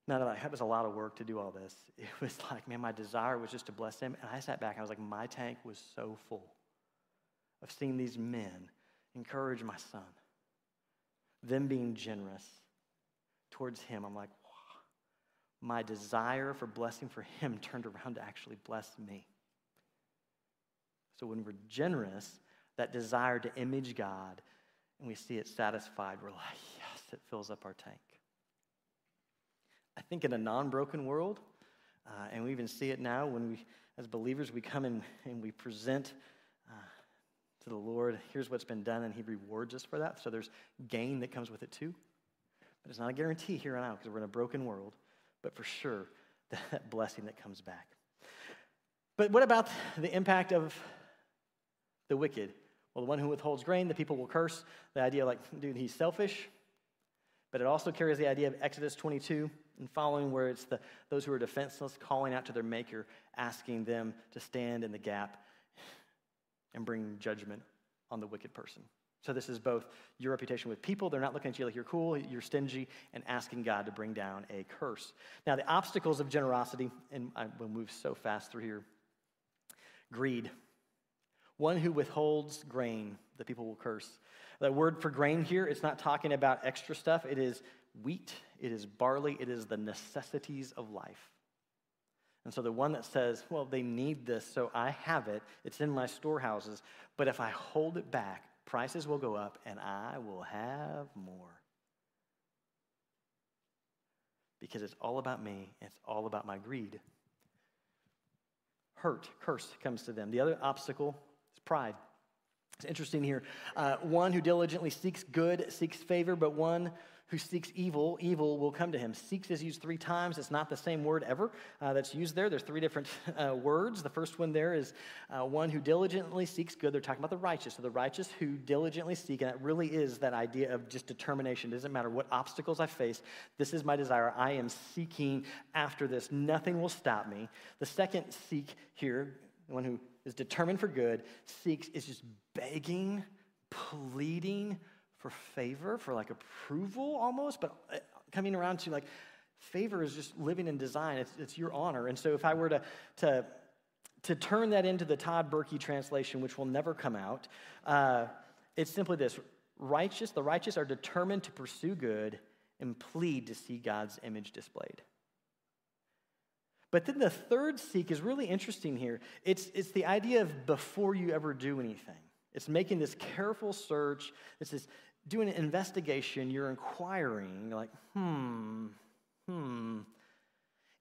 Not 0.08 0.18
that 0.18 0.50
was 0.50 0.60
a 0.60 0.64
lot 0.64 0.84
of 0.84 0.94
work 0.94 1.16
to 1.16 1.24
do 1.24 1.38
all 1.38 1.50
this. 1.50 1.74
It 1.98 2.08
was 2.20 2.36
like, 2.50 2.66
man, 2.66 2.80
my 2.80 2.92
desire 2.92 3.38
was 3.38 3.50
just 3.50 3.66
to 3.66 3.72
bless 3.72 4.00
him. 4.00 4.16
And 4.20 4.30
I 4.32 4.40
sat 4.40 4.60
back 4.60 4.72
and 4.72 4.80
I 4.80 4.82
was 4.82 4.90
like, 4.90 4.98
my 4.98 5.26
tank 5.26 5.58
was 5.64 5.80
so 5.94 6.18
full 6.28 6.52
of 7.62 7.70
seeing 7.70 7.96
these 7.96 8.18
men 8.18 8.68
encourage 9.14 9.62
my 9.62 9.76
son, 9.76 10.02
them 11.42 11.68
being 11.68 11.94
generous 11.94 12.44
towards 13.50 13.80
him. 13.80 14.04
I'm 14.04 14.14
like, 14.14 14.30
my 15.60 15.82
desire 15.82 16.52
for 16.52 16.66
blessing 16.66 17.08
for 17.08 17.22
him 17.40 17.58
turned 17.62 17.86
around 17.86 18.16
to 18.16 18.22
actually 18.22 18.56
bless 18.64 18.90
me. 18.98 19.24
So 21.18 21.26
when 21.26 21.44
we're 21.44 21.54
generous, 21.68 22.40
that 22.76 22.92
desire 22.92 23.38
to 23.38 23.54
image 23.56 23.94
God, 23.94 24.42
and 24.98 25.06
we 25.06 25.14
see 25.14 25.38
it 25.38 25.46
satisfied, 25.46 26.18
we're 26.20 26.30
like, 26.30 26.58
it 27.12 27.20
fills 27.28 27.50
up 27.50 27.64
our 27.64 27.74
tank. 27.74 28.00
I 29.96 30.00
think 30.02 30.24
in 30.24 30.32
a 30.32 30.38
non 30.38 30.70
broken 30.70 31.06
world, 31.06 31.40
uh, 32.06 32.28
and 32.32 32.44
we 32.44 32.50
even 32.50 32.68
see 32.68 32.90
it 32.90 33.00
now 33.00 33.26
when 33.26 33.50
we, 33.50 33.66
as 33.98 34.06
believers, 34.06 34.52
we 34.52 34.60
come 34.60 34.84
in 34.84 35.02
and 35.24 35.42
we 35.42 35.50
present 35.50 36.14
uh, 36.68 36.74
to 37.64 37.68
the 37.70 37.76
Lord, 37.76 38.18
here's 38.32 38.50
what's 38.50 38.64
been 38.64 38.82
done, 38.82 39.02
and 39.02 39.14
He 39.14 39.22
rewards 39.22 39.74
us 39.74 39.84
for 39.84 39.98
that. 39.98 40.22
So 40.22 40.30
there's 40.30 40.50
gain 40.88 41.20
that 41.20 41.30
comes 41.30 41.50
with 41.50 41.62
it 41.62 41.70
too. 41.70 41.94
But 42.82 42.90
it's 42.90 42.98
not 42.98 43.10
a 43.10 43.12
guarantee 43.12 43.56
here 43.56 43.76
and 43.76 43.84
out 43.84 43.98
because 43.98 44.10
we're 44.10 44.18
in 44.18 44.24
a 44.24 44.28
broken 44.28 44.64
world, 44.64 44.94
but 45.42 45.54
for 45.54 45.62
sure, 45.62 46.06
that 46.70 46.90
blessing 46.90 47.26
that 47.26 47.40
comes 47.42 47.60
back. 47.60 47.86
But 49.16 49.30
what 49.30 49.42
about 49.42 49.68
the 49.98 50.14
impact 50.14 50.52
of 50.52 50.74
the 52.08 52.16
wicked? 52.16 52.52
Well, 52.94 53.04
the 53.04 53.08
one 53.08 53.18
who 53.18 53.28
withholds 53.28 53.62
grain, 53.62 53.88
the 53.88 53.94
people 53.94 54.16
will 54.16 54.26
curse. 54.26 54.64
The 54.94 55.00
idea, 55.00 55.24
like, 55.24 55.38
dude, 55.60 55.76
he's 55.76 55.94
selfish. 55.94 56.48
But 57.52 57.60
it 57.60 57.66
also 57.66 57.92
carries 57.92 58.18
the 58.18 58.26
idea 58.26 58.48
of 58.48 58.54
Exodus 58.60 58.94
22 58.96 59.48
and 59.78 59.90
following, 59.90 60.32
where 60.32 60.48
it's 60.48 60.64
the, 60.64 60.80
those 61.10 61.24
who 61.24 61.32
are 61.32 61.38
defenseless 61.38 61.96
calling 62.00 62.34
out 62.34 62.46
to 62.46 62.52
their 62.52 62.62
Maker, 62.62 63.06
asking 63.36 63.84
them 63.84 64.14
to 64.32 64.40
stand 64.40 64.82
in 64.82 64.90
the 64.90 64.98
gap 64.98 65.44
and 66.74 66.84
bring 66.84 67.16
judgment 67.20 67.62
on 68.10 68.20
the 68.20 68.26
wicked 68.26 68.54
person. 68.54 68.82
So, 69.20 69.32
this 69.32 69.48
is 69.48 69.60
both 69.60 69.86
your 70.18 70.32
reputation 70.32 70.68
with 70.68 70.82
people, 70.82 71.08
they're 71.08 71.20
not 71.20 71.32
looking 71.34 71.50
at 71.50 71.58
you 71.58 71.64
like 71.64 71.76
you're 71.76 71.84
cool, 71.84 72.16
you're 72.16 72.40
stingy, 72.40 72.88
and 73.14 73.22
asking 73.28 73.62
God 73.62 73.86
to 73.86 73.92
bring 73.92 74.14
down 74.14 74.46
a 74.50 74.64
curse. 74.80 75.12
Now, 75.46 75.54
the 75.54 75.66
obstacles 75.68 76.18
of 76.18 76.28
generosity, 76.28 76.90
and 77.12 77.30
I 77.36 77.46
will 77.58 77.68
move 77.68 77.92
so 77.92 78.14
fast 78.14 78.50
through 78.50 78.62
here 78.62 78.82
greed. 80.12 80.50
One 81.56 81.78
who 81.78 81.92
withholds 81.92 82.64
grain, 82.64 83.16
the 83.38 83.44
people 83.44 83.66
will 83.66 83.76
curse. 83.76 84.08
The 84.62 84.70
word 84.70 85.02
for 85.02 85.10
grain 85.10 85.42
here, 85.42 85.66
it's 85.66 85.82
not 85.82 85.98
talking 85.98 86.32
about 86.32 86.60
extra 86.62 86.94
stuff, 86.94 87.26
it 87.26 87.36
is 87.36 87.60
wheat, 88.04 88.32
it 88.60 88.70
is 88.70 88.86
barley, 88.86 89.36
it 89.40 89.48
is 89.48 89.66
the 89.66 89.76
necessities 89.76 90.72
of 90.76 90.92
life. 90.92 91.30
And 92.44 92.54
so 92.54 92.62
the 92.62 92.70
one 92.70 92.92
that 92.92 93.04
says, 93.04 93.42
well, 93.50 93.64
they 93.64 93.82
need 93.82 94.24
this, 94.24 94.46
so 94.46 94.70
I 94.72 94.90
have 94.90 95.26
it, 95.26 95.42
it's 95.64 95.80
in 95.80 95.90
my 95.90 96.06
storehouses, 96.06 96.80
but 97.16 97.26
if 97.26 97.40
I 97.40 97.50
hold 97.50 97.96
it 97.96 98.12
back, 98.12 98.44
prices 98.64 99.04
will 99.04 99.18
go 99.18 99.34
up 99.34 99.58
and 99.66 99.80
I 99.80 100.18
will 100.18 100.42
have 100.42 101.08
more. 101.16 101.60
Because 104.60 104.82
it's 104.82 104.94
all 105.00 105.18
about 105.18 105.42
me, 105.42 105.72
it's 105.80 105.98
all 106.04 106.26
about 106.26 106.46
my 106.46 106.58
greed. 106.58 107.00
Hurt, 108.94 109.28
curse 109.40 109.66
comes 109.82 110.04
to 110.04 110.12
them. 110.12 110.30
The 110.30 110.38
other 110.38 110.56
obstacle 110.62 111.18
is 111.52 111.58
pride. 111.64 111.96
It's 112.76 112.84
interesting 112.84 113.22
here. 113.22 113.42
Uh, 113.76 113.96
one 114.02 114.32
who 114.32 114.40
diligently 114.40 114.90
seeks 114.90 115.24
good 115.24 115.72
seeks 115.72 115.98
favor, 115.98 116.34
but 116.36 116.54
one 116.54 116.90
who 117.32 117.38
seeks 117.38 117.72
evil, 117.74 118.18
evil 118.20 118.58
will 118.58 118.70
come 118.70 118.92
to 118.92 118.98
him. 118.98 119.14
Seeks 119.14 119.50
is 119.50 119.64
used 119.64 119.80
three 119.80 119.96
times. 119.96 120.36
It's 120.36 120.50
not 120.50 120.68
the 120.68 120.76
same 120.76 121.02
word 121.02 121.24
ever 121.26 121.50
uh, 121.80 121.94
that's 121.94 122.14
used 122.14 122.34
there. 122.34 122.50
There's 122.50 122.62
three 122.62 122.78
different 122.80 123.08
uh, 123.38 123.54
words. 123.54 124.02
The 124.02 124.10
first 124.10 124.38
one 124.38 124.52
there 124.52 124.74
is 124.74 124.92
uh, 125.30 125.46
one 125.46 125.70
who 125.70 125.78
diligently 125.78 126.44
seeks 126.44 126.74
good. 126.74 126.92
They're 126.92 127.00
talking 127.00 127.20
about 127.20 127.30
the 127.30 127.38
righteous. 127.38 127.76
So 127.76 127.82
the 127.82 127.90
righteous 127.90 128.28
who 128.38 128.48
diligently 128.48 129.14
seek, 129.14 129.40
and 129.40 129.50
that 129.50 129.62
really 129.62 129.86
is 129.86 130.18
that 130.18 130.34
idea 130.34 130.74
of 130.74 130.90
just 130.90 131.06
determination. 131.06 131.70
It 131.70 131.76
doesn't 131.76 131.92
matter 131.92 132.10
what 132.10 132.26
obstacles 132.30 132.80
I 132.80 132.86
face. 132.86 133.22
This 133.56 133.72
is 133.72 133.82
my 133.82 133.96
desire. 133.96 134.34
I 134.36 134.52
am 134.52 134.68
seeking 134.68 135.46
after 135.74 136.06
this. 136.06 136.30
Nothing 136.30 136.82
will 136.82 136.90
stop 136.90 137.30
me. 137.30 137.48
The 137.78 137.86
second 137.86 138.30
seek 138.50 138.74
here, 138.92 139.38
one 139.68 139.84
who 139.84 139.98
is 140.26 140.34
determined 140.34 140.80
for 140.80 140.88
good, 140.88 141.22
seeks 141.46 141.88
is 141.88 142.04
just 142.04 142.24
begging, 142.54 143.24
pleading, 143.70 144.78
for 145.18 145.30
favor, 145.54 145.98
for 145.98 146.14
like 146.14 146.30
approval 146.30 147.16
almost, 147.16 147.60
but 147.60 147.74
uh, 147.92 147.98
coming 148.32 148.54
around 148.54 148.78
to 148.80 148.90
like 148.90 149.04
favor 149.58 150.02
is 150.02 150.14
just 150.14 150.36
living 150.38 150.66
in 150.66 150.76
design. 150.76 151.18
It's, 151.18 151.32
it's 151.38 151.56
your 151.56 151.72
honor. 151.72 152.08
And 152.08 152.18
so 152.18 152.34
if 152.34 152.44
I 152.44 152.54
were 152.54 152.68
to, 152.68 152.82
to, 153.18 153.44
to 154.24 154.34
turn 154.34 154.70
that 154.70 154.84
into 154.84 155.04
the 155.04 155.16
Tod 155.16 155.50
Berkey 155.50 155.78
translation, 155.78 156.40
which 156.40 156.58
will 156.58 156.66
never 156.66 156.94
come 156.94 157.16
out, 157.16 157.46
uh, 157.86 158.26
it's 158.76 158.90
simply 158.90 159.16
this 159.16 159.38
righteous, 159.78 160.30
the 160.30 160.42
righteous 160.42 160.76
are 160.76 160.84
determined 160.84 161.44
to 161.44 161.52
pursue 161.52 161.94
good 161.94 162.38
and 162.80 162.98
plead 162.98 163.46
to 163.46 163.54
see 163.54 163.78
God's 163.78 164.18
image 164.24 164.52
displayed. 164.52 165.02
But 166.90 167.06
then 167.06 167.18
the 167.18 167.30
third 167.30 167.78
seek 167.80 168.10
is 168.10 168.20
really 168.20 168.44
interesting 168.44 168.96
here. 168.96 169.20
It's, 169.44 169.68
it's 169.74 169.92
the 169.92 170.04
idea 170.04 170.42
of 170.42 170.66
before 170.66 171.14
you 171.14 171.30
ever 171.30 171.54
do 171.54 171.80
anything. 171.80 172.14
It's 172.54 172.68
making 172.68 172.98
this 172.98 173.14
careful 173.14 173.72
search. 173.72 174.32
It's 174.60 174.70
this 174.70 174.86
doing 175.28 175.48
an 175.48 175.54
investigation, 175.54 176.50
you're 176.50 176.70
inquiring, 176.70 177.70
like, 177.70 177.90
hmm, 178.12 178.86
hmm. 179.48 180.00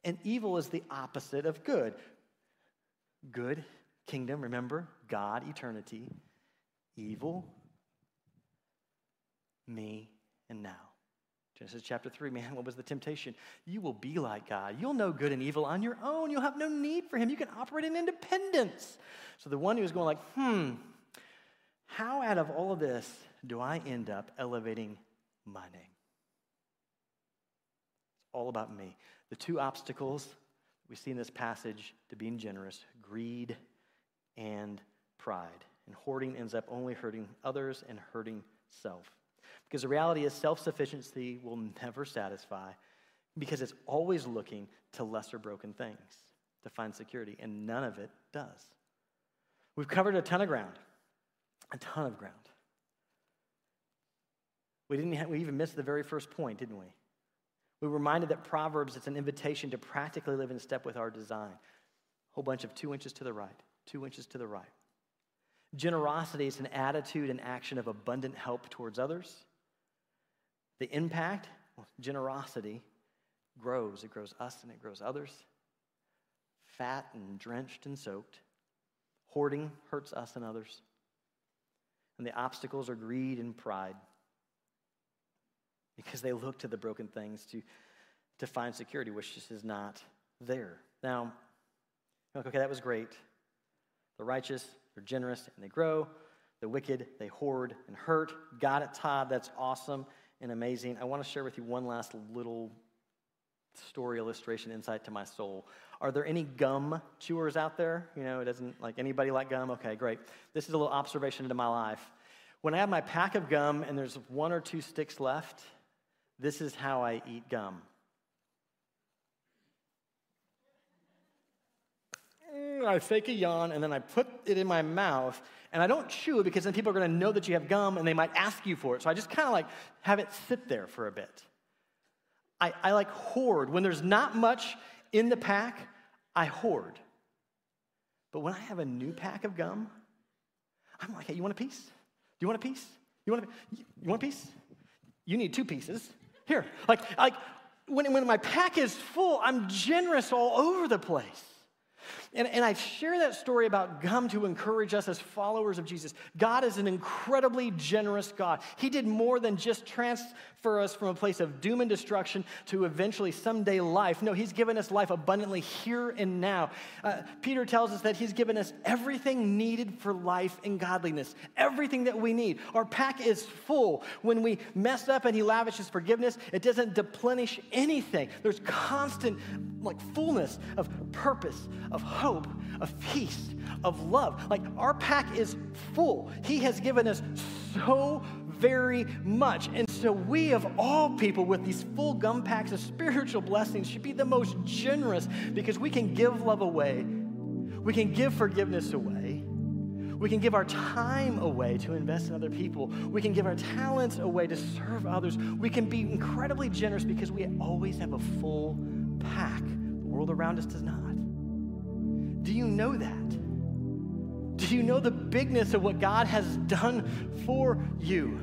And 0.04 0.18
evil 0.24 0.58
is 0.58 0.68
the 0.68 0.84
opposite 0.90 1.46
of 1.46 1.64
good. 1.64 1.94
Good, 3.32 3.64
kingdom, 4.08 4.42
remember, 4.42 4.88
God, 5.08 5.48
eternity. 5.48 6.08
Evil, 6.98 7.46
me, 9.68 10.10
and 10.50 10.62
now. 10.62 10.76
Genesis 11.58 11.84
chapter 11.84 12.10
3, 12.10 12.32
man, 12.32 12.56
what 12.56 12.66
was 12.66 12.76
the 12.76 12.84
temptation? 12.84 13.36
You 13.66 13.82
will 13.82 13.94
be 13.94 14.18
like 14.18 14.50
God. 14.50 14.78
You'll 14.80 14.96
know 14.96 15.12
good 15.12 15.32
and 15.32 15.44
evil 15.44 15.64
on 15.64 15.84
your 15.84 15.96
own. 16.04 16.32
You'll 16.32 16.42
have 16.42 16.58
no 16.58 16.68
need 16.68 17.06
for 17.06 17.18
Him. 17.18 17.30
You 17.30 17.38
can 17.38 17.50
operate 17.60 17.86
in 17.86 17.96
independence. 17.96 18.98
So 19.38 19.50
the 19.50 19.60
one 19.60 19.78
who's 19.78 19.92
going 19.92 20.06
like, 20.06 20.24
hmm, 20.34 20.72
how 21.96 22.22
out 22.22 22.38
of 22.38 22.50
all 22.50 22.72
of 22.72 22.80
this 22.80 23.10
do 23.46 23.60
I 23.60 23.82
end 23.86 24.10
up 24.10 24.32
elevating 24.38 24.98
my 25.46 25.64
name? 25.74 25.92
It's 28.22 28.30
all 28.34 28.50
about 28.50 28.76
me. 28.76 28.96
The 29.30 29.36
two 29.36 29.60
obstacles 29.60 30.28
we 30.90 30.96
see 30.96 31.12
in 31.12 31.18
this 31.18 31.30
passage 31.30 31.94
to 32.10 32.16
being 32.16 32.38
generous 32.38 32.84
greed 33.02 33.58
and 34.38 34.82
pride. 35.18 35.66
And 35.86 35.96
hoarding 35.96 36.36
ends 36.38 36.54
up 36.54 36.66
only 36.70 36.94
hurting 36.94 37.28
others 37.44 37.84
and 37.90 38.00
hurting 38.14 38.44
self. 38.70 39.10
Because 39.68 39.82
the 39.82 39.88
reality 39.88 40.26
is, 40.26 40.34
self 40.34 40.60
sufficiency 40.60 41.40
will 41.44 41.60
never 41.82 42.06
satisfy 42.06 42.72
because 43.38 43.62
it's 43.62 43.74
always 43.86 44.26
looking 44.26 44.68
to 44.94 45.04
lesser 45.04 45.40
broken 45.40 45.74
things 45.74 45.98
to 46.64 46.70
find 46.70 46.94
security, 46.94 47.36
and 47.40 47.66
none 47.66 47.84
of 47.84 47.98
it 47.98 48.10
does. 48.32 48.70
We've 49.76 49.88
covered 49.88 50.16
a 50.16 50.22
ton 50.22 50.42
of 50.42 50.48
ground, 50.48 50.74
a 51.72 51.78
ton 51.78 52.06
of 52.06 52.18
ground. 52.18 52.36
We, 54.90 54.98
didn't 54.98 55.14
have, 55.14 55.30
we 55.30 55.40
even 55.40 55.56
missed 55.56 55.76
the 55.76 55.84
very 55.84 56.04
first 56.04 56.30
point, 56.32 56.60
didn't 56.60 56.78
we? 56.78 56.86
We 57.82 57.88
were 57.88 57.94
reminded 57.94 58.30
that 58.30 58.44
Proverbs, 58.44 58.96
it's 58.96 59.08
an 59.08 59.18
invitation 59.18 59.70
to 59.72 59.78
practically 59.78 60.36
live 60.36 60.52
in 60.52 60.60
step 60.60 60.86
with 60.86 60.98
our 60.98 61.10
design. 61.10 61.52
A 61.52 62.34
whole 62.34 62.44
bunch 62.44 62.64
of 62.64 62.76
two 62.76 62.94
inches 62.94 63.14
to 63.14 63.24
the 63.24 63.34
right, 63.34 63.50
two 63.86 64.06
inches 64.06 64.26
to 64.28 64.38
the 64.38 64.48
right. 64.48 64.70
Generosity 65.76 66.48
is 66.48 66.60
an 66.60 66.68
attitude 66.68 67.30
and 67.30 67.40
action 67.42 67.78
of 67.78 67.88
abundant 67.88 68.36
help 68.36 68.70
towards 68.70 69.00
others. 69.00 69.34
The 70.80 70.94
impact, 70.94 71.48
well, 71.78 71.88
generosity, 72.00 72.82
grows. 73.60 74.04
It 74.04 74.12
grows 74.12 74.34
us 74.40 74.58
and 74.64 74.72
it 74.72 74.82
grows 74.82 75.02
others. 75.04 75.32
Fat 76.66 77.06
and 77.14 77.40
drenched 77.40 77.86
and 77.86 77.98
soaked. 77.98 78.40
Hoarding 79.28 79.72
hurts 79.90 80.12
us 80.14 80.36
and 80.36 80.44
others. 80.44 80.82
And 82.22 82.28
the 82.28 82.36
obstacles 82.36 82.88
are 82.88 82.94
greed 82.94 83.40
and 83.40 83.58
pride 83.58 83.96
because 85.98 86.22
they 86.22 86.34
look 86.34 86.60
to 86.60 86.68
the 86.68 86.78
broken 86.78 87.08
things 87.08 87.48
to, 87.48 87.64
to 88.38 88.46
find 88.46 88.76
security, 88.76 89.10
which 89.10 89.34
just 89.34 89.50
is 89.50 89.64
not 89.64 90.00
there. 90.40 90.78
Now, 91.02 91.34
okay, 92.36 92.60
that 92.60 92.70
was 92.70 92.80
great. 92.80 93.08
The 94.20 94.24
righteous, 94.24 94.64
they're 94.94 95.04
generous 95.04 95.50
and 95.56 95.66
they 95.66 95.68
grow. 95.68 96.08
The 96.60 96.70
wicked, 96.70 97.08
they 97.18 97.26
hoard 97.26 97.74
and 97.88 97.96
hurt. 97.98 98.32
Got 98.60 98.84
it, 98.84 98.94
Tod. 98.94 99.28
That's 99.28 99.50
awesome 99.58 100.06
and 100.42 100.52
amazing. 100.52 101.00
I 101.02 101.06
want 101.06 101.24
to 101.24 101.28
share 101.28 101.44
with 101.44 101.58
you 101.58 101.64
one 101.64 101.88
last 101.88 102.14
little 102.36 102.72
story, 103.88 104.18
illustration, 104.18 104.72
insight 104.72 105.04
to 105.06 105.12
my 105.12 105.24
soul. 105.24 105.66
Are 106.00 106.12
there 106.12 106.26
any 106.26 106.44
gum 106.44 107.02
chewers 107.20 107.58
out 107.58 107.78
there? 107.78 108.10
You 108.16 108.24
know, 108.24 108.40
it 108.40 108.46
doesn't 108.46 108.82
like 108.82 108.96
anybody 108.98 109.32
like 109.32 109.50
gum? 109.50 109.72
Okay, 109.72 109.96
great. 109.96 110.20
This 110.54 110.68
is 110.68 110.74
a 110.74 110.78
little 110.78 110.92
observation 110.92 111.46
into 111.46 111.56
my 111.56 111.68
life. 111.68 112.02
When 112.62 112.74
I 112.74 112.78
have 112.78 112.90
my 112.90 113.02
pack 113.02 113.36
of 113.36 113.50
gum 113.50 113.84
and 113.84 113.98
there's 113.98 114.18
one 114.30 114.52
or 114.52 114.62
two 114.62 114.82
sticks 114.82 115.20
left, 115.20 115.62
this 116.40 116.62
is 116.62 116.76
how 116.76 117.04
I 117.04 117.22
eat 117.28 117.50
gum. 117.50 117.82
Mm, 122.56 122.86
I 122.86 123.00
fake 123.00 123.28
a 123.30 123.32
yawn 123.32 123.72
and 123.72 123.84
then 123.84 123.94
I 123.94 124.00
put 124.00 124.28
it 124.46 124.58
in 124.58 124.68
my 124.68 124.82
mouth 124.82 125.42
and 125.72 125.82
I 125.82 125.88
don't 125.88 126.10
chew 126.10 126.44
because 126.44 126.66
then 126.66 126.74
people 126.74 126.90
are 126.90 126.94
going 126.94 127.10
to 127.10 127.18
know 127.18 127.32
that 127.32 127.48
you 127.48 127.54
have 127.54 127.70
gum 127.70 127.98
and 127.98 128.08
they 128.08 128.14
might 128.14 128.32
ask 128.36 128.66
you 128.66 128.76
for 128.76 128.96
it. 128.96 129.04
So 129.04 129.10
I 129.10 129.14
just 129.14 129.30
kind 129.30 129.48
of 129.48 129.54
like 129.54 129.68
have 130.02 130.20
it 130.20 130.28
sit 130.48 130.68
there 130.68 130.88
for 130.88 131.08
a 131.08 131.12
bit. 131.12 131.44
I, 132.62 132.74
I 132.84 132.92
like 132.92 133.10
hoard. 133.10 133.70
When 133.70 133.84
there's 133.84 134.04
not 134.04 134.36
much 134.36 134.76
in 135.12 135.30
the 135.30 135.36
pack, 135.36 135.80
I 136.36 136.46
hoard. 136.46 137.00
But 138.32 138.40
when 138.40 138.54
I 138.54 138.60
have 138.60 138.80
a 138.80 138.86
new 138.86 139.12
pack 139.12 139.44
of 139.44 139.58
gum, 139.58 139.90
I'm 141.00 141.14
like, 141.16 141.26
hey, 141.26 141.34
you 141.34 141.42
want 141.42 141.52
a 141.52 141.56
piece? 141.56 141.80
Do 141.80 141.92
you 142.42 142.48
want 142.48 142.64
a 142.64 142.68
piece? 142.68 142.86
You 143.26 143.34
want 143.34 143.46
a, 143.46 143.48
you 144.02 144.10
want 144.10 144.24
a 144.24 144.26
piece? 144.26 144.48
You 145.26 145.38
need 145.38 145.54
two 145.54 145.66
pieces. 145.66 146.08
Here. 146.46 146.66
Like, 146.88 147.18
like 147.18 147.34
when, 147.88 148.12
when 148.14 148.26
my 148.26 148.38
pack 148.38 148.78
is 148.78 148.94
full, 148.94 149.40
I'm 149.44 149.68
generous 149.68 150.32
all 150.32 150.60
over 150.60 150.88
the 150.88 151.00
place. 151.00 151.44
And, 152.34 152.48
and 152.48 152.64
I 152.64 152.74
share 152.74 153.20
that 153.20 153.36
story 153.36 153.66
about 153.66 154.02
gum 154.02 154.28
to 154.30 154.46
encourage 154.46 154.94
us 154.94 155.08
as 155.08 155.20
followers 155.20 155.78
of 155.78 155.86
Jesus. 155.86 156.14
God 156.38 156.64
is 156.64 156.78
an 156.78 156.88
incredibly 156.88 157.72
generous 157.72 158.34
God. 158.36 158.62
He 158.78 158.90
did 158.90 159.06
more 159.06 159.40
than 159.40 159.58
just 159.58 159.86
transfer 160.62 160.80
us 160.80 160.94
from 160.94 161.08
a 161.08 161.14
place 161.14 161.40
of 161.40 161.60
doom 161.60 161.82
and 161.82 161.90
destruction 161.90 162.44
to 162.68 162.86
eventually 162.86 163.32
someday 163.32 163.80
life. 163.80 164.22
No, 164.22 164.34
He's 164.34 164.54
given 164.54 164.78
us 164.78 164.92
life 164.92 165.10
abundantly 165.10 165.60
here 165.60 166.12
and 166.12 166.40
now. 166.40 166.70
Uh, 167.04 167.24
Peter 167.42 167.66
tells 167.66 167.90
us 167.90 168.02
that 168.02 168.16
He's 168.16 168.32
given 168.32 168.58
us 168.58 168.72
everything 168.86 169.58
needed 169.58 169.98
for 169.98 170.14
life 170.14 170.58
and 170.64 170.80
godliness, 170.80 171.34
everything 171.58 172.04
that 172.04 172.16
we 172.16 172.32
need. 172.32 172.60
Our 172.76 172.86
pack 172.86 173.26
is 173.26 173.42
full. 173.44 174.04
When 174.22 174.44
we 174.44 174.60
mess 174.76 175.10
up 175.10 175.26
and 175.26 175.36
He 175.36 175.42
lavishes 175.42 175.90
forgiveness, 175.90 176.38
it 176.54 176.62
doesn't 176.62 176.94
deplenish 176.94 177.60
anything. 177.72 178.30
There's 178.44 178.60
constant, 178.60 179.40
like, 179.82 180.00
fullness 180.14 180.60
of 180.78 180.90
purpose, 181.12 181.68
of 181.92 182.04
hope, 182.04 182.48
of 182.82 182.94
peace, 183.00 183.50
of 183.84 184.12
love. 184.12 184.48
Like 184.48 184.62
our 184.78 184.94
pack 184.94 185.36
is 185.36 185.56
full. 185.96 186.30
He 186.46 186.60
has 186.60 186.80
given 186.80 187.08
us 187.08 187.24
so 187.74 188.22
very 188.62 189.06
much. 189.24 189.70
And 189.74 189.90
so 190.02 190.12
we, 190.12 190.52
of 190.52 190.68
all 190.80 191.12
people, 191.12 191.46
with 191.46 191.64
these 191.64 191.84
full 191.96 192.16
gum 192.16 192.44
packs 192.44 192.72
of 192.72 192.80
spiritual 192.80 193.42
blessings, 193.42 193.88
should 193.88 194.02
be 194.02 194.14
the 194.14 194.26
most 194.26 194.56
generous 194.64 195.28
because 195.54 195.78
we 195.78 195.90
can 195.90 196.14
give 196.14 196.42
love 196.42 196.62
away, 196.62 197.06
we 197.80 197.94
can 197.94 198.12
give 198.12 198.34
forgiveness 198.34 198.94
away. 198.94 199.44
We 200.22 200.30
can 200.30 200.40
give 200.40 200.54
our 200.54 200.66
time 200.66 201.40
away 201.40 201.80
to 201.80 201.94
invest 201.94 202.28
in 202.28 202.36
other 202.36 202.52
people. 202.52 202.88
We 203.10 203.24
can 203.24 203.34
give 203.34 203.48
our 203.48 203.56
talents 203.56 204.20
away 204.20 204.46
to 204.46 204.56
serve 204.56 205.08
others. 205.08 205.36
We 205.36 205.68
can 205.68 205.86
be 205.86 206.02
incredibly 206.02 206.70
generous 206.70 207.04
because 207.04 207.32
we 207.32 207.48
always 207.60 207.98
have 207.98 208.14
a 208.14 208.20
full 208.40 208.78
pack. 209.20 209.64
The 209.64 210.08
world 210.08 210.30
around 210.30 210.60
us 210.60 210.68
does 210.68 210.84
not. 210.84 212.44
Do 212.44 212.54
you 212.54 212.68
know 212.68 212.96
that? 212.96 213.30
Do 214.58 214.76
you 214.76 214.84
know 214.84 215.00
the 215.00 215.10
bigness 215.10 215.74
of 215.74 215.82
what 215.82 216.00
God 216.00 216.28
has 216.28 216.46
done 216.68 217.42
for 217.44 217.84
you? 218.00 218.40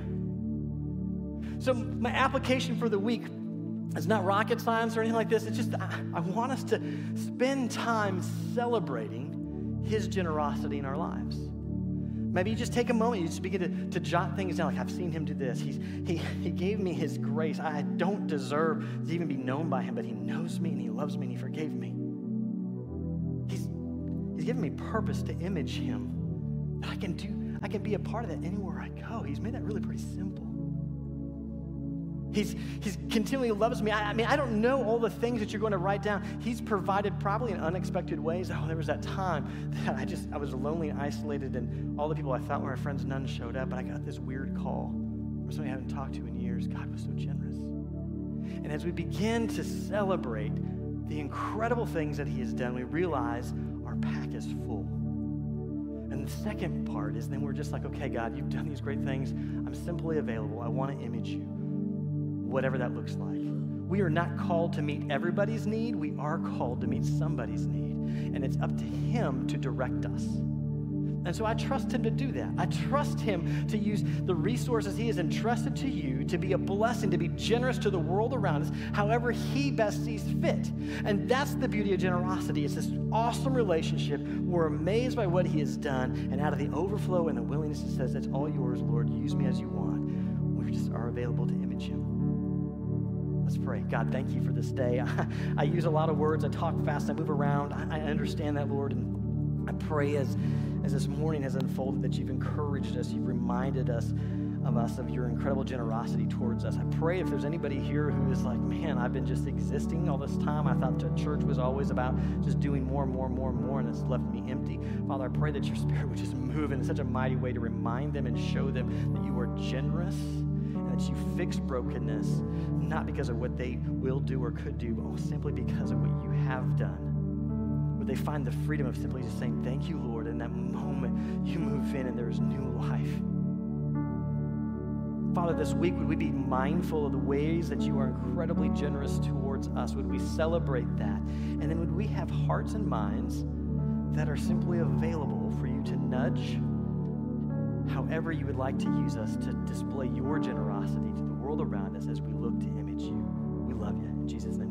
So, 1.58 1.74
my 1.74 2.10
application 2.10 2.78
for 2.78 2.88
the 2.88 2.98
week 2.98 3.24
is 3.96 4.06
not 4.06 4.24
rocket 4.24 4.60
science 4.60 4.96
or 4.96 5.00
anything 5.00 5.16
like 5.16 5.28
this. 5.28 5.44
It's 5.44 5.56
just, 5.56 5.74
I, 5.74 6.00
I 6.14 6.20
want 6.20 6.52
us 6.52 6.62
to 6.64 6.80
spend 7.16 7.70
time 7.70 8.22
celebrating 8.54 9.84
His 9.84 10.08
generosity 10.08 10.78
in 10.78 10.84
our 10.84 10.96
lives. 10.96 11.36
Maybe 12.30 12.50
you 12.50 12.56
just 12.56 12.72
take 12.72 12.90
a 12.90 12.94
moment, 12.94 13.22
you 13.22 13.28
just 13.28 13.42
begin 13.42 13.60
to, 13.62 13.90
to 13.90 14.00
jot 14.00 14.36
things 14.36 14.58
down. 14.58 14.74
Like, 14.74 14.78
I've 14.78 14.90
seen 14.90 15.10
him 15.10 15.24
do 15.24 15.32
this. 15.34 15.58
He's, 15.60 15.80
he, 16.06 16.18
he 16.42 16.50
gave 16.50 16.78
me 16.78 16.92
his 16.92 17.16
grace. 17.16 17.58
I 17.58 17.82
don't 17.82 18.26
deserve 18.26 18.86
to 19.06 19.12
even 19.12 19.26
be 19.26 19.36
known 19.36 19.70
by 19.70 19.82
him, 19.82 19.94
but 19.94 20.04
he 20.04 20.12
knows 20.12 20.60
me 20.60 20.70
and 20.70 20.80
he 20.80 20.90
loves 20.90 21.16
me 21.16 21.26
and 21.26 21.36
he 21.36 21.40
forgave 21.40 21.72
me 21.72 21.94
He's, 23.48 23.68
he's 24.36 24.44
given 24.44 24.60
me 24.60 24.70
purpose 24.70 25.22
to 25.22 25.32
image 25.38 25.78
him. 25.78 26.82
I 26.86 26.96
can 26.96 27.14
do, 27.14 27.58
I 27.62 27.68
can 27.68 27.82
be 27.82 27.94
a 27.94 27.98
part 27.98 28.24
of 28.24 28.30
that 28.30 28.46
anywhere 28.46 28.80
I 28.80 28.88
go. 28.88 29.22
He's 29.22 29.40
made 29.40 29.54
that 29.54 29.62
really 29.64 29.80
pretty 29.80 30.02
simple. 30.02 30.47
He's, 32.32 32.54
he's 32.80 32.98
continually 33.10 33.50
loves 33.52 33.82
me. 33.82 33.90
I, 33.90 34.10
I, 34.10 34.12
mean, 34.12 34.26
I 34.26 34.36
don't 34.36 34.60
know 34.60 34.84
all 34.84 34.98
the 34.98 35.10
things 35.10 35.40
that 35.40 35.52
you're 35.52 35.60
going 35.60 35.72
to 35.72 35.78
write 35.78 36.02
down. 36.02 36.22
He's 36.40 36.60
provided 36.60 37.18
probably 37.18 37.52
in 37.52 37.60
unexpected 37.60 38.20
ways. 38.20 38.50
Oh, 38.50 38.66
there 38.66 38.76
was 38.76 38.86
that 38.86 39.02
time 39.02 39.72
that 39.84 39.96
I 39.96 40.04
just, 40.04 40.28
I 40.32 40.36
was 40.36 40.52
lonely 40.52 40.90
and 40.90 41.00
isolated, 41.00 41.56
and 41.56 41.98
all 41.98 42.08
the 42.08 42.14
people 42.14 42.32
I 42.32 42.38
thought 42.38 42.62
were 42.62 42.70
my 42.70 42.82
friends, 42.82 43.04
none 43.04 43.26
showed 43.26 43.56
up, 43.56 43.70
But 43.70 43.78
I 43.78 43.82
got 43.82 44.04
this 44.04 44.18
weird 44.18 44.56
call 44.56 44.90
from 44.90 45.50
somebody 45.50 45.70
I 45.70 45.72
haven't 45.72 45.88
talked 45.88 46.14
to 46.14 46.26
in 46.26 46.38
years. 46.38 46.66
God 46.66 46.92
was 46.92 47.02
so 47.02 47.10
generous. 47.10 47.56
And 47.56 48.72
as 48.72 48.84
we 48.84 48.90
begin 48.90 49.48
to 49.48 49.64
celebrate 49.64 50.52
the 51.08 51.20
incredible 51.20 51.86
things 51.86 52.18
that 52.18 52.26
He 52.26 52.40
has 52.40 52.52
done, 52.52 52.74
we 52.74 52.82
realize 52.82 53.54
our 53.86 53.96
pack 53.96 54.34
is 54.34 54.44
full. 54.66 54.86
And 56.10 56.26
the 56.26 56.30
second 56.30 56.84
part 56.86 57.16
is 57.16 57.28
then 57.28 57.40
we're 57.40 57.52
just 57.52 57.72
like, 57.72 57.84
okay, 57.84 58.08
God, 58.08 58.36
you've 58.36 58.50
done 58.50 58.68
these 58.68 58.80
great 58.80 59.02
things. 59.02 59.30
I'm 59.30 59.74
simply 59.74 60.18
available. 60.18 60.60
I 60.60 60.68
want 60.68 60.98
to 60.98 61.04
image 61.04 61.28
you, 61.28 61.46
whatever 62.48 62.78
that 62.78 62.94
looks 62.94 63.14
like. 63.14 63.38
We 63.88 64.00
are 64.00 64.10
not 64.10 64.36
called 64.38 64.72
to 64.74 64.82
meet 64.82 65.10
everybody's 65.10 65.66
need. 65.66 65.96
We 65.96 66.14
are 66.18 66.38
called 66.38 66.80
to 66.82 66.86
meet 66.86 67.04
somebody's 67.04 67.66
need. 67.66 68.34
And 68.34 68.44
it's 68.44 68.58
up 68.58 68.76
to 68.76 68.84
Him 68.84 69.46
to 69.48 69.56
direct 69.56 70.04
us. 70.04 70.24
And 71.28 71.36
so 71.36 71.44
I 71.44 71.52
trust 71.52 71.92
him 71.92 72.02
to 72.04 72.10
do 72.10 72.32
that. 72.32 72.48
I 72.56 72.64
trust 72.64 73.20
him 73.20 73.66
to 73.68 73.76
use 73.76 74.02
the 74.24 74.34
resources 74.34 74.96
he 74.96 75.08
has 75.08 75.18
entrusted 75.18 75.76
to 75.76 75.86
you 75.86 76.24
to 76.24 76.38
be 76.38 76.52
a 76.52 76.58
blessing, 76.58 77.10
to 77.10 77.18
be 77.18 77.28
generous 77.28 77.76
to 77.78 77.90
the 77.90 77.98
world 77.98 78.32
around 78.32 78.62
us, 78.62 78.70
however 78.94 79.30
he 79.30 79.70
best 79.70 80.02
sees 80.06 80.22
fit. 80.40 80.70
And 81.04 81.28
that's 81.28 81.54
the 81.56 81.68
beauty 81.68 81.92
of 81.92 82.00
generosity. 82.00 82.64
It's 82.64 82.76
this 82.76 82.90
awesome 83.12 83.52
relationship. 83.52 84.22
We're 84.22 84.68
amazed 84.68 85.18
by 85.18 85.26
what 85.26 85.44
he 85.44 85.58
has 85.60 85.76
done, 85.76 86.30
and 86.32 86.40
out 86.40 86.54
of 86.54 86.58
the 86.58 86.70
overflow 86.74 87.28
and 87.28 87.36
the 87.36 87.42
willingness, 87.42 87.82
it 87.82 87.94
says, 87.94 88.14
It's 88.14 88.28
all 88.32 88.48
yours, 88.48 88.80
Lord. 88.80 89.10
Use 89.10 89.34
me 89.34 89.46
as 89.46 89.60
you 89.60 89.68
want. 89.68 90.08
We 90.56 90.70
just 90.72 90.90
are 90.92 91.08
available 91.08 91.46
to 91.46 91.52
image 91.52 91.88
him. 91.88 92.07
Pray. 93.64 93.80
God, 93.80 94.10
thank 94.12 94.30
you 94.30 94.42
for 94.42 94.52
this 94.52 94.70
day. 94.70 95.00
I, 95.00 95.26
I, 95.58 95.62
use 95.64 95.84
a 95.84 95.90
lot 95.90 96.08
of 96.08 96.18
words. 96.18 96.44
I 96.44 96.48
talk 96.48 96.74
fast. 96.84 97.10
I 97.10 97.12
move 97.12 97.30
around. 97.30 97.72
I, 97.72 97.98
I 97.98 98.00
understand 98.00 98.56
that, 98.56 98.68
Lord. 98.68 98.92
And 98.92 99.68
I 99.68 99.72
pray 99.72 100.16
as 100.16 100.36
as 100.84 100.92
this 100.92 101.06
morning 101.06 101.42
has 101.42 101.54
unfolded, 101.54 102.02
that 102.02 102.14
you've 102.18 102.30
encouraged 102.30 102.96
us, 102.96 103.10
you've 103.10 103.26
reminded 103.26 103.90
us 103.90 104.12
of 104.64 104.76
us, 104.76 104.98
of 104.98 105.08
your 105.10 105.28
incredible 105.28 105.64
generosity 105.64 106.26
towards 106.26 106.64
us. 106.64 106.76
I 106.76 106.84
pray 106.96 107.20
if 107.20 107.28
there's 107.28 107.44
anybody 107.44 107.78
here 107.78 108.10
who 108.10 108.30
is 108.30 108.42
like, 108.42 108.58
man, 108.58 108.98
I've 108.98 109.12
been 109.12 109.26
just 109.26 109.46
existing 109.46 110.08
all 110.08 110.18
this 110.18 110.36
time. 110.38 110.66
I 110.66 110.74
thought 110.74 110.98
the 110.98 111.10
church 111.22 111.42
was 111.42 111.58
always 111.58 111.90
about 111.90 112.14
just 112.42 112.60
doing 112.60 112.84
more 112.84 113.04
and 113.04 113.12
more 113.12 113.26
and 113.26 113.34
more 113.34 113.50
and 113.50 113.60
more, 113.60 113.80
and 113.80 113.88
it's 113.88 114.02
left 114.02 114.24
me 114.24 114.44
empty. 114.50 114.78
Father, 115.06 115.24
I 115.26 115.28
pray 115.28 115.50
that 115.52 115.64
your 115.64 115.76
spirit 115.86 116.08
would 116.08 116.18
just 116.18 116.34
move 116.34 116.72
in 116.72 116.84
such 116.84 116.98
a 116.98 117.04
mighty 117.04 117.36
way 117.36 117.52
to 117.52 117.60
remind 117.60 118.12
them 118.12 118.26
and 118.26 118.38
show 118.38 118.70
them 118.70 119.12
that 119.14 119.24
you 119.24 119.38
are 119.38 119.46
generous 119.58 120.16
you 121.06 121.14
fix 121.36 121.58
brokenness, 121.58 122.26
not 122.72 123.06
because 123.06 123.28
of 123.28 123.36
what 123.36 123.56
they 123.56 123.78
will 123.86 124.20
do 124.20 124.42
or 124.42 124.50
could 124.50 124.78
do, 124.78 124.94
but 124.94 125.20
simply 125.20 125.52
because 125.52 125.90
of 125.90 126.00
what 126.00 126.10
you 126.24 126.30
have 126.30 126.76
done 126.76 127.98
Would 127.98 128.08
they 128.08 128.14
find 128.14 128.46
the 128.46 128.52
freedom 128.64 128.86
of 128.86 128.96
simply 128.96 129.22
just 129.22 129.38
saying, 129.38 129.62
Thank 129.62 129.88
you, 129.88 129.98
Lord. 130.00 130.26
In 130.26 130.38
that 130.38 130.50
moment, 130.50 131.46
you 131.46 131.58
move 131.58 131.94
in 131.94 132.06
and 132.06 132.18
there's 132.18 132.40
new 132.40 132.64
life. 132.78 133.20
Father, 135.34 135.52
this 135.52 135.74
week, 135.74 135.94
would 135.96 136.08
we 136.08 136.16
be 136.16 136.30
mindful 136.30 137.06
of 137.06 137.12
the 137.12 137.18
ways 137.18 137.68
that 137.68 137.80
you 137.80 137.98
are 137.98 138.08
incredibly 138.08 138.70
generous 138.70 139.18
towards 139.18 139.68
us? 139.68 139.94
Would 139.94 140.10
we 140.10 140.18
celebrate 140.18 140.96
that? 140.96 141.20
And 141.20 141.62
then 141.62 141.78
would 141.78 141.92
we 141.92 142.06
have 142.08 142.30
hearts 142.30 142.72
and 142.72 142.86
minds 142.86 143.44
that 144.16 144.28
are 144.28 144.36
simply 144.36 144.78
available 144.78 145.54
for 145.60 145.66
you 145.66 145.82
to 145.84 145.96
nudge 145.96 146.58
however 147.90 148.32
you 148.32 148.46
would 148.46 148.56
like 148.56 148.78
to 148.78 148.86
use 148.86 149.16
us 149.16 149.36
to 149.36 149.52
display 149.66 150.08
your 150.08 150.38
generosity 150.38 151.10
to 151.16 151.24
the 151.24 151.34
world 151.34 151.60
around 151.60 151.96
us 151.96 152.08
as 152.08 152.20
we 152.20 152.32
look 152.32 152.58
to 152.60 152.66
image 152.66 153.02
you? 153.02 153.24
We 153.66 153.74
love 153.74 154.00
you. 154.00 154.08
In 154.08 154.28
Jesus' 154.28 154.56
name. 154.56 154.67